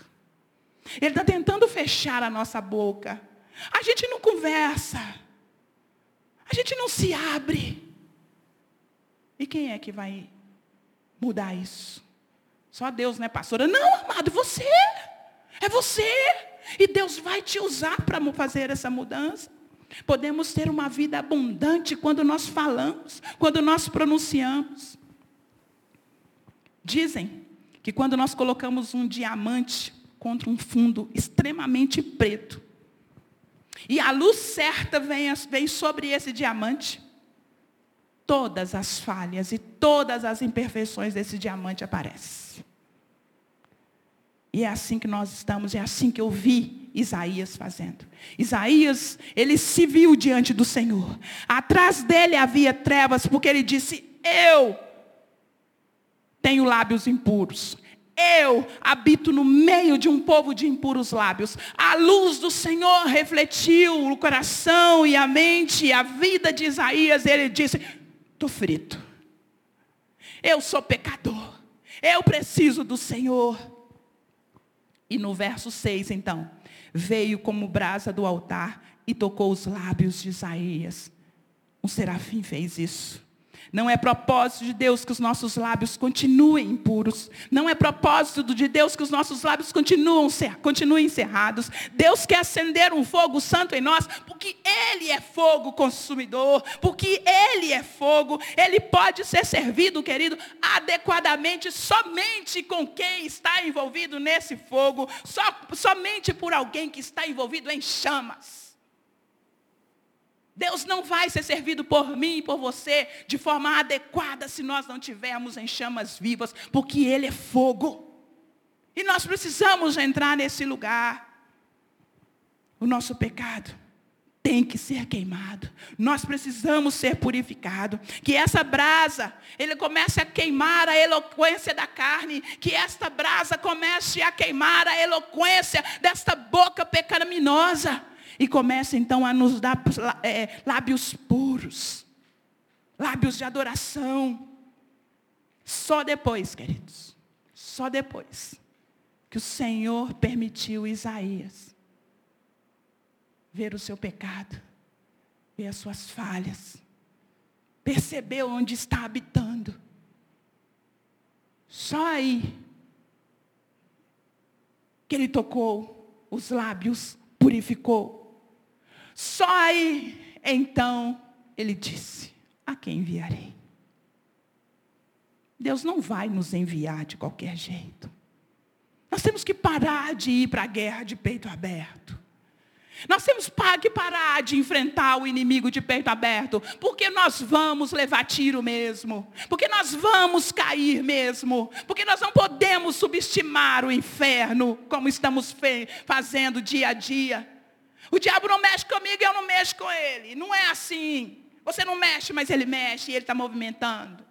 Ele 1.01 1.07
está 1.07 1.23
tentando 1.23 1.67
fechar 1.67 2.23
a 2.23 2.29
nossa 2.29 2.61
boca. 2.61 3.21
A 3.71 3.81
gente 3.83 4.07
não 4.07 4.19
conversa. 4.19 4.99
A 6.49 6.53
gente 6.53 6.75
não 6.75 6.87
se 6.87 7.13
abre. 7.13 7.83
E 9.37 9.45
quem 9.47 9.71
é 9.71 9.79
que 9.79 9.91
vai 9.91 10.29
mudar 11.19 11.53
isso? 11.53 12.04
Só 12.75 12.91
Deus, 12.91 13.17
né, 13.17 13.29
pastora? 13.29 13.69
Não, 13.69 14.01
amado, 14.01 14.29
você. 14.29 14.67
É 15.61 15.69
você. 15.69 16.03
E 16.77 16.85
Deus 16.87 17.17
vai 17.17 17.41
te 17.41 17.57
usar 17.57 18.01
para 18.01 18.19
fazer 18.33 18.69
essa 18.69 18.89
mudança. 18.89 19.49
Podemos 20.05 20.53
ter 20.53 20.69
uma 20.69 20.89
vida 20.89 21.17
abundante 21.17 21.95
quando 21.95 22.21
nós 22.21 22.49
falamos, 22.49 23.21
quando 23.39 23.61
nós 23.61 23.87
pronunciamos. 23.87 24.97
Dizem 26.83 27.45
que 27.81 27.93
quando 27.93 28.17
nós 28.17 28.35
colocamos 28.35 28.93
um 28.93 29.07
diamante 29.07 29.93
contra 30.19 30.49
um 30.49 30.57
fundo 30.57 31.09
extremamente 31.13 32.01
preto, 32.01 32.61
e 33.87 34.01
a 34.01 34.11
luz 34.11 34.35
certa 34.35 34.99
vem, 34.99 35.33
vem 35.49 35.65
sobre 35.65 36.09
esse 36.09 36.33
diamante, 36.33 37.01
todas 38.27 38.75
as 38.75 38.99
falhas 38.99 39.53
e 39.53 39.57
todas 39.57 40.25
as 40.25 40.41
imperfeições 40.41 41.13
desse 41.13 41.37
diamante 41.37 41.81
aparecem. 41.81 42.64
E 44.55 44.63
é 44.63 44.69
assim 44.69 44.97
que 44.97 45.05
nós 45.05 45.33
estamos, 45.33 45.75
é 45.75 45.81
assim 45.81 46.09
que 46.09 46.21
eu 46.21 46.29
vi 46.29 46.89
Isaías 46.93 47.57
fazendo. 47.57 48.07
Isaías, 48.39 49.19
ele 49.35 49.57
se 49.57 49.85
viu 49.85 50.15
diante 50.15 50.53
do 50.53 50.63
Senhor. 50.63 51.19
Atrás 51.45 52.03
dele 52.03 52.37
havia 52.37 52.73
trevas, 52.73 53.27
porque 53.27 53.49
ele 53.49 53.61
disse: 53.61 54.05
Eu 54.23 54.79
tenho 56.41 56.63
lábios 56.63 57.05
impuros. 57.05 57.77
Eu 58.15 58.65
habito 58.79 59.33
no 59.33 59.43
meio 59.43 59.97
de 59.97 60.07
um 60.07 60.21
povo 60.21 60.55
de 60.55 60.65
impuros 60.65 61.11
lábios. 61.11 61.57
A 61.77 61.95
luz 61.95 62.39
do 62.39 62.49
Senhor 62.49 63.07
refletiu 63.07 64.09
o 64.09 64.15
coração 64.15 65.05
e 65.05 65.17
a 65.17 65.27
mente 65.27 65.87
e 65.87 65.91
a 65.91 66.01
vida 66.01 66.53
de 66.53 66.63
Isaías. 66.63 67.25
Ele 67.25 67.49
disse: 67.49 67.81
Estou 68.31 68.47
frito. 68.47 69.03
Eu 70.41 70.61
sou 70.61 70.81
pecador. 70.81 71.59
Eu 72.01 72.23
preciso 72.23 72.85
do 72.85 72.95
Senhor. 72.95 73.74
E 75.15 75.17
no 75.17 75.33
verso 75.33 75.71
6, 75.71 76.11
então, 76.11 76.51
veio 76.93 77.39
como 77.39 77.69
brasa 77.69 78.11
do 78.11 78.25
altar 78.25 78.83
e 79.07 79.15
tocou 79.15 79.49
os 79.49 79.65
lábios 79.65 80.21
de 80.21 80.27
Isaías. 80.27 81.09
Um 81.81 81.87
serafim 81.87 82.43
fez 82.43 82.77
isso. 82.77 83.24
Não 83.71 83.89
é 83.89 83.97
propósito 83.97 84.65
de 84.65 84.73
Deus 84.73 85.03
que 85.03 85.11
os 85.11 85.19
nossos 85.19 85.55
lábios 85.55 85.97
continuem 85.97 86.69
impuros. 86.69 87.29
Não 87.49 87.69
é 87.69 87.75
propósito 87.75 88.55
de 88.55 88.67
Deus 88.67 88.95
que 88.95 89.03
os 89.03 89.09
nossos 89.09 89.43
lábios 89.43 89.71
continuem, 89.71 90.29
continuem 90.61 91.05
encerrados. 91.05 91.69
Deus 91.93 92.25
quer 92.25 92.39
acender 92.39 92.93
um 92.93 93.03
fogo 93.03 93.39
santo 93.41 93.75
em 93.75 93.81
nós, 93.81 94.07
porque 94.27 94.57
Ele 94.63 95.11
é 95.11 95.19
fogo 95.19 95.73
consumidor, 95.73 96.63
porque 96.81 97.21
Ele 97.25 97.73
é 97.73 97.83
fogo. 97.83 98.39
Ele 98.55 98.79
pode 98.79 99.25
ser 99.25 99.45
servido, 99.45 100.03
querido, 100.03 100.37
adequadamente 100.61 101.71
somente 101.71 102.63
com 102.63 102.87
quem 102.87 103.25
está 103.25 103.63
envolvido 103.65 104.19
nesse 104.19 104.55
fogo, 104.55 105.09
só, 105.23 105.43
somente 105.73 106.33
por 106.33 106.53
alguém 106.53 106.89
que 106.89 106.99
está 106.99 107.27
envolvido 107.27 107.71
em 107.71 107.81
chamas. 107.81 108.64
Deus 110.55 110.85
não 110.85 111.03
vai 111.03 111.29
ser 111.29 111.43
servido 111.43 111.83
por 111.83 112.15
mim 112.15 112.37
e 112.37 112.41
por 112.41 112.57
você 112.57 113.07
de 113.27 113.37
forma 113.37 113.77
adequada 113.77 114.47
se 114.47 114.63
nós 114.63 114.87
não 114.87 114.97
tivermos 114.97 115.57
em 115.57 115.67
chamas 115.67 116.17
vivas, 116.17 116.55
porque 116.71 117.01
Ele 117.05 117.27
é 117.27 117.31
fogo. 117.31 118.05
E 118.95 119.03
nós 119.03 119.25
precisamos 119.25 119.97
entrar 119.97 120.37
nesse 120.37 120.63
lugar. 120.63 121.25
O 122.79 122.87
nosso 122.87 123.15
pecado 123.15 123.75
tem 124.45 124.63
que 124.63 124.77
ser 124.77 125.07
queimado. 125.07 125.69
Nós 125.97 126.23
precisamos 126.23 126.93
ser 126.93 127.15
purificados. 127.15 127.99
Que 128.23 128.35
essa 128.35 128.63
brasa, 128.63 129.33
ele 129.57 129.75
comece 129.75 130.21
a 130.21 130.25
queimar 130.25 130.87
a 130.87 130.95
eloquência 130.95 131.73
da 131.73 131.87
carne. 131.87 132.41
Que 132.41 132.73
esta 132.73 133.09
brasa 133.09 133.57
comece 133.57 134.21
a 134.21 134.31
queimar 134.31 134.87
a 134.87 135.01
eloquência 135.01 135.83
desta 135.99 136.35
boca 136.35 136.85
pecaminosa. 136.85 138.01
E 138.39 138.47
começa 138.47 138.97
então 138.97 139.25
a 139.25 139.33
nos 139.33 139.59
dar 139.59 139.81
é, 140.23 140.61
lábios 140.65 141.13
puros, 141.13 142.05
lábios 142.97 143.37
de 143.37 143.43
adoração. 143.43 144.47
Só 145.63 146.03
depois, 146.03 146.53
queridos, 146.53 147.15
só 147.53 147.89
depois 147.89 148.55
que 149.29 149.37
o 149.37 149.41
Senhor 149.41 150.13
permitiu 150.13 150.85
Isaías 150.87 151.75
ver 153.51 153.73
o 153.73 153.79
seu 153.79 153.95
pecado, 153.95 154.61
ver 155.57 155.67
as 155.67 155.77
suas 155.77 156.09
falhas, 156.09 156.75
perceber 157.83 158.43
onde 158.43 158.73
está 158.73 159.05
habitando. 159.05 159.73
Só 161.67 162.05
aí 162.05 162.57
que 165.07 165.15
ele 165.15 165.27
tocou 165.27 166.27
os 166.29 166.49
lábios, 166.49 167.17
purificou. 167.37 168.24
Só 169.15 169.47
aí, 169.47 170.37
então, 170.43 171.19
ele 171.57 171.73
disse: 171.73 172.33
A 172.67 172.75
quem 172.75 172.97
enviarei? 172.97 173.55
Deus 175.57 175.85
não 175.85 176.01
vai 176.01 176.27
nos 176.27 176.53
enviar 176.53 177.05
de 177.05 177.15
qualquer 177.15 177.55
jeito. 177.55 178.11
Nós 179.09 179.21
temos 179.21 179.45
que 179.45 179.53
parar 179.53 180.13
de 180.13 180.29
ir 180.29 180.49
para 180.49 180.63
a 180.63 180.67
guerra 180.67 181.03
de 181.03 181.15
peito 181.15 181.47
aberto. 181.47 182.19
Nós 183.09 183.23
temos 183.23 183.49
que 183.81 183.89
parar 183.89 184.41
de 184.43 184.57
enfrentar 184.57 185.17
o 185.17 185.27
inimigo 185.27 185.71
de 185.71 185.81
peito 185.81 186.09
aberto, 186.09 186.61
porque 186.79 187.09
nós 187.09 187.41
vamos 187.41 187.91
levar 187.91 188.25
tiro 188.25 188.61
mesmo, 188.63 189.31
porque 189.49 189.67
nós 189.67 189.93
vamos 189.93 190.51
cair 190.51 191.03
mesmo, 191.03 191.69
porque 191.87 192.05
nós 192.05 192.21
não 192.21 192.31
podemos 192.31 192.95
subestimar 192.95 193.85
o 193.85 193.91
inferno 193.91 194.77
como 194.89 195.07
estamos 195.07 195.55
fazendo 196.05 196.61
dia 196.61 196.89
a 196.89 196.93
dia. 196.93 197.54
O 198.11 198.19
diabo 198.19 198.47
não 198.47 198.61
mexe 198.61 198.85
comigo 198.85 199.17
e 199.21 199.25
eu 199.25 199.33
não 199.33 199.45
mexo 199.45 199.75
com 199.75 199.91
ele. 199.91 200.35
Não 200.35 200.53
é 200.53 200.69
assim. 200.69 201.43
Você 201.63 201.83
não 201.83 201.95
mexe, 201.95 202.31
mas 202.31 202.49
ele 202.49 202.65
mexe 202.65 203.11
e 203.11 203.15
ele 203.15 203.23
está 203.23 203.33
movimentando. 203.33 204.23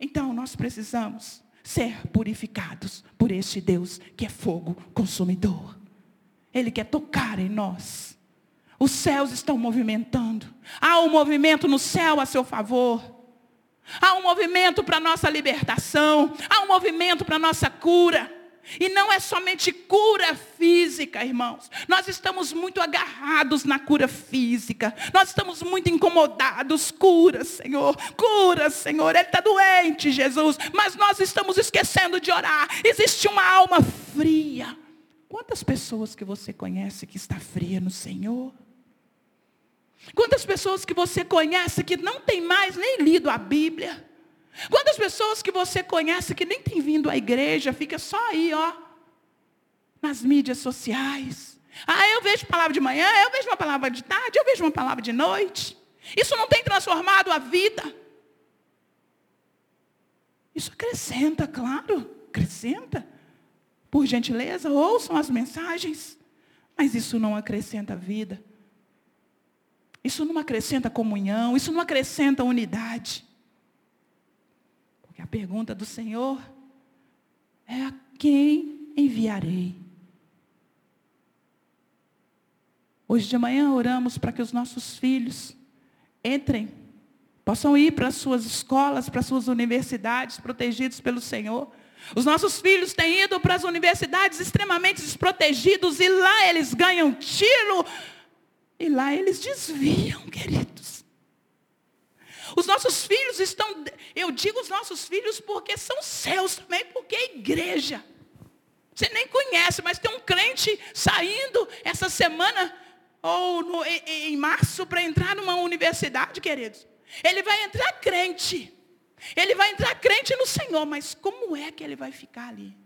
Então 0.00 0.32
nós 0.32 0.56
precisamos 0.56 1.42
ser 1.62 2.06
purificados 2.08 3.04
por 3.18 3.30
este 3.30 3.60
Deus 3.60 4.00
que 4.16 4.24
é 4.24 4.28
fogo 4.28 4.74
consumidor. 4.94 5.78
Ele 6.52 6.70
quer 6.70 6.84
tocar 6.84 7.38
em 7.38 7.48
nós. 7.48 8.18
Os 8.78 8.90
céus 8.90 9.30
estão 9.30 9.58
movimentando. 9.58 10.46
Há 10.80 11.00
um 11.00 11.10
movimento 11.10 11.68
no 11.68 11.78
céu 11.78 12.18
a 12.18 12.24
seu 12.24 12.42
favor. 12.42 13.20
Há 14.00 14.14
um 14.14 14.22
movimento 14.22 14.82
para 14.82 14.96
a 14.96 15.00
nossa 15.00 15.28
libertação. 15.28 16.32
Há 16.48 16.62
um 16.62 16.68
movimento 16.68 17.24
para 17.24 17.36
a 17.36 17.40
nossa 17.40 17.68
cura. 17.68 18.39
E 18.78 18.88
não 18.88 19.12
é 19.12 19.18
somente 19.18 19.72
cura 19.72 20.34
física, 20.34 21.24
irmãos. 21.24 21.70
Nós 21.88 22.06
estamos 22.08 22.52
muito 22.52 22.80
agarrados 22.80 23.64
na 23.64 23.78
cura 23.78 24.06
física. 24.06 24.94
Nós 25.12 25.30
estamos 25.30 25.62
muito 25.62 25.88
incomodados. 25.88 26.90
Cura, 26.90 27.44
Senhor. 27.44 27.96
Cura, 28.16 28.70
Senhor. 28.70 29.10
Ele 29.10 29.24
está 29.24 29.40
doente, 29.40 30.12
Jesus. 30.12 30.58
Mas 30.72 30.94
nós 30.94 31.18
estamos 31.20 31.56
esquecendo 31.56 32.20
de 32.20 32.30
orar. 32.30 32.68
Existe 32.84 33.26
uma 33.26 33.44
alma 33.44 33.78
fria. 34.14 34.76
Quantas 35.28 35.62
pessoas 35.62 36.14
que 36.14 36.24
você 36.24 36.52
conhece 36.52 37.06
que 37.06 37.16
está 37.16 37.38
fria 37.38 37.80
no 37.80 37.90
Senhor? 37.90 38.52
Quantas 40.14 40.44
pessoas 40.44 40.84
que 40.84 40.94
você 40.94 41.24
conhece 41.24 41.84
que 41.84 41.96
não 41.96 42.20
tem 42.20 42.40
mais 42.40 42.76
nem 42.76 43.02
lido 43.02 43.30
a 43.30 43.38
Bíblia? 43.38 44.09
Quantas 44.68 44.96
pessoas 44.96 45.42
que 45.42 45.52
você 45.52 45.82
conhece 45.82 46.34
que 46.34 46.44
nem 46.44 46.60
tem 46.60 46.80
vindo 46.80 47.08
à 47.08 47.16
igreja, 47.16 47.72
fica 47.72 47.98
só 47.98 48.18
aí, 48.28 48.52
ó, 48.52 48.72
nas 50.02 50.22
mídias 50.22 50.58
sociais. 50.58 51.58
Ah, 51.86 52.08
eu 52.08 52.22
vejo 52.22 52.46
palavra 52.46 52.72
de 52.72 52.80
manhã, 52.80 53.06
eu 53.24 53.30
vejo 53.30 53.48
uma 53.48 53.56
palavra 53.56 53.90
de 53.90 54.02
tarde, 54.02 54.38
eu 54.38 54.44
vejo 54.44 54.64
uma 54.64 54.70
palavra 54.70 55.02
de 55.02 55.12
noite. 55.12 55.76
Isso 56.16 56.36
não 56.36 56.48
tem 56.48 56.64
transformado 56.64 57.30
a 57.30 57.38
vida. 57.38 57.94
Isso 60.54 60.72
acrescenta, 60.72 61.46
claro, 61.46 62.10
acrescenta. 62.28 63.06
Por 63.90 64.06
gentileza, 64.06 64.70
ouçam 64.70 65.16
as 65.16 65.30
mensagens. 65.30 66.18
Mas 66.76 66.94
isso 66.94 67.18
não 67.18 67.36
acrescenta 67.36 67.94
a 67.94 67.96
vida. 67.96 68.42
Isso 70.02 70.24
não 70.24 70.38
acrescenta 70.38 70.88
comunhão, 70.88 71.56
isso 71.56 71.70
não 71.72 71.80
acrescenta 71.80 72.42
unidade. 72.42 73.24
A 75.22 75.26
pergunta 75.26 75.74
do 75.74 75.84
Senhor 75.84 76.40
é 77.66 77.82
a 77.82 77.94
quem 78.18 78.92
enviarei? 78.96 79.74
Hoje 83.06 83.28
de 83.28 83.36
manhã 83.36 83.72
oramos 83.72 84.16
para 84.16 84.32
que 84.32 84.40
os 84.40 84.52
nossos 84.52 84.96
filhos 84.96 85.56
entrem, 86.24 86.68
possam 87.44 87.76
ir 87.76 87.92
para 87.92 88.08
as 88.08 88.14
suas 88.14 88.44
escolas, 88.44 89.08
para 89.08 89.20
as 89.20 89.26
suas 89.26 89.48
universidades, 89.48 90.38
protegidos 90.38 91.00
pelo 91.00 91.20
Senhor. 91.20 91.70
Os 92.14 92.24
nossos 92.24 92.60
filhos 92.60 92.92
têm 92.92 93.22
ido 93.22 93.40
para 93.40 93.54
as 93.54 93.64
universidades 93.64 94.40
extremamente 94.40 95.02
desprotegidos 95.02 96.00
e 96.00 96.08
lá 96.08 96.48
eles 96.48 96.72
ganham 96.72 97.12
tiro 97.12 97.84
e 98.78 98.88
lá 98.88 99.14
eles 99.14 99.40
desviam, 99.40 100.22
queridos. 100.22 100.89
Os 102.56 102.66
nossos 102.66 103.06
filhos 103.06 103.40
estão, 103.40 103.84
eu 104.14 104.30
digo 104.30 104.60
os 104.60 104.68
nossos 104.68 105.06
filhos 105.06 105.40
porque 105.40 105.76
são 105.76 106.02
seus 106.02 106.56
também, 106.56 106.84
porque 106.86 107.14
é 107.14 107.34
igreja. 107.36 108.04
Você 108.94 109.08
nem 109.10 109.26
conhece, 109.28 109.82
mas 109.82 109.98
tem 109.98 110.14
um 110.14 110.20
crente 110.20 110.78
saindo 110.92 111.68
essa 111.84 112.08
semana 112.08 112.76
ou 113.22 113.62
no, 113.62 113.84
em, 113.84 114.32
em 114.32 114.36
março 114.36 114.86
para 114.86 115.02
entrar 115.02 115.34
numa 115.36 115.54
universidade, 115.56 116.40
queridos. 116.40 116.86
Ele 117.24 117.42
vai 117.42 117.64
entrar 117.64 117.92
crente. 118.00 118.76
Ele 119.36 119.54
vai 119.54 119.72
entrar 119.72 119.94
crente 119.96 120.34
no 120.36 120.46
Senhor, 120.46 120.86
mas 120.86 121.14
como 121.14 121.56
é 121.56 121.70
que 121.70 121.84
ele 121.84 121.96
vai 121.96 122.10
ficar 122.10 122.48
ali? 122.48 122.76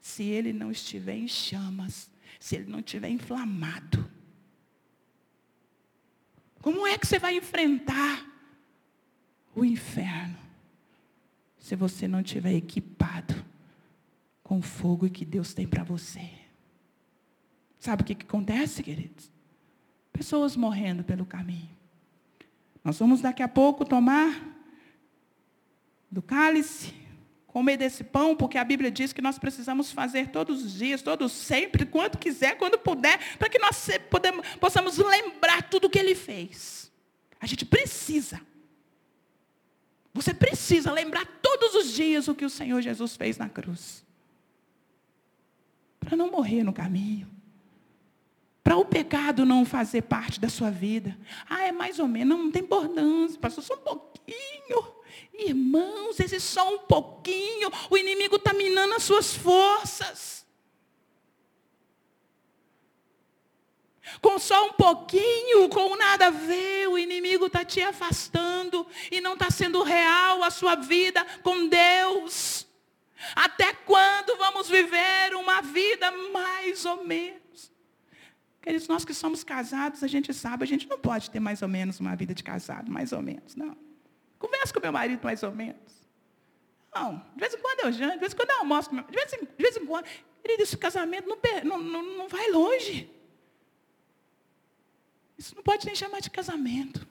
Se 0.00 0.24
ele 0.24 0.52
não 0.52 0.70
estiver 0.70 1.14
em 1.14 1.28
chamas, 1.28 2.10
se 2.38 2.56
ele 2.56 2.70
não 2.70 2.80
estiver 2.80 3.08
inflamado. 3.08 4.10
Como 6.62 6.86
é 6.86 6.96
que 6.96 7.06
você 7.06 7.18
vai 7.18 7.36
enfrentar 7.36 8.24
o 9.52 9.64
inferno 9.64 10.38
se 11.58 11.74
você 11.74 12.06
não 12.06 12.20
estiver 12.20 12.54
equipado 12.54 13.34
com 14.44 14.58
o 14.58 14.62
fogo 14.62 15.10
que 15.10 15.24
Deus 15.24 15.52
tem 15.52 15.66
para 15.66 15.82
você? 15.82 16.30
Sabe 17.80 18.02
o 18.02 18.04
que, 18.06 18.14
que 18.14 18.24
acontece, 18.24 18.80
queridos? 18.80 19.28
Pessoas 20.12 20.54
morrendo 20.54 21.02
pelo 21.02 21.26
caminho. 21.26 21.76
Nós 22.84 22.96
vamos 22.96 23.20
daqui 23.20 23.42
a 23.42 23.48
pouco 23.48 23.84
tomar 23.84 24.40
do 26.08 26.22
cálice 26.22 27.01
comer 27.52 27.76
desse 27.76 28.02
pão, 28.02 28.34
porque 28.34 28.56
a 28.56 28.64
Bíblia 28.64 28.90
diz 28.90 29.12
que 29.12 29.20
nós 29.20 29.38
precisamos 29.38 29.92
fazer 29.92 30.28
todos 30.28 30.64
os 30.64 30.72
dias, 30.72 31.02
todos 31.02 31.32
sempre, 31.32 31.84
quando 31.84 32.16
quiser, 32.16 32.56
quando 32.56 32.78
puder, 32.78 33.36
para 33.38 33.48
que 33.48 33.58
nós 33.58 33.88
podemos, 34.08 34.46
possamos 34.56 34.96
lembrar 34.96 35.62
tudo 35.68 35.86
o 35.86 35.90
que 35.90 35.98
Ele 35.98 36.14
fez. 36.14 36.90
A 37.38 37.46
gente 37.46 37.66
precisa. 37.66 38.40
Você 40.14 40.32
precisa 40.32 40.90
lembrar 40.92 41.26
todos 41.42 41.74
os 41.74 41.92
dias 41.92 42.26
o 42.28 42.34
que 42.34 42.44
o 42.44 42.50
Senhor 42.50 42.80
Jesus 42.80 43.16
fez 43.16 43.36
na 43.36 43.48
cruz. 43.48 44.04
Para 46.00 46.16
não 46.16 46.30
morrer 46.30 46.62
no 46.62 46.72
caminho. 46.72 47.28
Para 48.62 48.76
o 48.76 48.84
pecado 48.84 49.44
não 49.44 49.64
fazer 49.64 50.02
parte 50.02 50.38
da 50.38 50.48
sua 50.48 50.70
vida. 50.70 51.16
Ah, 51.48 51.62
é 51.62 51.72
mais 51.72 51.98
ou 51.98 52.06
menos, 52.06 52.36
não, 52.36 52.44
não 52.44 52.52
tem 52.52 52.62
importância, 52.62 53.38
pastor, 53.40 53.64
só 53.64 53.74
um 53.74 53.78
pouquinho. 53.78 55.02
Irmãos, 55.34 56.20
esse 56.20 56.38
só 56.38 56.74
um 56.74 56.78
pouquinho, 56.80 57.70
o 57.90 57.96
inimigo 57.96 58.36
está 58.36 58.52
minando 58.52 58.94
as 58.94 59.02
suas 59.02 59.34
forças. 59.34 60.46
Com 64.20 64.38
só 64.38 64.66
um 64.66 64.72
pouquinho, 64.72 65.68
com 65.68 65.96
nada 65.96 66.26
a 66.26 66.30
ver, 66.30 66.88
o 66.88 66.98
inimigo 66.98 67.46
está 67.46 67.64
te 67.64 67.80
afastando 67.80 68.86
e 69.10 69.20
não 69.20 69.32
está 69.32 69.50
sendo 69.50 69.82
real 69.82 70.44
a 70.44 70.50
sua 70.50 70.76
vida 70.76 71.24
com 71.42 71.66
Deus. 71.66 72.66
Até 73.34 73.72
quando 73.72 74.36
vamos 74.36 74.68
viver 74.68 75.34
uma 75.34 75.62
vida 75.62 76.10
mais 76.32 76.84
ou 76.84 77.04
menos? 77.04 77.41
Queridos, 78.62 78.86
nós 78.86 79.04
que 79.04 79.12
somos 79.12 79.42
casados, 79.42 80.04
a 80.04 80.06
gente 80.06 80.32
sabe, 80.32 80.62
a 80.62 80.66
gente 80.66 80.88
não 80.88 80.98
pode 80.98 81.28
ter 81.30 81.40
mais 81.40 81.62
ou 81.62 81.68
menos 81.68 81.98
uma 81.98 82.14
vida 82.14 82.32
de 82.32 82.44
casado, 82.44 82.90
mais 82.90 83.12
ou 83.12 83.20
menos, 83.20 83.56
não. 83.56 83.76
Converso 84.38 84.72
com 84.72 84.80
meu 84.80 84.92
marido 84.92 85.20
mais 85.22 85.42
ou 85.42 85.52
menos. 85.52 86.02
Não, 86.94 87.16
de 87.34 87.40
vez 87.40 87.54
em 87.54 87.58
quando 87.58 87.80
eu 87.80 87.92
janto, 87.92 88.14
de 88.14 88.20
vez 88.20 88.32
em 88.32 88.36
quando 88.36 88.50
eu 88.50 88.58
almoço, 88.58 88.90
de 88.90 89.12
vez 89.12 89.32
em, 89.32 89.38
de 89.40 89.62
vez 89.62 89.76
em 89.76 89.84
quando. 89.84 90.06
Ele 90.44 90.56
disse, 90.56 90.76
o 90.76 90.78
casamento 90.78 91.28
não, 91.64 91.82
não, 91.82 92.16
não 92.18 92.28
vai 92.28 92.50
longe. 92.50 93.10
Isso 95.36 95.56
não 95.56 95.62
pode 95.62 95.84
nem 95.84 95.94
chamar 95.94 96.20
de 96.20 96.30
casamento. 96.30 97.06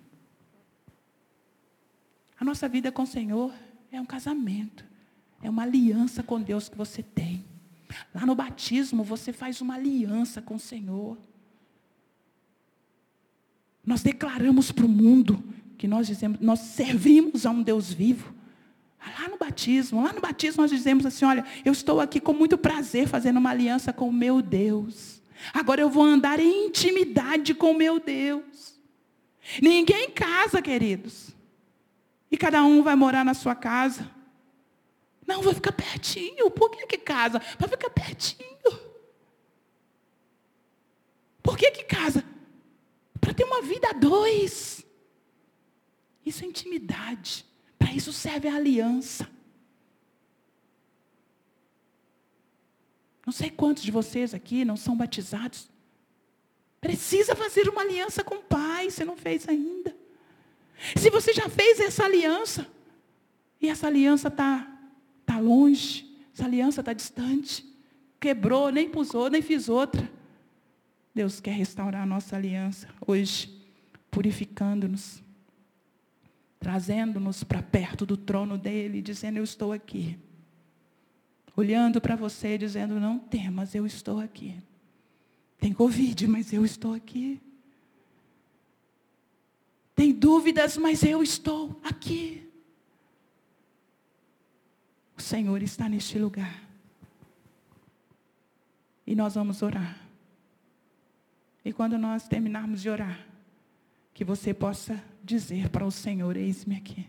A 2.39 2.45
nossa 2.45 2.69
vida 2.69 2.91
com 2.91 3.03
o 3.03 3.07
Senhor 3.07 3.53
é 3.91 3.99
um 3.99 4.05
casamento. 4.05 4.85
É 5.43 5.49
uma 5.49 5.63
aliança 5.63 6.23
com 6.23 6.41
Deus 6.41 6.69
que 6.69 6.77
você 6.77 7.03
tem. 7.03 7.45
Lá 8.13 8.25
no 8.25 8.35
batismo 8.35 9.03
você 9.03 9.33
faz 9.33 9.59
uma 9.59 9.75
aliança 9.75 10.41
com 10.41 10.55
o 10.55 10.59
Senhor. 10.59 11.17
Nós 13.85 14.03
declaramos 14.03 14.71
para 14.71 14.85
o 14.85 14.89
mundo 14.89 15.43
que 15.77 15.87
nós 15.87 16.07
dizemos, 16.07 16.39
nós 16.39 16.59
servimos 16.59 17.45
a 17.45 17.49
um 17.49 17.63
Deus 17.63 17.91
vivo. 17.91 18.33
Lá 19.19 19.27
no 19.27 19.37
batismo, 19.37 20.03
lá 20.03 20.13
no 20.13 20.21
batismo 20.21 20.61
nós 20.61 20.69
dizemos 20.69 21.05
assim: 21.05 21.25
olha, 21.25 21.43
eu 21.65 21.71
estou 21.71 21.99
aqui 21.99 22.19
com 22.19 22.33
muito 22.33 22.57
prazer 22.57 23.07
fazendo 23.07 23.37
uma 23.37 23.49
aliança 23.49 23.91
com 23.91 24.07
o 24.07 24.13
meu 24.13 24.41
Deus. 24.41 25.21
Agora 25.53 25.81
eu 25.81 25.89
vou 25.89 26.03
andar 26.03 26.39
em 26.39 26.67
intimidade 26.67 27.55
com 27.55 27.71
o 27.71 27.77
meu 27.77 27.99
Deus. 27.99 28.79
Ninguém 29.59 30.11
casa, 30.11 30.61
queridos. 30.61 31.35
E 32.29 32.37
cada 32.37 32.63
um 32.63 32.83
vai 32.83 32.95
morar 32.95 33.25
na 33.25 33.33
sua 33.33 33.55
casa. 33.55 34.09
Não, 35.25 35.41
vai 35.41 35.53
ficar 35.53 35.71
pertinho. 35.71 36.51
Por 36.51 36.69
que, 36.69 36.85
que 36.85 36.97
casa? 36.97 37.39
Para 37.39 37.67
ficar 37.67 37.89
pertinho. 37.89 38.47
Por 41.41 41.57
que, 41.57 41.71
que 41.71 41.83
casa? 41.83 42.23
Para 43.31 43.37
ter 43.37 43.43
uma 43.45 43.61
vida 43.61 43.87
a 43.87 43.93
dois. 43.93 44.85
Isso 46.25 46.43
é 46.43 46.47
intimidade. 46.47 47.45
Para 47.79 47.93
isso 47.93 48.11
serve 48.11 48.49
a 48.49 48.55
aliança. 48.57 49.25
Não 53.25 53.31
sei 53.31 53.49
quantos 53.49 53.83
de 53.83 53.91
vocês 53.91 54.33
aqui 54.33 54.65
não 54.65 54.75
são 54.75 54.97
batizados. 54.97 55.69
Precisa 56.81 57.33
fazer 57.33 57.69
uma 57.69 57.83
aliança 57.83 58.21
com 58.21 58.35
o 58.35 58.43
Pai, 58.43 58.91
se 58.91 59.05
não 59.05 59.15
fez 59.15 59.47
ainda. 59.47 59.95
Se 60.97 61.09
você 61.09 61.31
já 61.31 61.47
fez 61.47 61.79
essa 61.79 62.03
aliança, 62.03 62.67
e 63.61 63.69
essa 63.69 63.87
aliança 63.87 64.27
está 64.27 64.67
tá 65.25 65.39
longe, 65.39 66.19
essa 66.33 66.43
aliança 66.43 66.81
está 66.81 66.91
distante, 66.91 67.65
quebrou, 68.19 68.71
nem 68.71 68.89
pusou, 68.89 69.29
nem 69.29 69.41
fiz 69.41 69.69
outra. 69.69 70.11
Deus 71.13 71.39
quer 71.39 71.51
restaurar 71.51 72.03
a 72.03 72.05
nossa 72.05 72.35
aliança 72.35 72.87
hoje, 73.05 73.49
purificando-nos, 74.09 75.21
trazendo-nos 76.59 77.43
para 77.43 77.61
perto 77.61 78.05
do 78.05 78.15
trono 78.15 78.57
dele, 78.57 79.01
dizendo: 79.01 79.37
Eu 79.37 79.43
estou 79.43 79.73
aqui. 79.73 80.17
Olhando 81.55 81.99
para 81.99 82.15
você, 82.15 82.57
dizendo: 82.57 82.99
Não 82.99 83.19
temas, 83.19 83.75
eu 83.75 83.85
estou 83.85 84.19
aqui. 84.19 84.55
Tem 85.59 85.73
Covid, 85.73 86.27
mas 86.27 86.51
eu 86.53 86.65
estou 86.65 86.93
aqui. 86.93 87.41
Tem 89.93 90.11
dúvidas, 90.11 90.77
mas 90.77 91.03
eu 91.03 91.21
estou 91.21 91.79
aqui. 91.83 92.49
O 95.15 95.21
Senhor 95.21 95.61
está 95.61 95.87
neste 95.87 96.17
lugar. 96.17 96.63
E 99.05 99.13
nós 99.13 99.35
vamos 99.35 99.61
orar. 99.61 100.00
E 101.63 101.71
quando 101.71 101.97
nós 101.97 102.27
terminarmos 102.27 102.81
de 102.81 102.89
orar, 102.89 103.25
que 104.13 104.23
você 104.23 104.53
possa 104.53 105.01
dizer 105.23 105.69
para 105.69 105.85
o 105.85 105.91
Senhor: 105.91 106.35
Eis-me 106.35 106.75
aqui. 106.75 107.07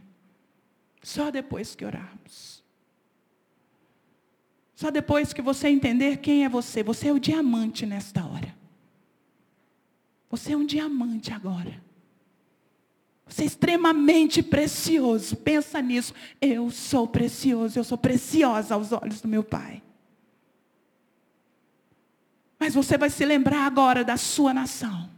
Só 1.02 1.30
depois 1.30 1.74
que 1.74 1.84
orarmos. 1.84 2.62
Só 4.74 4.90
depois 4.90 5.32
que 5.32 5.42
você 5.42 5.68
entender 5.68 6.18
quem 6.18 6.44
é 6.44 6.48
você. 6.48 6.82
Você 6.82 7.08
é 7.08 7.12
o 7.12 7.18
diamante 7.18 7.86
nesta 7.86 8.24
hora. 8.24 8.54
Você 10.30 10.52
é 10.52 10.56
um 10.56 10.66
diamante 10.66 11.32
agora. 11.32 11.82
Você 13.26 13.42
é 13.42 13.46
extremamente 13.46 14.42
precioso. 14.42 15.36
Pensa 15.36 15.80
nisso. 15.80 16.14
Eu 16.40 16.70
sou 16.70 17.06
precioso, 17.06 17.78
eu 17.78 17.84
sou 17.84 17.98
preciosa 17.98 18.74
aos 18.74 18.92
olhos 18.92 19.20
do 19.20 19.28
meu 19.28 19.42
Pai. 19.42 19.82
Mas 22.62 22.74
você 22.74 22.96
vai 22.96 23.10
se 23.10 23.24
lembrar 23.24 23.66
agora 23.66 24.04
da 24.04 24.16
sua 24.16 24.54
nação. 24.54 25.10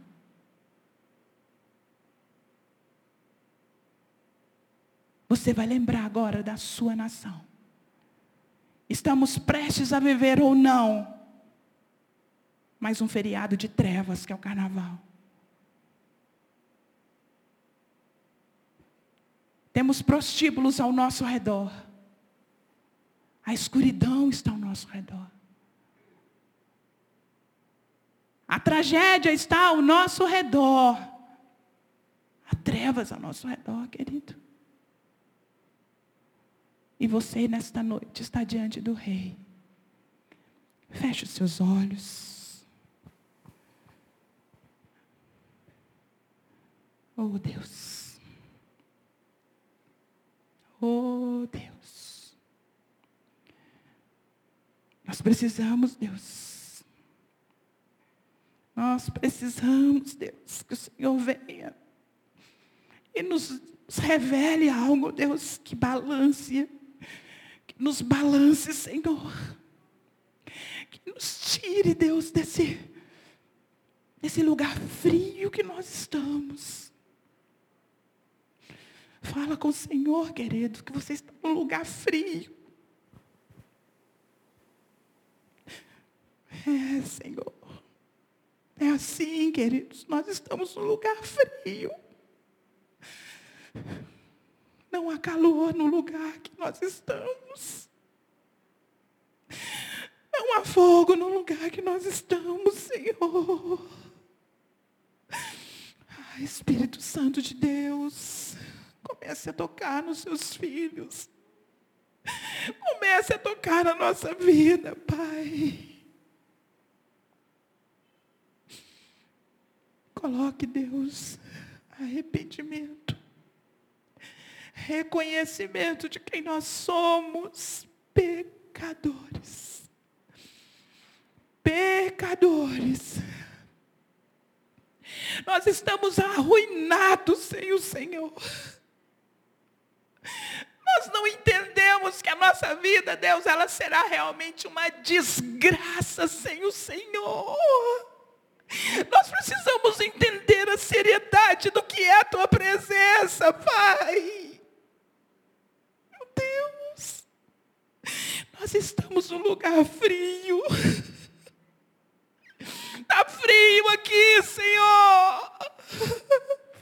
Você 5.29 5.53
vai 5.53 5.67
lembrar 5.67 6.05
agora 6.05 6.41
da 6.41 6.57
sua 6.57 6.95
nação. 6.95 7.39
Estamos 8.89 9.37
prestes 9.37 9.93
a 9.93 9.99
viver 9.99 10.41
ou 10.41 10.55
não 10.55 11.07
mais 12.79 12.99
um 12.99 13.07
feriado 13.07 13.55
de 13.55 13.69
trevas 13.69 14.25
que 14.25 14.33
é 14.33 14.35
o 14.35 14.39
carnaval. 14.39 14.97
Temos 19.71 20.01
prostíbulos 20.01 20.79
ao 20.79 20.91
nosso 20.91 21.23
redor. 21.23 21.71
A 23.45 23.53
escuridão 23.53 24.31
está 24.31 24.49
ao 24.49 24.57
nosso 24.57 24.87
redor. 24.87 25.34
A 28.47 28.59
tragédia 28.59 29.31
está 29.31 29.67
ao 29.67 29.81
nosso 29.81 30.25
redor. 30.25 30.97
Há 32.47 32.55
trevas 32.63 33.11
ao 33.11 33.19
nosso 33.19 33.47
redor, 33.47 33.87
querido. 33.87 34.35
E 36.99 37.07
você, 37.07 37.47
nesta 37.47 37.81
noite, 37.81 38.21
está 38.21 38.43
diante 38.43 38.79
do 38.79 38.93
Rei. 38.93 39.35
Feche 40.89 41.23
os 41.23 41.31
seus 41.31 41.59
olhos. 41.59 42.65
Oh, 47.17 47.39
Deus. 47.39 48.17
Oh, 50.81 51.47
Deus. 51.51 52.35
Nós 55.03 55.21
precisamos, 55.21 55.95
Deus. 55.95 56.54
Nós 58.75 59.09
precisamos, 59.09 60.15
Deus, 60.15 60.63
que 60.63 60.73
o 60.73 60.77
Senhor 60.77 61.17
venha 61.17 61.75
e 63.13 63.23
nos 63.23 63.61
revele 63.87 64.67
algo, 64.67 65.11
Deus, 65.11 65.59
que 65.63 65.73
balance, 65.73 66.69
que 67.65 67.75
nos 67.81 68.01
balance, 68.01 68.73
Senhor. 68.73 69.31
Que 70.91 71.11
nos 71.11 71.57
tire, 71.59 71.93
Deus, 71.93 72.31
desse, 72.31 72.77
desse 74.21 74.43
lugar 74.43 74.77
frio 74.77 75.49
que 75.49 75.63
nós 75.63 76.01
estamos. 76.01 76.91
Fala 79.21 79.55
com 79.55 79.69
o 79.69 79.73
Senhor, 79.73 80.33
querido, 80.33 80.83
que 80.83 80.91
você 80.91 81.13
está 81.13 81.33
num 81.41 81.53
lugar 81.53 81.85
frio. 81.85 82.53
É, 86.67 87.01
Senhor. 87.01 87.64
É 88.77 88.89
assim, 88.89 89.51
queridos, 89.51 90.05
nós 90.07 90.27
estamos 90.27 90.75
num 90.75 90.83
lugar 90.83 91.15
frio. 91.23 91.91
Não 94.91 95.09
há 95.09 95.17
calor 95.17 95.73
no 95.73 95.87
lugar 95.87 96.39
que 96.39 96.51
nós 96.57 96.81
estamos. 96.81 97.89
Não 100.31 100.57
há 100.57 100.65
fogo 100.65 101.15
no 101.15 101.29
lugar 101.29 101.69
que 101.69 101.81
nós 101.81 102.05
estamos, 102.05 102.75
Senhor. 102.75 103.87
Ah, 106.09 106.39
Espírito 106.39 107.01
Santo 107.01 107.41
de 107.41 107.53
Deus. 107.53 108.55
Comece 109.01 109.49
a 109.49 109.53
tocar 109.53 110.03
nos 110.03 110.19
seus 110.19 110.53
filhos. 110.53 111.29
Comece 112.79 113.33
a 113.33 113.39
tocar 113.39 113.85
na 113.85 113.95
nossa 113.95 114.33
vida, 114.33 114.95
Pai. 114.95 115.84
Coloque, 120.25 120.65
Deus, 120.65 121.37
arrependimento, 121.99 123.15
reconhecimento 124.73 126.09
de 126.09 126.19
quem 126.19 126.41
nós 126.41 126.63
somos, 126.63 127.87
pecadores. 128.11 129.87
Pecadores. 131.61 133.17
Nós 135.45 135.67
estamos 135.67 136.17
arruinados 136.17 137.37
sem 137.41 137.71
o 137.71 137.77
Senhor. 137.77 138.33
Nós 140.23 141.07
não 141.13 141.27
entendemos 141.27 142.23
que 142.23 142.29
a 142.29 142.35
nossa 142.35 142.73
vida, 142.77 143.15
Deus, 143.15 143.45
ela 143.45 143.67
será 143.67 144.01
realmente 144.07 144.65
uma 144.65 144.89
desgraça 144.89 146.27
sem 146.27 146.65
o 146.65 146.71
Senhor. 146.71 148.14
Nós 149.11 149.29
precisamos 149.29 149.99
entender 149.99 150.69
a 150.69 150.77
seriedade 150.77 151.69
do 151.69 151.83
que 151.83 152.01
é 152.01 152.19
a 152.19 152.25
tua 152.25 152.47
presença, 152.47 153.53
Pai. 153.53 154.59
Meu 156.11 156.27
Deus, 156.35 157.23
nós 158.59 158.73
estamos 158.73 159.29
num 159.29 159.41
lugar 159.41 159.85
frio. 159.85 160.63
Está 162.99 163.25
frio 163.25 163.87
aqui, 163.89 164.43
Senhor. 164.43 165.51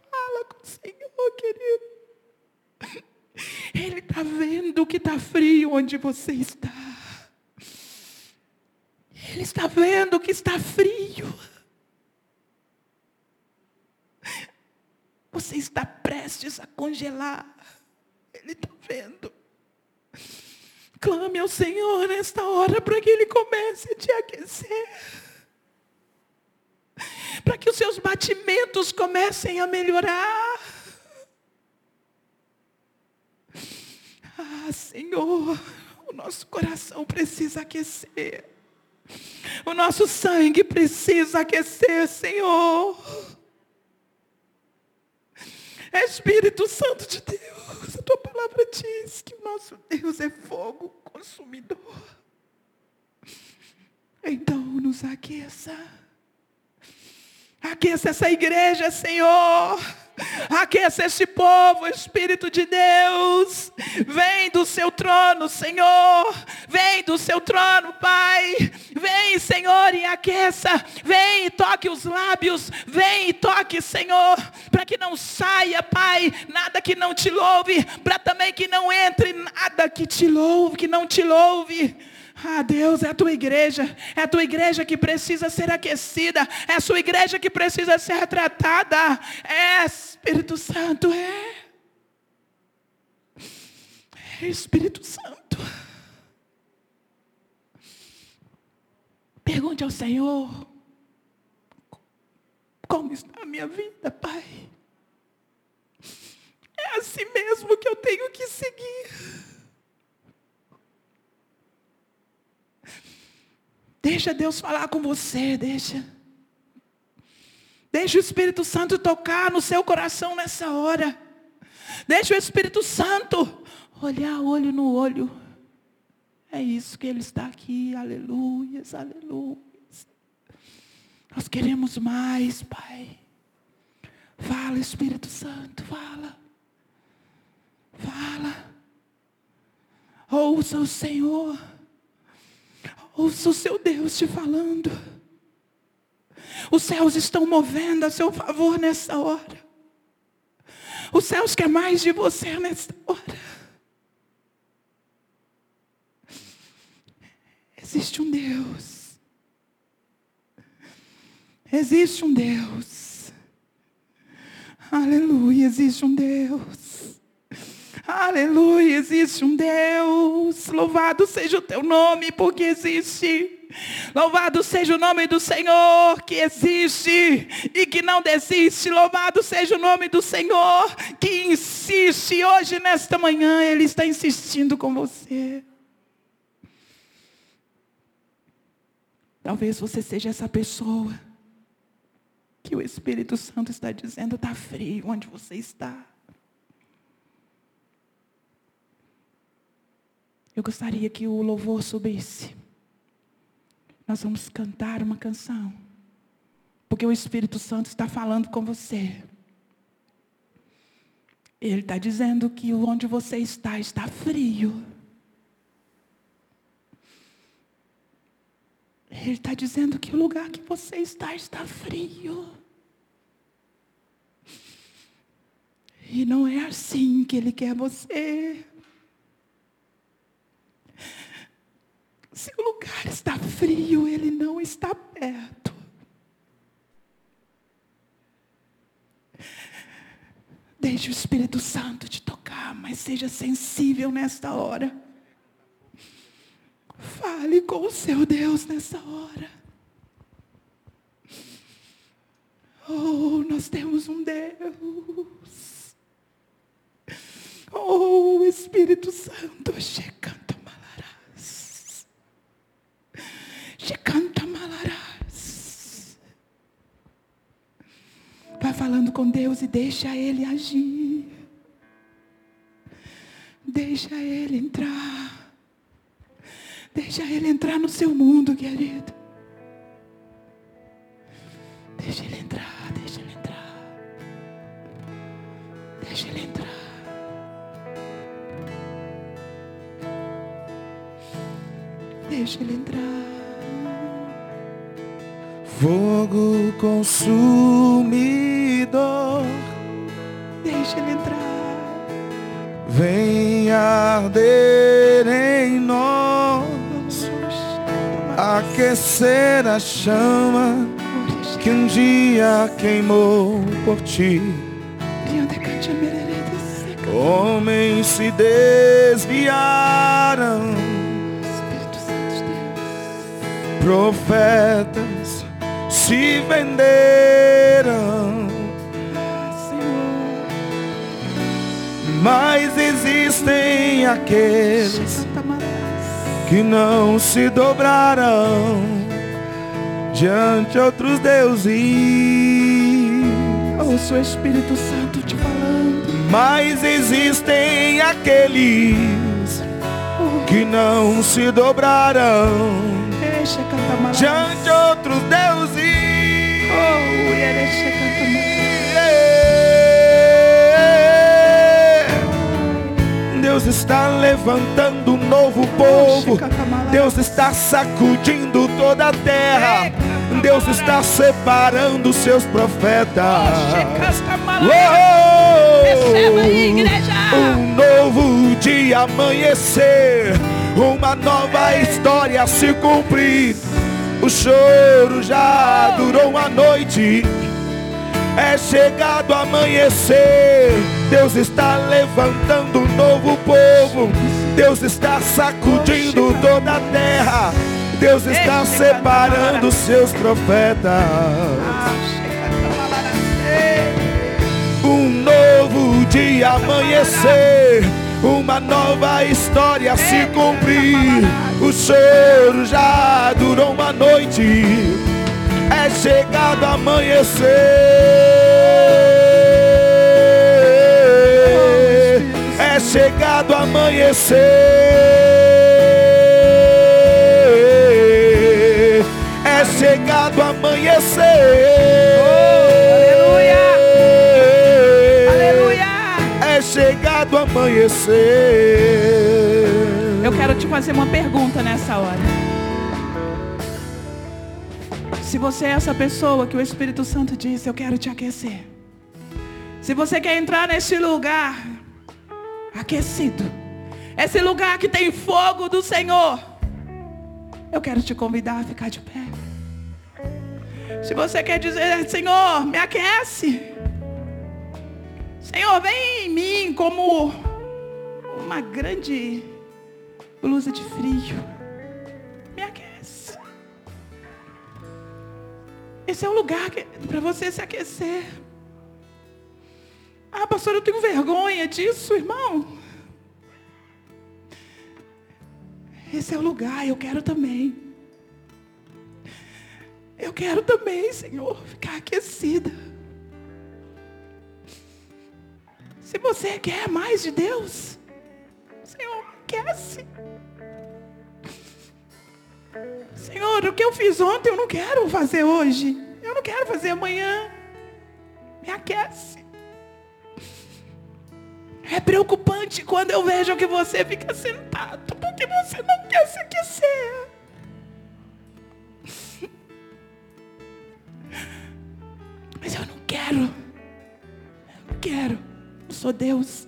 Fala 0.10 0.46
com 0.46 0.64
o 0.64 0.66
Senhor, 0.66 1.36
querido. 1.38 1.94
Ele 3.74 4.00
está 4.00 4.24
vendo 4.24 4.86
que 4.86 4.98
está 4.98 5.20
frio 5.20 5.74
onde 5.74 5.98
você 5.98 6.32
está. 6.32 6.72
Ele 9.30 9.42
está 9.42 9.68
vendo 9.68 10.20
que 10.20 10.32
está 10.32 10.60
frio. 10.60 11.34
Você 15.34 15.58
está 15.58 15.84
prestes 15.84 16.60
a 16.60 16.68
congelar. 16.68 17.44
Ele 18.32 18.52
está 18.52 18.70
vendo. 18.88 19.34
Clame 21.02 21.40
ao 21.40 21.48
Senhor 21.48 22.08
nesta 22.08 22.44
hora 22.44 22.80
para 22.80 23.02
que 23.02 23.10
Ele 23.10 23.26
comece 23.26 23.92
a 23.92 23.96
te 23.96 24.12
aquecer. 24.12 24.90
Para 27.44 27.58
que 27.58 27.68
os 27.68 27.76
seus 27.76 27.98
batimentos 27.98 28.92
comecem 28.92 29.60
a 29.60 29.66
melhorar. 29.66 30.60
Ah, 34.38 34.72
Senhor, 34.72 35.60
o 36.08 36.14
nosso 36.14 36.46
coração 36.46 37.04
precisa 37.04 37.62
aquecer. 37.62 38.46
O 39.66 39.74
nosso 39.74 40.08
sangue 40.08 40.64
precisa 40.64 41.40
aquecer, 41.40 42.08
Senhor. 42.08 43.33
Espírito 45.94 46.68
Santo 46.68 47.08
de 47.08 47.22
Deus, 47.22 47.98
a 47.98 48.02
tua 48.02 48.18
palavra 48.18 48.66
diz 48.72 49.22
que 49.22 49.36
o 49.36 49.44
nosso 49.44 49.78
Deus 49.90 50.20
é 50.20 50.30
fogo 50.30 50.90
consumidor. 51.04 52.18
Então 54.24 54.58
nos 54.58 55.04
aqueça. 55.04 56.03
Aqueça 57.64 58.10
essa 58.10 58.30
igreja, 58.30 58.92
Senhor. 58.92 59.80
Aqueça 60.50 61.06
esse 61.06 61.26
povo, 61.26 61.88
Espírito 61.88 62.50
de 62.50 62.66
Deus. 62.66 63.72
Vem 64.06 64.50
do 64.52 64.66
seu 64.66 64.92
trono, 64.92 65.50
Senhor. 65.50 66.36
Vem 66.68 67.04
do 67.04 67.18
seu 67.18 67.42
trono, 67.42 67.94
Pai. 67.94 68.54
Vem, 68.94 69.40
Senhor, 69.40 69.96
e 69.96 70.06
aqueça. 70.06 70.70
Vem 71.04 71.46
e 71.46 71.50
toque 71.50 71.90
os 71.90 72.04
lábios. 72.04 72.70
Vem 72.86 73.30
e 73.30 73.34
toque, 73.34 73.82
Senhor. 73.82 74.38
Para 74.70 74.86
que 74.86 74.98
não 74.98 75.16
saia, 75.16 75.82
Pai, 75.82 76.32
nada 76.50 76.82
que 76.82 76.96
não 76.96 77.14
te 77.14 77.30
louve. 77.30 77.84
Para 78.04 78.20
também 78.20 78.54
que 78.54 78.68
não 78.68 78.92
entre 78.92 79.34
nada 79.34 79.90
que 79.90 80.06
te 80.06 80.28
louve, 80.28 80.78
que 80.78 80.88
não 80.88 81.08
te 81.08 81.24
louve. 81.24 81.96
Ah, 82.46 82.62
Deus, 82.62 83.04
é 83.04 83.10
a 83.10 83.14
tua 83.14 83.32
igreja. 83.32 83.96
É 84.16 84.24
a 84.24 84.28
tua 84.28 84.44
igreja 84.44 84.84
que 84.84 84.98
precisa 84.98 85.50
ser 85.50 85.72
aquecida. 85.72 86.48
É 86.68 86.74
a 86.74 86.82
sua 86.82 87.00
igreja 87.00 87.40
que 87.40 87.50
precisa 87.50 87.98
ser 87.98 88.28
tratada. 88.28 89.20
É 89.44 89.86
Espírito 89.86 90.58
Santo, 90.58 91.12
é. 91.12 91.64
É 94.42 94.48
Espírito 94.48 95.04
Santo. 95.04 95.58
Pergunte 99.44 99.84
ao 99.84 99.92
Senhor. 99.92 100.68
Como 102.88 103.14
está 103.14 103.42
a 103.42 103.46
minha 103.46 103.68
vida, 103.68 104.12
Pai? 104.12 104.44
É 106.78 106.98
assim 106.98 107.26
mesmo 107.34 107.78
que 107.78 107.88
eu 107.88 107.96
tenho 107.96 108.30
que 108.32 108.48
seguir. 108.48 109.53
Deixa 114.04 114.34
Deus 114.34 114.60
falar 114.60 114.90
com 114.90 115.02
você, 115.02 115.56
deixa. 115.56 116.06
Deixa 117.90 118.18
o 118.18 118.20
Espírito 118.20 118.66
Santo 118.66 119.00
tocar 119.00 119.50
no 119.50 119.62
seu 119.62 119.82
coração 119.82 120.36
nessa 120.36 120.70
hora. 120.72 121.18
Deixa 122.06 122.34
o 122.34 122.38
Espírito 122.38 122.84
Santo 122.84 123.64
olhar 124.02 124.42
olho 124.42 124.74
no 124.74 124.94
olho. 124.94 125.32
É 126.52 126.62
isso 126.62 127.00
que 127.00 127.08
Ele 127.08 127.22
está 127.22 127.46
aqui. 127.46 127.96
Aleluias, 127.96 128.94
aleluias. 128.94 130.06
Nós 131.34 131.48
queremos 131.48 131.98
mais, 131.98 132.62
Pai. 132.62 133.18
Fala, 134.38 134.78
Espírito 134.80 135.28
Santo, 135.28 135.82
fala. 135.86 136.38
Fala. 137.94 138.70
Ouça 140.30 140.78
o 140.78 140.86
Senhor. 140.86 141.58
Ouça 143.16 143.50
o 143.50 143.54
seu 143.54 143.78
Deus 143.78 144.18
te 144.18 144.28
falando. 144.28 144.92
Os 146.72 146.84
céus 146.84 147.16
estão 147.16 147.46
movendo 147.46 148.06
a 148.06 148.10
seu 148.10 148.32
favor 148.32 148.80
nessa 148.80 149.18
hora. 149.18 149.64
Os 151.12 151.26
céus 151.26 151.54
querem 151.54 151.72
mais 151.72 152.02
de 152.02 152.12
você 152.12 152.60
nessa 152.60 152.90
hora. 153.06 153.40
Existe 157.78 158.22
um 158.22 158.32
Deus. 158.32 159.20
Existe 161.72 162.26
um 162.26 162.34
Deus. 162.34 163.32
Aleluia, 164.92 165.66
existe 165.66 166.06
um 166.06 166.16
Deus. 166.16 166.83
Aleluia, 168.08 168.96
existe 168.98 169.46
um 169.46 169.56
Deus. 169.56 170.68
Louvado 170.68 171.28
seja 171.28 171.60
o 171.60 171.62
teu 171.62 171.84
nome, 171.84 172.32
porque 172.32 172.64
existe. 172.64 173.60
Louvado 174.14 174.64
seja 174.64 174.96
o 174.96 175.00
nome 175.00 175.28
do 175.28 175.40
Senhor 175.40 176.22
que 176.24 176.36
existe 176.36 177.48
e 177.74 177.86
que 177.86 178.02
não 178.02 178.22
desiste. 178.22 178.90
Louvado 178.90 179.42
seja 179.44 179.76
o 179.76 179.80
nome 179.80 180.10
do 180.10 180.22
Senhor 180.22 180.96
que 181.20 181.46
insiste. 181.46 182.44
Hoje, 182.44 182.80
nesta 182.80 183.18
manhã, 183.18 183.64
Ele 183.64 183.84
está 183.84 184.06
insistindo 184.06 184.78
com 184.78 184.94
você. 184.94 185.64
Talvez 189.42 189.80
você 189.80 190.02
seja 190.02 190.30
essa 190.30 190.48
pessoa 190.48 191.20
que 192.62 192.76
o 192.76 192.82
Espírito 192.82 193.36
Santo 193.36 193.72
está 193.72 193.92
dizendo: 193.92 194.36
está 194.36 194.56
frio 194.56 195.08
onde 195.08 195.28
você 195.28 195.56
está. 195.56 196.13
Eu 200.56 200.62
gostaria 200.62 201.10
que 201.10 201.28
o 201.28 201.42
louvor 201.42 201.82
subisse. 201.82 202.56
Nós 204.08 204.22
vamos 204.22 204.50
cantar 204.50 205.02
uma 205.02 205.18
canção. 205.18 205.74
Porque 206.88 207.06
o 207.06 207.12
Espírito 207.12 207.58
Santo 207.58 207.88
está 207.88 208.08
falando 208.08 208.50
com 208.50 208.64
você. 208.64 209.24
Ele 211.60 211.80
está 211.80 211.98
dizendo 211.98 212.50
que 212.50 212.74
onde 212.74 213.08
você 213.08 213.38
está, 213.38 213.80
está 213.80 214.08
frio. 214.08 214.84
Ele 219.10 219.34
está 219.34 219.54
dizendo 219.54 219.98
que 219.98 220.14
o 220.14 220.18
lugar 220.18 220.50
que 220.50 220.62
você 220.62 220.98
está, 220.98 221.34
está 221.34 221.66
frio. 221.66 222.52
E 226.10 226.26
não 226.26 226.46
é 226.46 226.66
assim 226.66 227.24
que 227.24 227.38
Ele 227.38 227.52
quer 227.52 227.74
você. 227.74 228.66
Se 232.34 232.52
o 232.58 232.62
lugar 232.64 233.06
está 233.06 233.38
frio, 233.38 234.08
ele 234.08 234.32
não 234.32 234.60
está 234.60 234.96
perto. 234.96 235.74
Deixe 240.80 241.10
o 241.10 241.12
Espírito 241.12 241.60
Santo 241.60 242.10
te 242.10 242.22
tocar, 242.22 242.74
mas 242.76 242.98
seja 242.98 243.30
sensível 243.30 244.12
nesta 244.12 244.54
hora. 244.54 244.94
Fale 246.98 247.62
com 247.62 247.86
o 247.86 247.92
seu 247.92 248.26
Deus 248.26 248.66
nessa 248.66 248.98
hora. 249.00 249.50
Oh, 252.90 253.46
nós 253.48 253.70
temos 253.70 254.10
um 254.10 254.24
Deus. 254.24 255.96
Oh, 257.72 258.44
Espírito 258.44 259.12
Santo, 259.12 259.80
chega. 259.80 260.13
Falando 268.84 269.14
com 269.14 269.30
Deus 269.30 269.62
e 269.62 269.68
deixa 269.68 270.14
Ele 270.14 270.44
agir. 270.44 271.26
Deixa 273.66 274.14
Ele 274.14 274.58
entrar. 274.58 275.54
Deixa 276.94 277.24
Ele 277.24 277.48
entrar 277.48 277.80
no 277.80 277.88
seu 277.88 278.14
mundo, 278.14 278.54
querido. 278.54 279.14
Deixa 281.98 282.26
Ele 282.26 282.40
entrar, 282.40 282.92
deixa 282.94 283.22
Ele 283.22 283.32
entrar. 283.32 283.76
Deixa 286.06 286.28
Ele 286.28 286.42
entrar. 286.42 286.68
Deixa 292.30 292.60
Ele 292.62 292.74
entrar 292.74 293.24
fogo 295.84 296.72
consumidor. 298.84 299.44
Deixa 300.64 300.98
ele 301.00 301.12
entrar. 301.12 301.38
Vem 302.88 303.72
arder 303.72 305.28
em 305.28 305.80
nós 305.80 307.30
aquecer 308.38 309.66
a 309.68 309.80
chama 309.80 310.88
que 311.60 311.70
um 311.70 311.88
dia 311.88 312.70
queimou 312.78 313.62
por 313.86 314.02
ti. 314.02 314.42
Homens 317.14 318.08
se 318.08 318.32
desviaram, 318.32 319.54
profetas 323.82 325.46
se 325.90 326.42
venderam. 326.50 328.13
Mas 332.24 332.78
existem 332.78 334.06
aqueles 334.06 335.28
que 336.48 336.64
não 336.64 337.20
se 337.20 337.50
dobraram 337.50 338.82
diante 340.14 340.80
outros 340.80 341.20
deuses. 341.20 341.68
Ouço 343.78 344.14
o 344.14 344.22
Espírito 344.22 344.74
Santo 344.78 345.20
te 345.20 345.36
falando. 345.36 346.30
Mas 346.32 346.82
existem 346.84 348.00
aqueles 348.02 348.96
Oh, 350.20 350.46
que 350.46 350.64
não 350.64 351.22
se 351.22 351.52
dobraram 351.52 352.48
Shekatamarás. 353.46 354.18
diante 354.18 354.70
outros 354.70 355.22
deuses. 355.24 355.84
Oh, 356.72 357.34
Deus 363.54 363.68
está 363.68 364.08
levantando 364.08 365.14
um 365.14 365.30
novo 365.30 365.68
povo. 365.78 366.40
Deus 366.90 367.16
está 367.20 367.54
sacudindo 367.54 368.68
toda 368.80 369.10
a 369.10 369.14
terra. 369.14 369.92
Deus 370.42 370.68
está 370.68 371.04
separando 371.04 372.10
os 372.10 372.16
seus 372.16 372.44
profetas. 372.46 373.24
Um 377.32 377.76
novo 377.76 378.56
dia 378.56 379.02
amanhecer, 379.02 380.34
uma 380.76 381.16
nova 381.16 381.76
história 381.78 382.48
se 382.48 382.74
cumprir. 382.74 383.56
O 384.20 384.30
choro 384.32 385.22
já 385.22 385.94
durou 385.96 386.30
uma 386.30 386.50
noite, 386.50 387.24
é 388.36 388.58
chegado 388.58 389.32
amanhecer. 389.32 391.03
Deus 391.14 391.36
está 391.36 391.78
levantando 391.78 392.80
um 392.80 392.96
novo 392.96 393.38
povo. 393.46 394.12
Deus 394.56 394.82
está 394.82 395.22
sacudindo 395.22 396.36
toda 396.42 396.72
a 396.72 396.80
terra. 396.92 397.54
Deus 398.00 398.26
está 398.26 398.66
separando 398.66 399.72
seus 399.72 400.12
profetas. 400.12 401.04
Um 404.84 405.22
novo 405.22 406.04
dia 406.06 406.50
amanhecer, 406.50 407.84
uma 408.24 408.60
nova 408.60 409.24
história 409.24 409.96
se 409.96 410.26
cumprir. 410.34 411.24
O 411.62 411.72
choro 411.72 412.66
já 412.66 413.34
durou 413.38 413.74
uma 413.74 413.94
noite, 413.94 414.66
é 415.70 415.92
chegado 415.92 416.66
amanhecer. 416.66 417.84
Chegado 422.94 423.56
amanhecer. 423.56 424.38
É 429.44 429.66
chegado 429.80 430.40
amanhecer. 430.40 431.24
Aleluia. 435.34 435.88
É 436.56 436.62
chegado 436.62 437.36
amanhecer. 437.36 438.14
Eu 440.24 440.32
quero 440.32 440.54
te 440.54 440.68
fazer 440.68 440.92
uma 440.92 441.08
pergunta 441.08 441.64
nessa 441.64 441.98
hora. 441.98 442.22
Se 445.24 445.40
você 445.40 445.66
é 445.66 445.70
essa 445.70 445.96
pessoa 445.96 446.46
que 446.46 446.56
o 446.56 446.62
Espírito 446.62 447.04
Santo 447.04 447.36
disse, 447.36 447.68
eu 447.68 447.74
quero 447.74 447.98
te 447.98 448.08
aquecer. 448.08 448.60
Se 449.82 449.96
você 449.96 450.22
quer 450.22 450.38
entrar 450.38 450.68
nesse 450.68 451.00
lugar 451.00 451.73
aquecido, 452.94 453.44
esse 454.16 454.40
lugar 454.40 454.78
que 454.78 454.88
tem 454.88 455.12
fogo 455.12 455.68
do 455.68 455.82
Senhor, 455.82 456.40
eu 457.72 457.82
quero 457.82 458.04
te 458.04 458.14
convidar 458.14 458.60
a 458.60 458.64
ficar 458.64 458.90
de 458.90 459.00
pé. 459.00 459.24
Se 461.04 461.16
você 461.16 461.42
quer 461.42 461.58
dizer, 461.58 462.08
Senhor, 462.08 462.66
me 462.68 462.78
aquece. 462.78 463.74
Senhor, 465.42 465.82
vem 465.82 466.28
em 466.28 466.30
mim 466.30 466.74
como 466.74 467.34
uma 468.46 468.62
grande 468.62 469.44
blusa 470.40 470.72
de 470.72 470.84
frio. 470.84 471.44
Me 472.56 472.62
aquece. 472.62 473.36
Esse 476.06 476.26
é 476.26 476.30
o 476.30 476.34
lugar 476.34 476.70
para 477.08 477.20
você 477.20 477.52
se 477.52 477.60
aquecer. 477.60 478.24
Ah, 480.32 480.46
pastor, 480.46 480.76
eu 480.76 480.82
tenho 480.82 481.02
vergonha 481.02 481.68
disso, 481.68 482.14
irmão. 482.14 482.83
Esse 486.14 486.36
é 486.36 486.38
o 486.38 486.42
lugar, 486.42 486.88
eu 486.88 486.96
quero 486.96 487.24
também. 487.24 487.76
Eu 490.16 490.32
quero 490.32 490.62
também, 490.62 491.12
Senhor, 491.12 491.60
ficar 491.66 491.98
aquecida. 491.98 492.72
Se 496.00 496.20
você 496.20 496.60
quer 496.60 496.88
mais 496.88 497.24
de 497.24 497.32
Deus, 497.32 497.98
Senhor, 498.84 499.26
aquece. 499.42 500.06
Senhor, 503.16 503.66
o 503.66 503.74
que 503.74 503.84
eu 503.84 503.92
fiz 503.92 504.22
ontem 504.22 504.50
eu 504.50 504.56
não 504.56 504.68
quero 504.68 505.10
fazer 505.10 505.44
hoje. 505.44 505.98
Eu 506.22 506.36
não 506.36 506.44
quero 506.44 506.68
fazer 506.68 506.90
amanhã. 506.90 507.52
Me 508.62 508.70
aquece. 508.70 509.44
É 511.92 512.00
preocupante 512.00 512.86
quando 512.86 513.10
eu 513.10 513.24
vejo 513.24 513.58
que 513.58 513.66
você 513.66 514.06
fica 514.06 514.32
sentado, 514.34 515.16
porque 515.34 515.48
você 515.48 515.82
não 515.82 516.08
quer 516.08 516.28
se 516.28 516.40
aquecer. 516.40 517.28
Mas 522.62 522.76
eu 522.76 522.86
não 522.86 522.98
quero. 523.08 523.40
Eu 523.40 523.50
não 524.88 525.00
quero. 525.02 525.40
Eu 525.90 525.94
sou 525.94 526.14
Deus. 526.14 526.68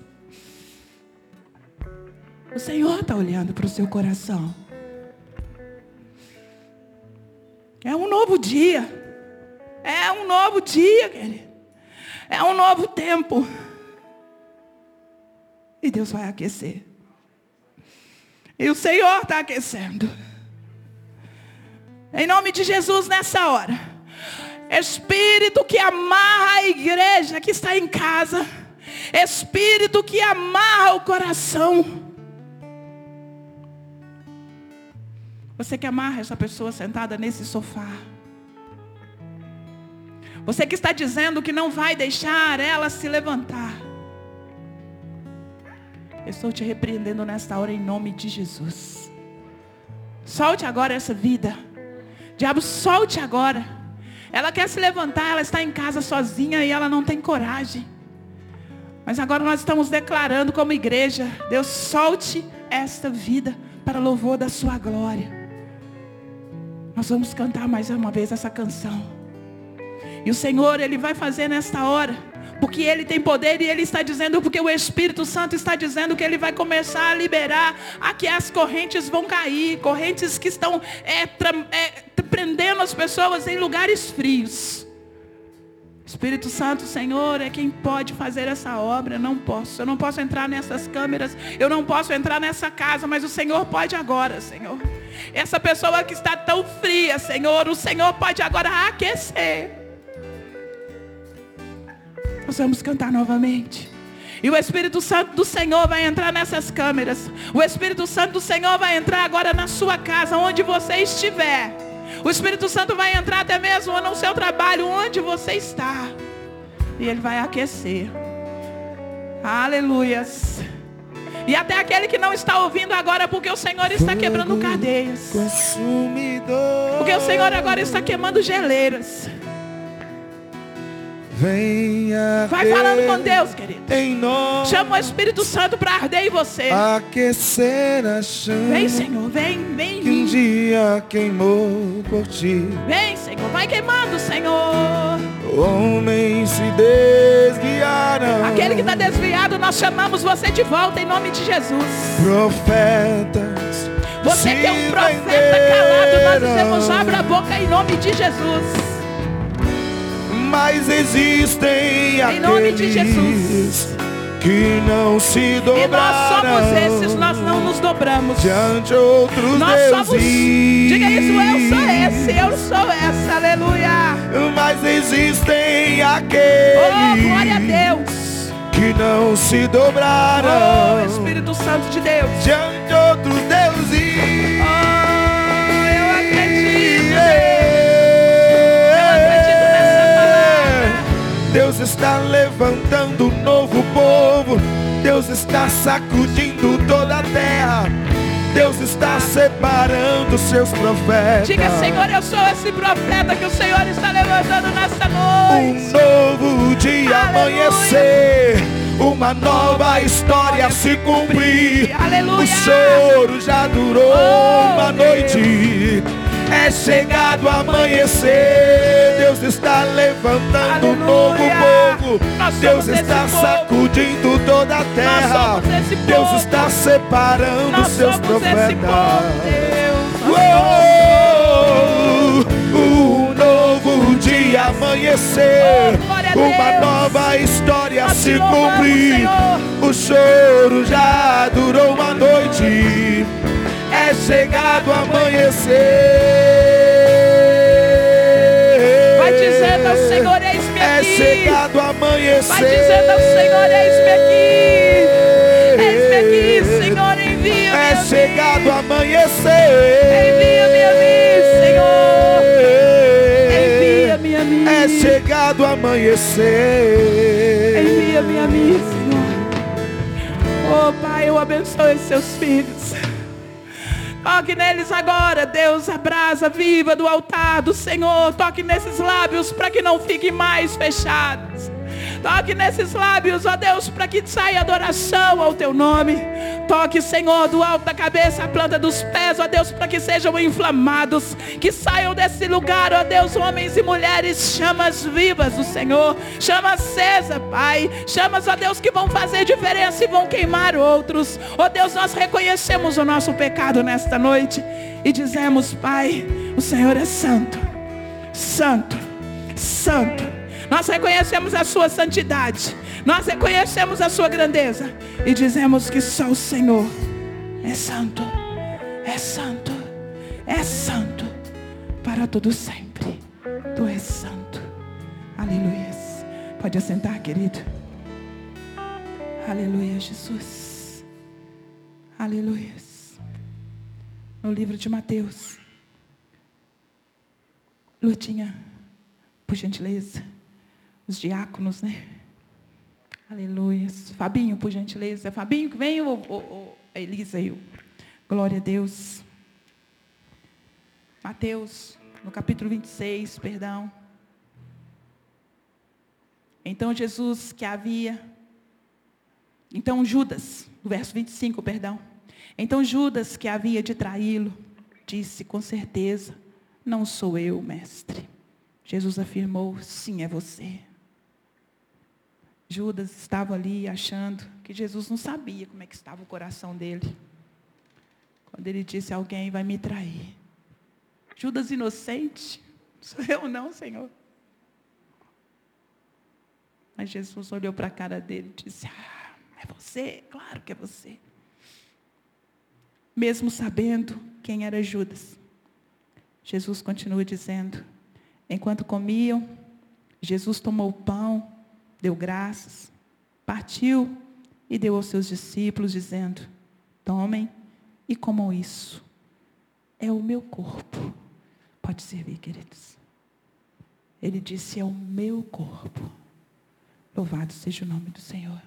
O 2.53 2.59
Senhor 2.59 2.99
está 3.01 3.15
olhando 3.15 3.53
para 3.53 3.65
o 3.65 3.69
seu 3.69 3.87
coração. 3.87 4.53
É 7.83 7.95
um 7.95 8.09
novo 8.09 8.39
dia. 8.39 8.83
É 9.83 10.11
um 10.11 10.25
novo 10.25 10.59
dia, 10.59 11.09
querido. 11.09 11.53
É 12.27 12.41
um 12.41 12.55
novo 12.55 12.87
tempo. 12.87 13.45
E 15.83 15.91
Deus 15.91 16.11
vai 16.11 16.27
aquecer. 16.27 16.94
E 18.57 18.69
o 18.69 18.75
Senhor 18.75 19.21
está 19.21 19.39
aquecendo. 19.39 20.09
Em 22.13 22.25
nome 22.25 22.51
de 22.51 22.63
Jesus, 22.63 23.07
nessa 23.07 23.49
hora. 23.49 23.77
Espírito 24.69 25.63
que 25.65 25.77
amarra 25.77 26.55
a 26.55 26.67
igreja 26.67 27.41
que 27.41 27.51
está 27.51 27.77
em 27.77 27.87
casa. 27.87 28.45
Espírito 29.13 30.03
que 30.03 30.21
amarra 30.21 30.93
o 30.93 31.01
coração. 31.01 32.05
Você 35.57 35.77
que 35.77 35.87
amarra 35.87 36.21
essa 36.21 36.35
pessoa 36.35 36.71
sentada 36.71 37.17
nesse 37.17 37.45
sofá. 37.45 37.87
Você 40.45 40.65
que 40.65 40.75
está 40.75 40.91
dizendo 40.91 41.41
que 41.41 41.51
não 41.51 41.69
vai 41.69 41.95
deixar 41.95 42.59
ela 42.59 42.89
se 42.89 43.09
levantar. 43.09 43.84
Eu 46.25 46.31
estou 46.31 46.51
te 46.51 46.63
repreendendo 46.63 47.23
nesta 47.23 47.57
hora 47.57 47.71
em 47.71 47.79
nome 47.79 48.11
de 48.11 48.27
Jesus. 48.27 49.11
Solte 50.25 50.65
agora 50.65 50.93
essa 50.93 51.13
vida. 51.13 51.55
Diabo, 52.35 52.61
solte 52.61 53.19
agora. 53.19 53.63
Ela 54.31 54.51
quer 54.51 54.67
se 54.67 54.79
levantar, 54.79 55.31
ela 55.31 55.41
está 55.41 55.61
em 55.61 55.71
casa 55.71 56.01
sozinha 56.01 56.65
e 56.65 56.71
ela 56.71 56.89
não 56.89 57.03
tem 57.03 57.21
coragem. 57.21 57.85
Mas 59.05 59.19
agora 59.19 59.43
nós 59.43 59.59
estamos 59.59 59.87
declarando 59.87 60.51
como 60.51 60.73
igreja, 60.73 61.29
Deus 61.47 61.67
solte 61.67 62.43
esta 62.71 63.07
vida 63.07 63.55
para 63.85 63.99
louvor 63.99 64.35
da 64.35 64.49
sua 64.49 64.79
glória. 64.79 65.31
Nós 66.95 67.07
vamos 67.07 67.33
cantar 67.35 67.67
mais 67.67 67.89
uma 67.91 68.09
vez 68.09 68.31
essa 68.31 68.49
canção. 68.49 68.99
E 70.25 70.31
o 70.31 70.33
Senhor, 70.33 70.79
Ele 70.79 70.97
vai 70.97 71.13
fazer 71.13 71.47
nesta 71.47 71.83
hora, 71.83 72.17
porque 72.65 72.81
Ele 72.81 73.05
tem 73.05 73.21
poder 73.21 73.61
e 73.61 73.69
Ele 73.69 73.83
está 73.83 74.01
dizendo, 74.01 74.41
porque 74.41 74.59
o 74.59 74.67
Espírito 74.67 75.23
Santo 75.23 75.55
está 75.55 75.75
dizendo 75.75 76.15
que 76.15 76.23
Ele 76.23 76.35
vai 76.35 76.51
começar 76.51 77.11
a 77.11 77.13
liberar, 77.13 77.75
a 78.01 78.11
que 78.11 78.27
as 78.27 78.49
correntes 78.49 79.07
vão 79.07 79.23
cair, 79.23 79.77
correntes 79.81 80.39
que 80.39 80.47
estão 80.47 80.81
é, 81.03 81.21
é, 81.21 81.91
prendendo 82.23 82.81
as 82.81 82.91
pessoas 82.91 83.47
em 83.47 83.59
lugares 83.59 84.09
frios. 84.09 84.87
Espírito 86.03 86.49
Santo, 86.49 86.87
Senhor, 86.87 87.39
é 87.39 87.51
quem 87.51 87.69
pode 87.69 88.13
fazer 88.13 88.47
essa 88.47 88.79
obra. 88.79 89.15
Eu 89.15 89.19
não 89.19 89.37
posso. 89.37 89.83
Eu 89.83 89.85
não 89.85 89.95
posso 89.95 90.19
entrar 90.19 90.49
nessas 90.49 90.87
câmeras. 90.87 91.37
Eu 91.59 91.69
não 91.69 91.83
posso 91.83 92.11
entrar 92.13 92.39
nessa 92.39 92.71
casa. 92.71 93.05
Mas 93.05 93.23
o 93.23 93.29
Senhor 93.29 93.65
pode 93.67 93.95
agora, 93.95 94.41
Senhor. 94.41 94.79
Essa 95.35 95.59
pessoa 95.59 96.03
que 96.03 96.13
está 96.13 96.35
tão 96.35 96.63
fria, 96.63 97.19
Senhor. 97.19 97.67
O 97.67 97.75
Senhor 97.75 98.13
pode 98.15 98.41
agora 98.41 98.87
aquecer. 98.87 99.84
Nós 102.45 102.57
vamos 102.57 102.81
cantar 102.81 103.11
novamente. 103.11 103.89
E 104.43 104.49
o 104.49 104.55
Espírito 104.55 105.01
Santo 105.01 105.35
do 105.35 105.45
Senhor 105.45 105.87
vai 105.87 106.05
entrar 106.05 106.31
nessas 106.31 106.69
câmeras. 106.69 107.31
O 107.53 107.61
Espírito 107.61 108.05
Santo 108.05 108.33
do 108.33 108.41
Senhor 108.41 108.77
vai 108.77 108.97
entrar 108.97 109.23
agora 109.23 109.53
na 109.53 109.67
sua 109.67 109.97
casa, 109.97 110.37
onde 110.37 110.61
você 110.61 110.97
estiver. 110.97 111.75
O 112.23 112.29
Espírito 112.29 112.69
Santo 112.69 112.95
vai 112.95 113.15
entrar 113.15 113.41
até 113.41 113.57
mesmo 113.57 113.99
no 114.01 114.15
seu 114.15 114.33
trabalho, 114.33 114.87
onde 114.87 115.19
você 115.19 115.53
está. 115.53 116.07
E 116.99 117.07
ele 117.07 117.19
vai 117.19 117.39
aquecer. 117.39 118.07
Aleluias. 119.43 120.61
E 121.47 121.55
até 121.55 121.79
aquele 121.79 122.07
que 122.07 122.17
não 122.17 122.33
está 122.33 122.59
ouvindo 122.63 122.93
agora, 122.93 123.27
porque 123.27 123.49
o 123.49 123.55
Senhor 123.55 123.91
está 123.91 124.15
quebrando 124.15 124.57
cadeias. 124.57 125.31
Porque 126.97 127.13
o 127.13 127.21
Senhor 127.21 127.53
agora 127.53 127.81
está 127.81 128.01
queimando 128.01 128.41
geleiras. 128.41 129.29
Venha 131.37 132.47
Vai 132.49 132.65
falando 132.67 133.05
com 133.05 133.19
Deus, 133.19 133.53
querido. 133.53 133.93
Em 133.93 134.15
nós. 134.15 134.69
Chama 134.69 134.95
o 134.95 134.99
Espírito 134.99 135.43
Santo 135.43 135.77
para 135.77 135.91
arder 135.91 136.27
em 136.27 136.29
você. 136.29 136.69
Aquecer 136.69 138.05
a 138.05 138.21
chama. 138.21 138.73
Vem, 138.73 138.87
Senhor, 138.87 139.29
vem, 139.29 139.75
vem. 139.75 140.01
Que 140.01 140.09
um 140.09 140.25
dia 140.25 141.03
queimou 141.09 142.01
por 142.09 142.25
ti. 142.25 142.69
Vem, 142.87 143.17
Senhor, 143.17 143.49
vai 143.49 143.67
queimando, 143.67 144.17
Senhor. 144.17 145.19
Homens 145.57 146.51
se 146.51 146.63
desviaram. 146.71 148.45
Aquele 148.45 148.75
que 148.75 148.81
está 148.81 148.95
desviado, 148.95 149.59
nós 149.59 149.77
chamamos 149.77 150.23
você 150.23 150.49
de 150.51 150.63
volta 150.63 151.01
em 151.01 151.05
nome 151.05 151.31
de 151.31 151.43
Jesus. 151.43 151.85
Profetas. 152.23 153.89
Você 154.23 154.55
que 154.55 154.65
é 154.65 154.71
um 154.71 154.89
profeta 154.89 155.57
calado, 155.67 156.23
nós 156.23 156.49
dizemos 156.49 156.89
abra 156.89 157.19
a 157.19 157.23
boca 157.23 157.59
em 157.59 157.67
nome 157.67 157.97
de 157.97 158.13
Jesus 158.13 158.94
mas 160.55 160.87
existem 160.87 162.21
em 162.21 162.39
nome 162.39 162.71
de 162.71 162.89
Jesus 162.89 163.89
que 164.39 164.81
não 164.87 165.19
se 165.19 165.59
dobraram. 165.59 165.83
E 165.83 165.87
nós 165.89 166.63
somos 166.63 167.03
esses, 167.03 167.15
nós 167.15 167.37
não 167.39 167.59
nos 167.59 167.79
dobramos. 167.79 168.41
Diante 168.41 168.93
outros 168.93 169.59
nós 169.59 169.75
deuses. 169.75 170.07
somos, 170.07 170.23
diga 170.23 171.09
isso, 171.09 171.33
eu 171.33 171.69
sou 171.69 171.89
esse, 171.89 172.39
eu 172.39 172.57
sou 172.57 172.91
essa, 172.91 173.35
aleluia. 173.35 174.15
Mas 174.55 174.81
existem 174.81 176.01
aqueles. 176.01 176.77
Oh, 176.87 177.21
glória 177.21 177.55
a 177.55 177.95
Deus. 177.95 178.15
Que 178.71 178.93
não 178.93 179.35
se 179.35 179.67
dobraram. 179.67 181.01
Oh, 181.01 181.05
Espírito 181.05 181.53
Santo 181.53 181.89
de 181.89 181.99
Deus. 181.99 182.29
Diante 182.43 182.93
outros 182.93 183.41
deuses. 183.41 184.34
Está 191.85 192.17
levantando 192.17 193.27
um 193.27 193.43
novo 193.43 193.83
povo. 193.93 194.57
Deus 195.03 195.29
está 195.29 195.69
sacudindo 195.69 196.79
toda 196.87 197.19
a 197.19 197.23
terra. 197.23 197.85
Deus 198.55 198.79
está 198.81 199.19
separando 199.19 200.35
seus 200.37 200.69
profetas. 200.69 201.47
Diga, 201.47 201.69
Senhor, 201.77 202.09
eu 202.09 202.21
sou 202.23 202.41
esse 202.47 202.71
profeta 202.71 203.35
que 203.35 203.45
o 203.45 203.51
Senhor 203.51 203.87
está 203.87 204.11
levantando 204.11 204.69
nesta 204.69 205.07
noite. 205.07 205.95
Um 205.95 206.41
novo 206.41 206.75
dia 206.75 207.17
Aleluia. 207.17 207.67
amanhecer. 207.67 208.57
Uma 208.99 209.33
nova 209.35 210.01
história 210.01 210.71
se 210.71 210.97
cumprir. 210.97 211.95
Aleluia. 212.01 212.43
O 212.43 212.47
choro 212.47 213.41
já 213.41 213.67
durou 213.67 214.11
oh, 214.11 214.73
uma 214.73 214.91
noite 214.91 216.01
é 216.51 216.71
chegado 216.71 217.47
amanhecer. 217.47 219.15
Deus 219.17 219.41
está 219.41 219.83
levantando 219.83 220.87
um 220.87 220.95
novo 220.95 221.37
povo. 221.37 222.19
Deus 222.59 222.87
está 222.87 223.27
sacudindo 223.27 224.39
toda 224.45 224.77
a 224.77 224.85
terra. 224.95 225.61
Deus 226.05 226.31
está 226.41 226.69
separando 226.69 227.85
seus 227.89 228.17
profetas. 228.17 228.75
Um 232.73 233.33
novo 233.33 234.15
dia 234.17 234.63
amanhecer. 234.63 235.99
Oh, 236.35 236.39
Uma 236.39 236.79
nova 236.79 237.37
história 237.37 238.09
se 238.09 238.37
cumprir. 238.39 239.27
O 239.81 239.93
choro 239.93 240.85
já 240.85 241.49
durou 241.53 241.93
uma 241.93 242.13
noite 242.13 243.25
chegado 244.25 244.91
amanhecer. 244.91 245.75
Vai 249.19 249.33
dizendo 249.33 249.87
ao 249.87 249.97
Senhor, 249.97 250.41
eis-me 250.41 250.79
é 250.79 250.97
aqui. 250.97 251.13
É 251.13 251.17
chegado 251.17 251.79
amanhecer. 251.79 252.47
Vai 252.47 252.63
dizendo 252.63 253.11
ao 253.11 253.19
Senhor, 253.19 253.69
eis-me 253.71 254.11
aqui. 254.17 255.05
Eis-me 255.83 256.15
aqui, 256.17 256.63
Senhor, 256.79 257.19
envia-me. 257.19 257.77
É 257.77 257.95
chegado 258.03 258.71
amanhecer. 258.71 259.69
Envia-me 260.25 260.81
a 260.83 260.91
mim, 261.01 261.39
Senhor. 261.61 262.41
Envia-me 263.61 264.31
a 264.35 264.43
mim. 264.43 264.65
É 264.67 264.87
chegado 264.87 265.65
amanhecer. 265.65 266.43
Envia-me 267.79 268.39
a 268.39 268.47
mim, 268.47 268.79
Senhor. 268.89 269.05
Oh, 270.67 270.91
Pai, 270.93 271.29
eu 271.29 271.37
abençoe 271.37 271.99
seus 271.99 272.37
filhos. 272.37 272.74
Toque 274.25 274.55
neles 274.55 274.91
agora, 274.91 275.45
Deus, 275.45 275.87
a 275.87 275.99
brasa 275.99 276.49
viva 276.49 276.95
do 276.95 277.07
altar 277.07 277.61
do 277.61 277.75
Senhor. 277.75 278.33
Toque 278.33 278.63
nesses 278.63 278.97
lábios 278.97 279.51
para 279.51 279.69
que 279.69 279.83
não 279.83 279.99
fiquem 279.99 280.31
mais 280.31 280.75
fechados. 280.75 281.74
Toque 282.25 282.55
nesses 282.55 282.91
lábios, 282.93 283.45
ó 283.45 283.55
Deus, 283.55 283.87
para 283.87 284.07
que 284.07 284.25
saia 284.25 284.61
adoração 284.61 285.39
ao 285.39 285.53
teu 285.53 285.71
nome. 285.71 286.17
Toque, 286.67 286.99
Senhor, 286.99 287.47
do 287.47 287.61
alto 287.61 287.85
da 287.85 287.93
cabeça 287.93 288.45
à 288.45 288.47
planta 288.47 288.79
dos 288.79 289.03
pés, 289.03 289.39
ó 289.39 289.45
Deus, 289.45 289.71
para 289.71 289.87
que 289.87 289.99
sejam 289.99 290.39
inflamados. 290.39 291.37
Que 291.61 291.71
saiam 291.71 292.15
desse 292.15 292.47
lugar, 292.47 292.91
ó 292.93 293.03
Deus, 293.03 293.35
homens 293.35 293.77
e 293.77 293.83
mulheres, 293.83 294.55
chamas 294.57 295.05
vivas 295.05 295.53
do 295.53 295.63
Senhor. 295.63 296.17
Chama 296.39 296.73
acesa, 296.73 297.39
Pai. 297.39 297.91
Chamas, 298.07 298.47
ó 298.47 298.55
Deus, 298.55 298.79
que 298.79 298.89
vão 298.89 299.07
fazer 299.07 299.45
diferença 299.45 300.03
e 300.03 300.07
vão 300.07 300.25
queimar 300.25 300.75
outros. 300.75 301.39
Ó 301.59 301.69
Deus, 301.69 301.93
nós 301.93 302.15
reconhecemos 302.15 302.97
o 302.97 303.05
nosso 303.05 303.35
pecado 303.35 303.83
nesta 303.83 304.17
noite 304.17 304.63
e 305.03 305.11
dizemos, 305.11 305.75
Pai, 305.75 306.25
o 306.57 306.61
Senhor 306.61 306.97
é 306.97 307.05
santo. 307.05 307.59
Santo. 308.33 308.97
Santo 309.55 310.34
nós 310.75 310.87
reconhecemos 310.89 311.55
a 311.55 311.63
sua 311.63 311.87
santidade. 311.87 312.75
Nós 313.05 313.25
reconhecemos 313.27 314.01
a 314.01 314.09
sua 314.09 314.27
grandeza. 314.27 314.93
E 315.25 315.33
dizemos 315.33 315.89
que 315.89 316.01
só 316.01 316.27
o 316.27 316.35
Senhor 316.35 316.85
é 317.63 317.73
santo. 317.73 318.21
É 319.05 319.17
santo. 319.17 319.71
É 320.45 320.61
santo. 320.63 321.23
Para 322.03 322.27
todo 322.27 322.51
sempre. 322.51 323.17
Tu 323.77 323.87
és 323.87 324.01
santo. 324.01 324.61
Aleluia. 325.37 325.91
Pode 326.59 326.77
assentar, 326.77 327.21
querido. 327.21 327.59
Aleluia, 329.47 329.97
Jesus. 329.97 331.05
Aleluia. 332.19 332.73
No 334.43 334.51
livro 334.51 334.75
de 334.75 334.89
Mateus. 334.89 335.57
Lutinha, 338.01 338.53
por 339.47 339.55
gentileza 339.55 340.34
os 341.07 341.19
diáconos, 341.19 341.81
né? 341.81 342.05
Aleluia. 343.29 343.89
Fabinho, 343.89 344.57
por 344.57 344.71
gentileza. 344.71 345.31
Fabinho, 345.31 345.69
que 345.69 345.77
vem 345.77 346.01
o, 346.01 346.13
o, 346.13 346.37
o 346.37 346.77
Elisa 346.93 347.37
aí. 347.37 347.55
Glória 348.27 348.57
a 348.57 348.61
Deus. 348.61 349.23
Mateus, 351.23 351.97
no 352.23 352.31
capítulo 352.31 352.69
26, 352.69 353.39
perdão. 353.39 353.91
Então 356.63 356.93
Jesus 356.93 357.51
que 357.51 357.65
havia. 357.65 358.23
Então 359.73 360.05
Judas, 360.05 360.67
no 360.83 360.89
verso 360.89 361.13
25, 361.13 361.61
perdão. 361.61 361.99
Então 362.57 362.83
Judas 362.83 363.37
que 363.37 363.47
havia 363.47 363.83
de 363.83 363.93
traí-lo, 363.93 364.55
disse 365.05 365.43
com 365.43 365.61
certeza: 365.61 366.35
Não 366.85 367.05
sou 367.05 367.37
eu, 367.37 367.61
mestre. 367.61 368.27
Jesus 368.83 369.19
afirmou: 369.19 369.79
Sim, 369.81 370.23
é 370.23 370.27
você. 370.27 370.79
Judas 372.67 373.11
estava 373.11 373.53
ali 373.53 373.87
achando 373.87 374.43
que 374.63 374.73
Jesus 374.73 375.09
não 375.09 375.17
sabia 375.17 375.67
como 375.67 375.83
é 375.83 375.85
que 375.85 375.95
estava 375.95 376.23
o 376.23 376.25
coração 376.25 376.75
dele. 376.75 377.15
Quando 378.47 378.65
ele 378.67 378.83
disse: 378.83 379.13
Alguém 379.13 379.51
vai 379.51 379.63
me 379.63 379.77
trair. 379.77 380.35
Judas 381.35 381.69
inocente? 381.69 382.61
Sou 383.01 383.23
eu 383.25 383.47
não, 383.47 383.71
Senhor. 383.71 384.09
Mas 386.97 387.09
Jesus 387.09 387.51
olhou 387.51 387.73
para 387.73 387.87
a 387.87 387.91
cara 387.91 388.19
dele 388.19 388.53
e 388.57 388.63
disse: 388.63 388.87
Ah, 388.87 389.35
é 389.61 389.65
você? 389.71 390.23
Claro 390.29 390.61
que 390.61 390.71
é 390.71 390.75
você. 390.75 391.19
Mesmo 393.15 393.49
sabendo 393.49 394.19
quem 394.41 394.65
era 394.65 394.81
Judas, 394.81 395.37
Jesus 396.43 396.81
continua 396.81 397.23
dizendo: 397.23 397.85
Enquanto 398.49 398.83
comiam, 398.83 399.47
Jesus 400.21 400.59
tomou 400.59 400.89
o 400.89 400.93
pão, 400.93 401.54
deu 402.05 402.15
graças, 402.15 402.91
partiu 403.47 404.15
e 404.69 404.77
deu 404.77 404.95
aos 404.95 405.07
seus 405.07 405.27
discípulos, 405.27 405.91
dizendo: 405.91 406.47
Tomem 407.03 407.49
e 408.07 408.15
comam 408.15 408.53
isso. 408.53 409.03
É 409.97 410.11
o 410.11 410.21
meu 410.21 410.39
corpo. 410.39 411.11
Pode 411.81 412.03
servir, 412.03 412.37
queridos. 412.37 412.95
Ele 414.21 414.39
disse: 414.39 414.79
É 414.79 414.83
o 414.83 414.91
meu 414.91 415.41
corpo. 415.41 416.11
Louvado 417.17 417.51
seja 417.51 417.83
o 417.83 417.87
nome 417.87 418.11
do 418.11 418.21
Senhor. 418.21 418.61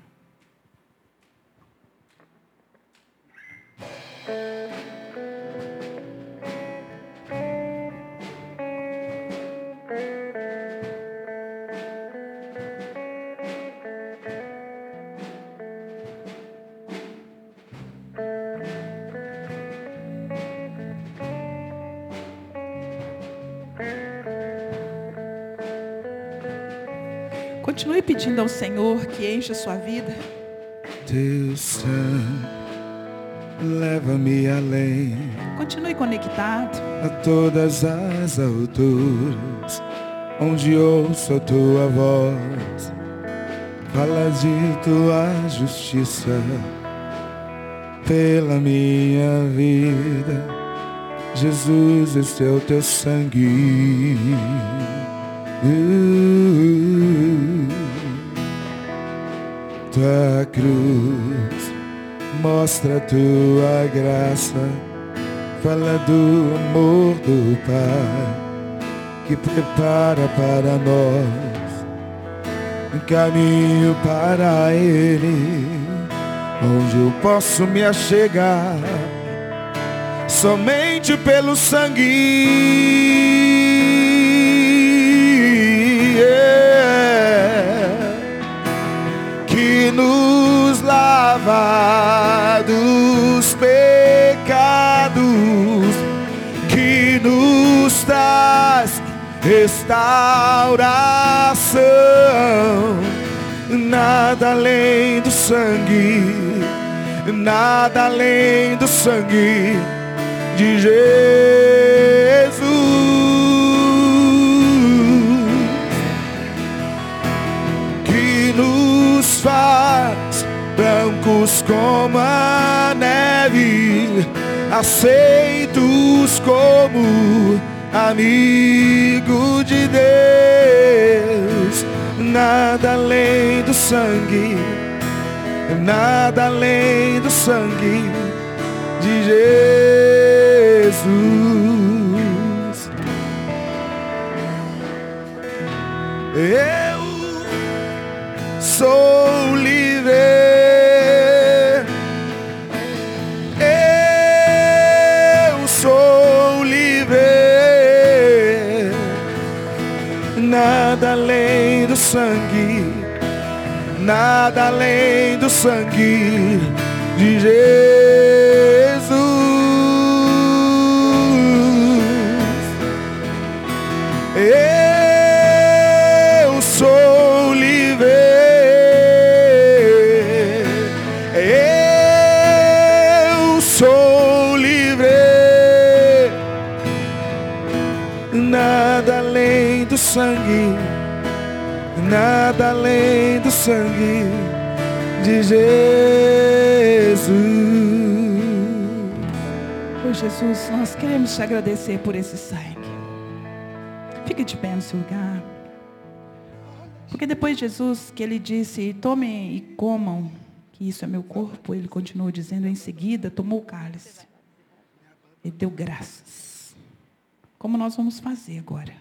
Continue 27.69 28.01
pedindo 28.01 28.41
ao 28.41 28.49
Senhor 28.49 29.05
que 29.05 29.31
encha 29.31 29.53
a 29.53 29.55
sua 29.55 29.75
vida. 29.75 30.17
Teu 31.07 31.55
sangue 31.55 32.47
leva-me 33.61 34.49
além 34.49 35.15
Continue 35.59 35.95
conectado. 35.95 36.81
a 37.05 37.11
todas 37.23 37.85
as 37.85 38.39
alturas, 38.39 39.83
onde 40.41 40.75
ouço 40.77 41.35
a 41.35 41.41
tua 41.41 41.89
voz, 41.89 42.91
falas 43.93 44.41
de 44.41 44.79
tua 44.83 45.31
justiça 45.51 46.41
pela 48.07 48.59
minha 48.59 49.45
vida. 49.55 50.43
Jesus, 51.35 52.17
este 52.17 52.45
é 52.45 52.49
o 52.49 52.61
teu 52.61 52.81
sangue. 52.81 54.17
Uh, 55.63 56.98
tua 59.93 60.47
cruz 60.53 61.79
mostra 62.41 63.01
tua 63.01 63.91
graça, 63.93 64.55
fala 65.63 65.99
do 66.07 66.55
amor 66.57 67.15
do 67.17 67.57
Pai 67.67 68.49
que 69.27 69.37
prepara 69.37 70.29
para 70.37 70.79
nós 70.79 71.59
um 72.95 72.99
caminho 73.01 73.95
para 74.03 74.73
Ele, 74.73 75.67
onde 76.63 76.97
eu 76.97 77.13
posso 77.21 77.67
me 77.67 77.85
achegar 77.85 78.77
somente 80.29 81.17
pelo 81.17 81.57
sangue. 81.57 82.09
Restauração. 99.49 99.89
Nada 103.71 104.51
além 104.51 105.23
do 105.23 105.31
sangue, 105.31 106.63
nada 107.33 108.05
além 108.05 108.77
do 108.77 108.87
sangue 108.87 109.79
de 110.57 110.79
Jesus. 110.79 110.99
que 118.05 118.53
nos 118.55 119.41
faz 119.41 120.45
brancos 120.77 121.65
como 121.67 122.19
a 122.19 122.95
neve, 122.97 124.27
aceitos 124.71 126.41
como 126.45 127.78
amigo 127.93 129.65
de 129.65 129.89
Deus. 129.89 131.85
Nada 132.19 132.93
além 132.93 133.63
do 133.63 133.73
sangue, 133.73 134.57
nada 135.81 136.47
além 136.47 137.21
do 137.21 137.31
sangue 137.31 138.03
de 139.01 139.25
Jesus. 139.25 140.99
Eu 146.35 147.01
sou 148.61 149.57
livre. 149.57 150.48
Nada 161.01 161.13
além 161.13 161.87
do 161.87 161.95
sangue, 161.95 162.93
nada 164.01 164.67
além 164.67 165.39
do 165.39 165.49
sangue 165.49 166.59
de 167.17 167.39
Jesus. 167.39 167.58
Nós 200.71 200.95
queremos 200.95 201.35
te 201.35 201.43
agradecer 201.43 201.99
por 202.01 202.15
esse 202.15 202.37
sangue. 202.37 202.89
Fique 204.27 204.45
de 204.45 204.57
pé 204.57 204.75
no 204.75 204.83
seu 204.83 204.99
lugar. 204.99 205.43
Porque 207.09 207.27
depois 207.27 207.57
de 207.57 207.61
Jesus, 207.61 208.13
que 208.15 208.23
ele 208.23 208.39
disse, 208.39 208.93
tomem 208.93 209.57
e 209.57 209.61
comam, 209.61 210.31
que 210.73 210.87
isso 210.87 211.05
é 211.05 211.09
meu 211.09 211.23
corpo, 211.23 211.75
ele 211.75 211.89
continuou 211.89 212.31
dizendo 212.31 212.67
em 212.67 212.75
seguida, 212.75 213.31
tomou 213.31 213.61
o 213.61 213.65
cálice. 213.65 214.27
Ele 215.43 215.55
deu 215.57 215.71
graças. 215.71 216.77
Como 217.59 217.79
nós 217.79 217.97
vamos 217.97 218.21
fazer 218.21 218.59
agora? 218.59 218.95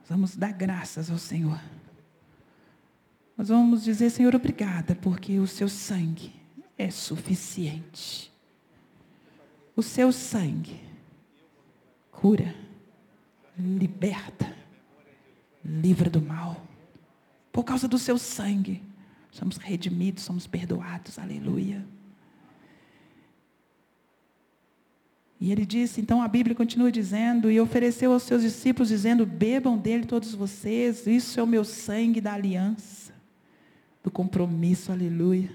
Nós 0.00 0.10
vamos 0.10 0.36
dar 0.36 0.52
graças 0.52 1.10
ao 1.10 1.18
Senhor. 1.18 1.58
Nós 3.38 3.48
vamos 3.48 3.82
dizer, 3.82 4.10
Senhor, 4.10 4.34
obrigada, 4.34 4.94
porque 4.94 5.38
o 5.38 5.46
seu 5.46 5.68
sangue 5.68 6.32
é 6.76 6.90
suficiente. 6.90 8.35
O 9.76 9.82
seu 9.82 10.10
sangue 10.10 10.80
cura, 12.10 12.54
liberta, 13.58 14.56
livra 15.62 16.08
do 16.08 16.22
mal. 16.22 16.66
Por 17.52 17.62
causa 17.62 17.86
do 17.86 17.98
seu 17.98 18.16
sangue, 18.16 18.82
somos 19.30 19.58
redimidos, 19.58 20.24
somos 20.24 20.46
perdoados. 20.46 21.18
Aleluia. 21.18 21.86
E 25.38 25.52
ele 25.52 25.66
disse, 25.66 26.00
então 26.00 26.22
a 26.22 26.28
Bíblia 26.28 26.56
continua 26.56 26.90
dizendo, 26.90 27.50
e 27.50 27.60
ofereceu 27.60 28.12
aos 28.12 28.22
seus 28.22 28.40
discípulos, 28.40 28.88
dizendo: 28.88 29.26
Bebam 29.26 29.76
dele 29.76 30.06
todos 30.06 30.34
vocês, 30.34 31.06
isso 31.06 31.38
é 31.38 31.42
o 31.42 31.46
meu 31.46 31.62
sangue 31.62 32.22
da 32.22 32.32
aliança, 32.32 33.12
do 34.02 34.10
compromisso, 34.10 34.90
aleluia, 34.90 35.50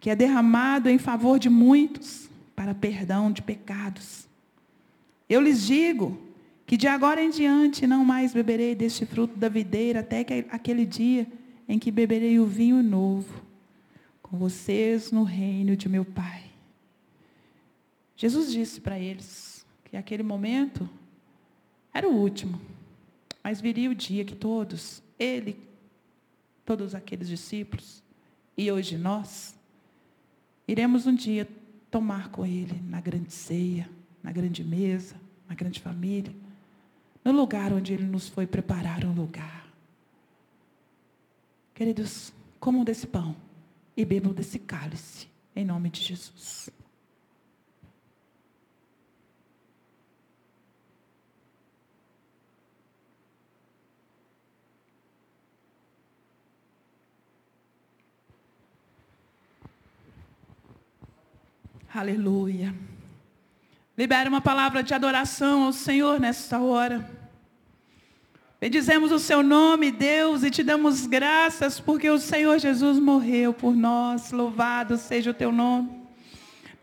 que 0.00 0.10
é 0.10 0.16
derramado 0.16 0.88
em 0.88 0.98
favor 0.98 1.38
de 1.38 1.48
muitos 1.48 2.28
para 2.56 2.74
perdão 2.74 3.30
de 3.30 3.42
pecados. 3.42 4.26
Eu 5.28 5.42
lhes 5.42 5.66
digo 5.66 6.18
que 6.66 6.76
de 6.76 6.88
agora 6.88 7.22
em 7.22 7.30
diante 7.30 7.86
não 7.86 8.04
mais 8.04 8.32
beberei 8.32 8.74
deste 8.74 9.04
fruto 9.04 9.36
da 9.36 9.48
videira 9.48 10.00
até 10.00 10.24
que 10.24 10.46
aquele 10.50 10.86
dia 10.86 11.26
em 11.68 11.78
que 11.78 11.92
beberei 11.92 12.40
o 12.40 12.46
vinho 12.46 12.82
novo 12.82 13.44
com 14.22 14.38
vocês 14.38 15.12
no 15.12 15.22
reino 15.22 15.76
de 15.76 15.88
meu 15.88 16.04
Pai. 16.04 16.44
Jesus 18.16 18.50
disse 18.50 18.80
para 18.80 18.98
eles 18.98 19.64
que 19.84 19.96
aquele 19.96 20.22
momento 20.22 20.88
era 21.92 22.08
o 22.08 22.12
último, 22.12 22.60
mas 23.44 23.60
viria 23.60 23.90
o 23.90 23.94
dia 23.94 24.24
que 24.24 24.34
todos, 24.34 25.02
ele, 25.18 25.56
todos 26.64 26.94
aqueles 26.94 27.28
discípulos, 27.28 28.02
e 28.56 28.72
hoje 28.72 28.96
nós, 28.96 29.54
iremos 30.66 31.06
um 31.06 31.14
dia 31.14 31.46
tomar 31.90 32.30
com 32.30 32.44
ele 32.44 32.80
na 32.88 33.00
grande 33.00 33.32
ceia, 33.32 33.88
na 34.22 34.32
grande 34.32 34.62
mesa, 34.64 35.16
na 35.48 35.54
grande 35.54 35.80
família, 35.80 36.34
no 37.24 37.32
lugar 37.32 37.72
onde 37.72 37.92
ele 37.92 38.04
nos 38.04 38.28
foi 38.28 38.46
preparar 38.46 39.04
um 39.04 39.12
lugar. 39.12 39.66
Queridos, 41.74 42.32
comam 42.58 42.84
desse 42.84 43.06
pão 43.06 43.36
e 43.96 44.04
bebam 44.04 44.32
desse 44.32 44.58
cálice, 44.58 45.28
em 45.54 45.64
nome 45.64 45.90
de 45.90 46.00
Jesus. 46.02 46.70
Aleluia. 61.96 62.74
Libere 63.96 64.28
uma 64.28 64.42
palavra 64.42 64.82
de 64.82 64.92
adoração 64.92 65.62
ao 65.62 65.72
Senhor 65.72 66.20
nesta 66.20 66.60
hora. 66.60 67.10
Bendizemos 68.60 69.10
o 69.10 69.18
seu 69.18 69.42
nome, 69.42 69.90
Deus, 69.90 70.42
e 70.42 70.50
te 70.50 70.62
damos 70.62 71.06
graças 71.06 71.80
porque 71.80 72.10
o 72.10 72.18
Senhor 72.18 72.58
Jesus 72.58 72.98
morreu 72.98 73.54
por 73.54 73.74
nós. 73.74 74.30
Louvado 74.30 74.98
seja 74.98 75.30
o 75.30 75.34
teu 75.34 75.50
nome. 75.50 76.05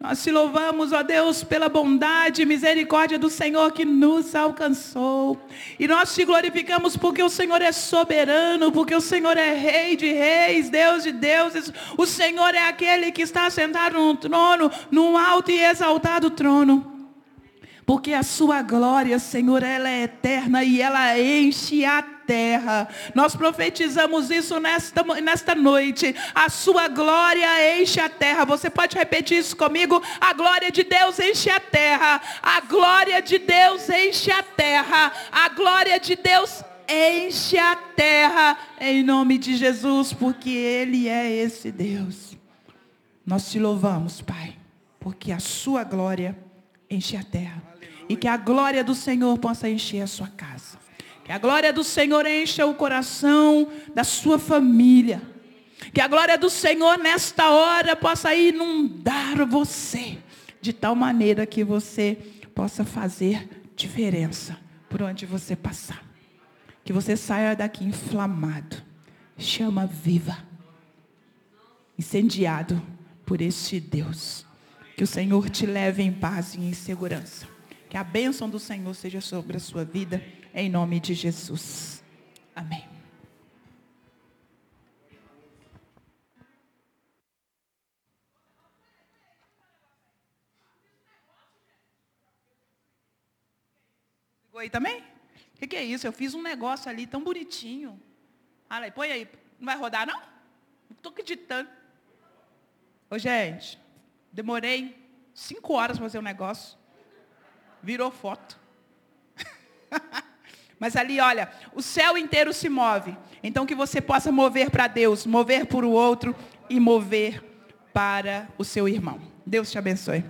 Nós 0.03 0.21
te 0.21 0.31
louvamos, 0.31 0.91
ó 0.91 1.01
Deus, 1.01 1.45
pela 1.45 1.69
bondade 1.69 2.41
e 2.41 2.45
misericórdia 2.45 3.17
do 3.17 3.29
Senhor 3.29 3.71
que 3.71 3.85
nos 3.85 4.35
alcançou. 4.35 5.39
E 5.79 5.87
nós 5.87 6.13
te 6.13 6.25
glorificamos 6.25 6.97
porque 6.97 7.23
o 7.23 7.29
Senhor 7.29 7.61
é 7.61 7.71
soberano, 7.71 8.69
porque 8.69 8.93
o 8.93 8.99
Senhor 8.99 9.37
é 9.37 9.53
rei 9.53 9.95
de 9.95 10.11
reis, 10.11 10.69
Deus 10.69 11.03
de 11.03 11.13
deuses. 11.13 11.71
O 11.97 12.05
Senhor 12.05 12.53
é 12.53 12.67
aquele 12.67 13.13
que 13.13 13.21
está 13.21 13.49
sentado 13.49 13.97
no 13.97 14.13
trono, 14.17 14.69
num 14.91 15.17
alto 15.17 15.51
e 15.51 15.63
exaltado 15.63 16.29
trono. 16.29 17.09
Porque 17.85 18.11
a 18.11 18.23
sua 18.23 18.61
glória, 18.61 19.17
Senhor, 19.19 19.63
ela 19.63 19.89
é 19.89 20.03
eterna 20.03 20.65
e 20.65 20.81
ela 20.81 21.17
enche 21.17 21.85
a 21.85 22.01
terra. 22.25 22.87
Nós 23.13 23.35
profetizamos 23.35 24.29
isso 24.29 24.59
nesta, 24.59 25.03
nesta 25.21 25.55
noite. 25.55 26.15
A 26.33 26.49
sua 26.49 26.87
glória 26.87 27.81
enche 27.81 27.99
a 27.99 28.09
terra. 28.09 28.45
Você 28.45 28.69
pode 28.69 28.97
repetir 28.97 29.39
isso 29.39 29.55
comigo? 29.55 30.01
A 30.19 30.33
glória 30.33 30.71
de 30.71 30.83
Deus 30.83 31.19
enche 31.19 31.49
a 31.49 31.59
terra. 31.59 32.21
A 32.41 32.61
glória 32.61 33.21
de 33.21 33.37
Deus 33.39 33.89
enche 33.89 34.31
a 34.31 34.43
terra. 34.43 35.11
A 35.31 35.49
glória 35.49 35.99
de 35.99 36.15
Deus 36.15 36.63
enche 36.87 37.57
a 37.57 37.75
terra 37.75 38.57
em 38.79 39.03
nome 39.03 39.37
de 39.37 39.55
Jesus, 39.55 40.13
porque 40.13 40.49
Ele 40.49 41.07
é 41.07 41.31
esse 41.31 41.71
Deus. 41.71 42.37
Nós 43.25 43.49
te 43.49 43.59
louvamos, 43.59 44.21
Pai, 44.21 44.55
porque 44.99 45.31
a 45.31 45.39
sua 45.39 45.83
glória 45.83 46.37
enche 46.89 47.15
a 47.15 47.23
terra. 47.23 47.61
E 48.09 48.15
que 48.15 48.27
a 48.27 48.35
glória 48.35 48.83
do 48.83 48.93
Senhor 48.93 49.37
possa 49.37 49.69
encher 49.69 50.01
a 50.01 50.07
sua 50.07 50.27
casa. 50.27 50.82
Que 51.23 51.31
a 51.31 51.37
glória 51.37 51.71
do 51.71 51.83
Senhor 51.83 52.25
encha 52.25 52.65
o 52.65 52.73
coração 52.73 53.71
da 53.93 54.03
sua 54.03 54.37
família. 54.37 55.21
Que 55.93 56.01
a 56.01 56.07
glória 56.07 56.37
do 56.37 56.49
Senhor 56.49 56.97
nesta 56.97 57.49
hora 57.49 57.95
possa 57.95 58.35
inundar 58.35 59.45
você. 59.47 60.17
De 60.61 60.73
tal 60.73 60.95
maneira 60.95 61.45
que 61.45 61.63
você 61.63 62.17
possa 62.53 62.83
fazer 62.83 63.47
diferença 63.75 64.57
por 64.89 65.01
onde 65.01 65.25
você 65.25 65.55
passar. 65.55 66.03
Que 66.83 66.91
você 66.91 67.15
saia 67.15 67.55
daqui 67.55 67.85
inflamado. 67.85 68.77
Chama 69.37 69.85
viva. 69.85 70.37
Incendiado 71.97 72.81
por 73.25 73.41
este 73.41 73.79
Deus. 73.79 74.45
Que 74.97 75.03
o 75.03 75.07
Senhor 75.07 75.49
te 75.49 75.65
leve 75.65 76.03
em 76.03 76.11
paz 76.11 76.55
e 76.55 76.59
em 76.59 76.73
segurança. 76.73 77.47
Que 77.89 77.97
a 77.97 78.03
bênção 78.03 78.49
do 78.49 78.59
Senhor 78.59 78.93
seja 78.93 79.21
sobre 79.21 79.57
a 79.57 79.59
sua 79.59 79.85
vida, 79.85 80.23
em 80.53 80.69
nome 80.69 80.99
de 80.99 81.13
Jesus. 81.13 82.03
Amém. 82.55 82.87
Ligou 94.45 94.59
aí 94.59 94.69
também? 94.69 94.99
O 95.55 95.59
que, 95.59 95.67
que, 95.67 95.75
é 95.75 95.83
isso? 95.83 96.05
Eu 96.05 96.13
fiz 96.13 96.33
um 96.33 96.41
negócio 96.41 96.89
ali 96.89 97.07
tão 97.07 97.23
bonitinho. 97.23 97.99
Aí, 98.69 98.91
põe 98.91 99.11
aí. 99.11 99.27
Não 99.59 99.65
vai 99.65 99.77
rodar, 99.77 100.05
não? 100.05 100.19
Não 100.19 100.95
estou 100.95 101.11
acreditando. 101.11 101.69
Ô, 103.09 103.17
gente, 103.17 103.79
demorei 104.31 104.95
cinco 105.33 105.73
horas 105.73 105.97
para 105.97 106.05
fazer 106.05 106.17
o 106.19 106.21
um 106.21 106.23
negócio 106.23 106.77
virou 107.83 108.09
foto. 108.09 108.57
Mas 110.83 110.97
ali, 110.97 111.17
olha, 111.21 111.47
o 111.73 111.81
céu 111.81 112.17
inteiro 112.17 112.51
se 112.51 112.67
move. 112.67 113.15
Então 113.41 113.65
que 113.65 113.73
você 113.73 114.01
possa 114.01 114.33
mover 114.33 114.69
para 114.69 114.85
Deus, 114.85 115.25
mover 115.25 115.65
para 115.65 115.85
o 115.85 115.91
outro 115.91 116.35
e 116.69 116.77
mover 116.77 117.41
para 117.93 118.49
o 118.57 118.65
seu 118.65 118.89
irmão. 118.89 119.17
Deus 119.45 119.71
te 119.71 119.77
abençoe. 119.77 120.25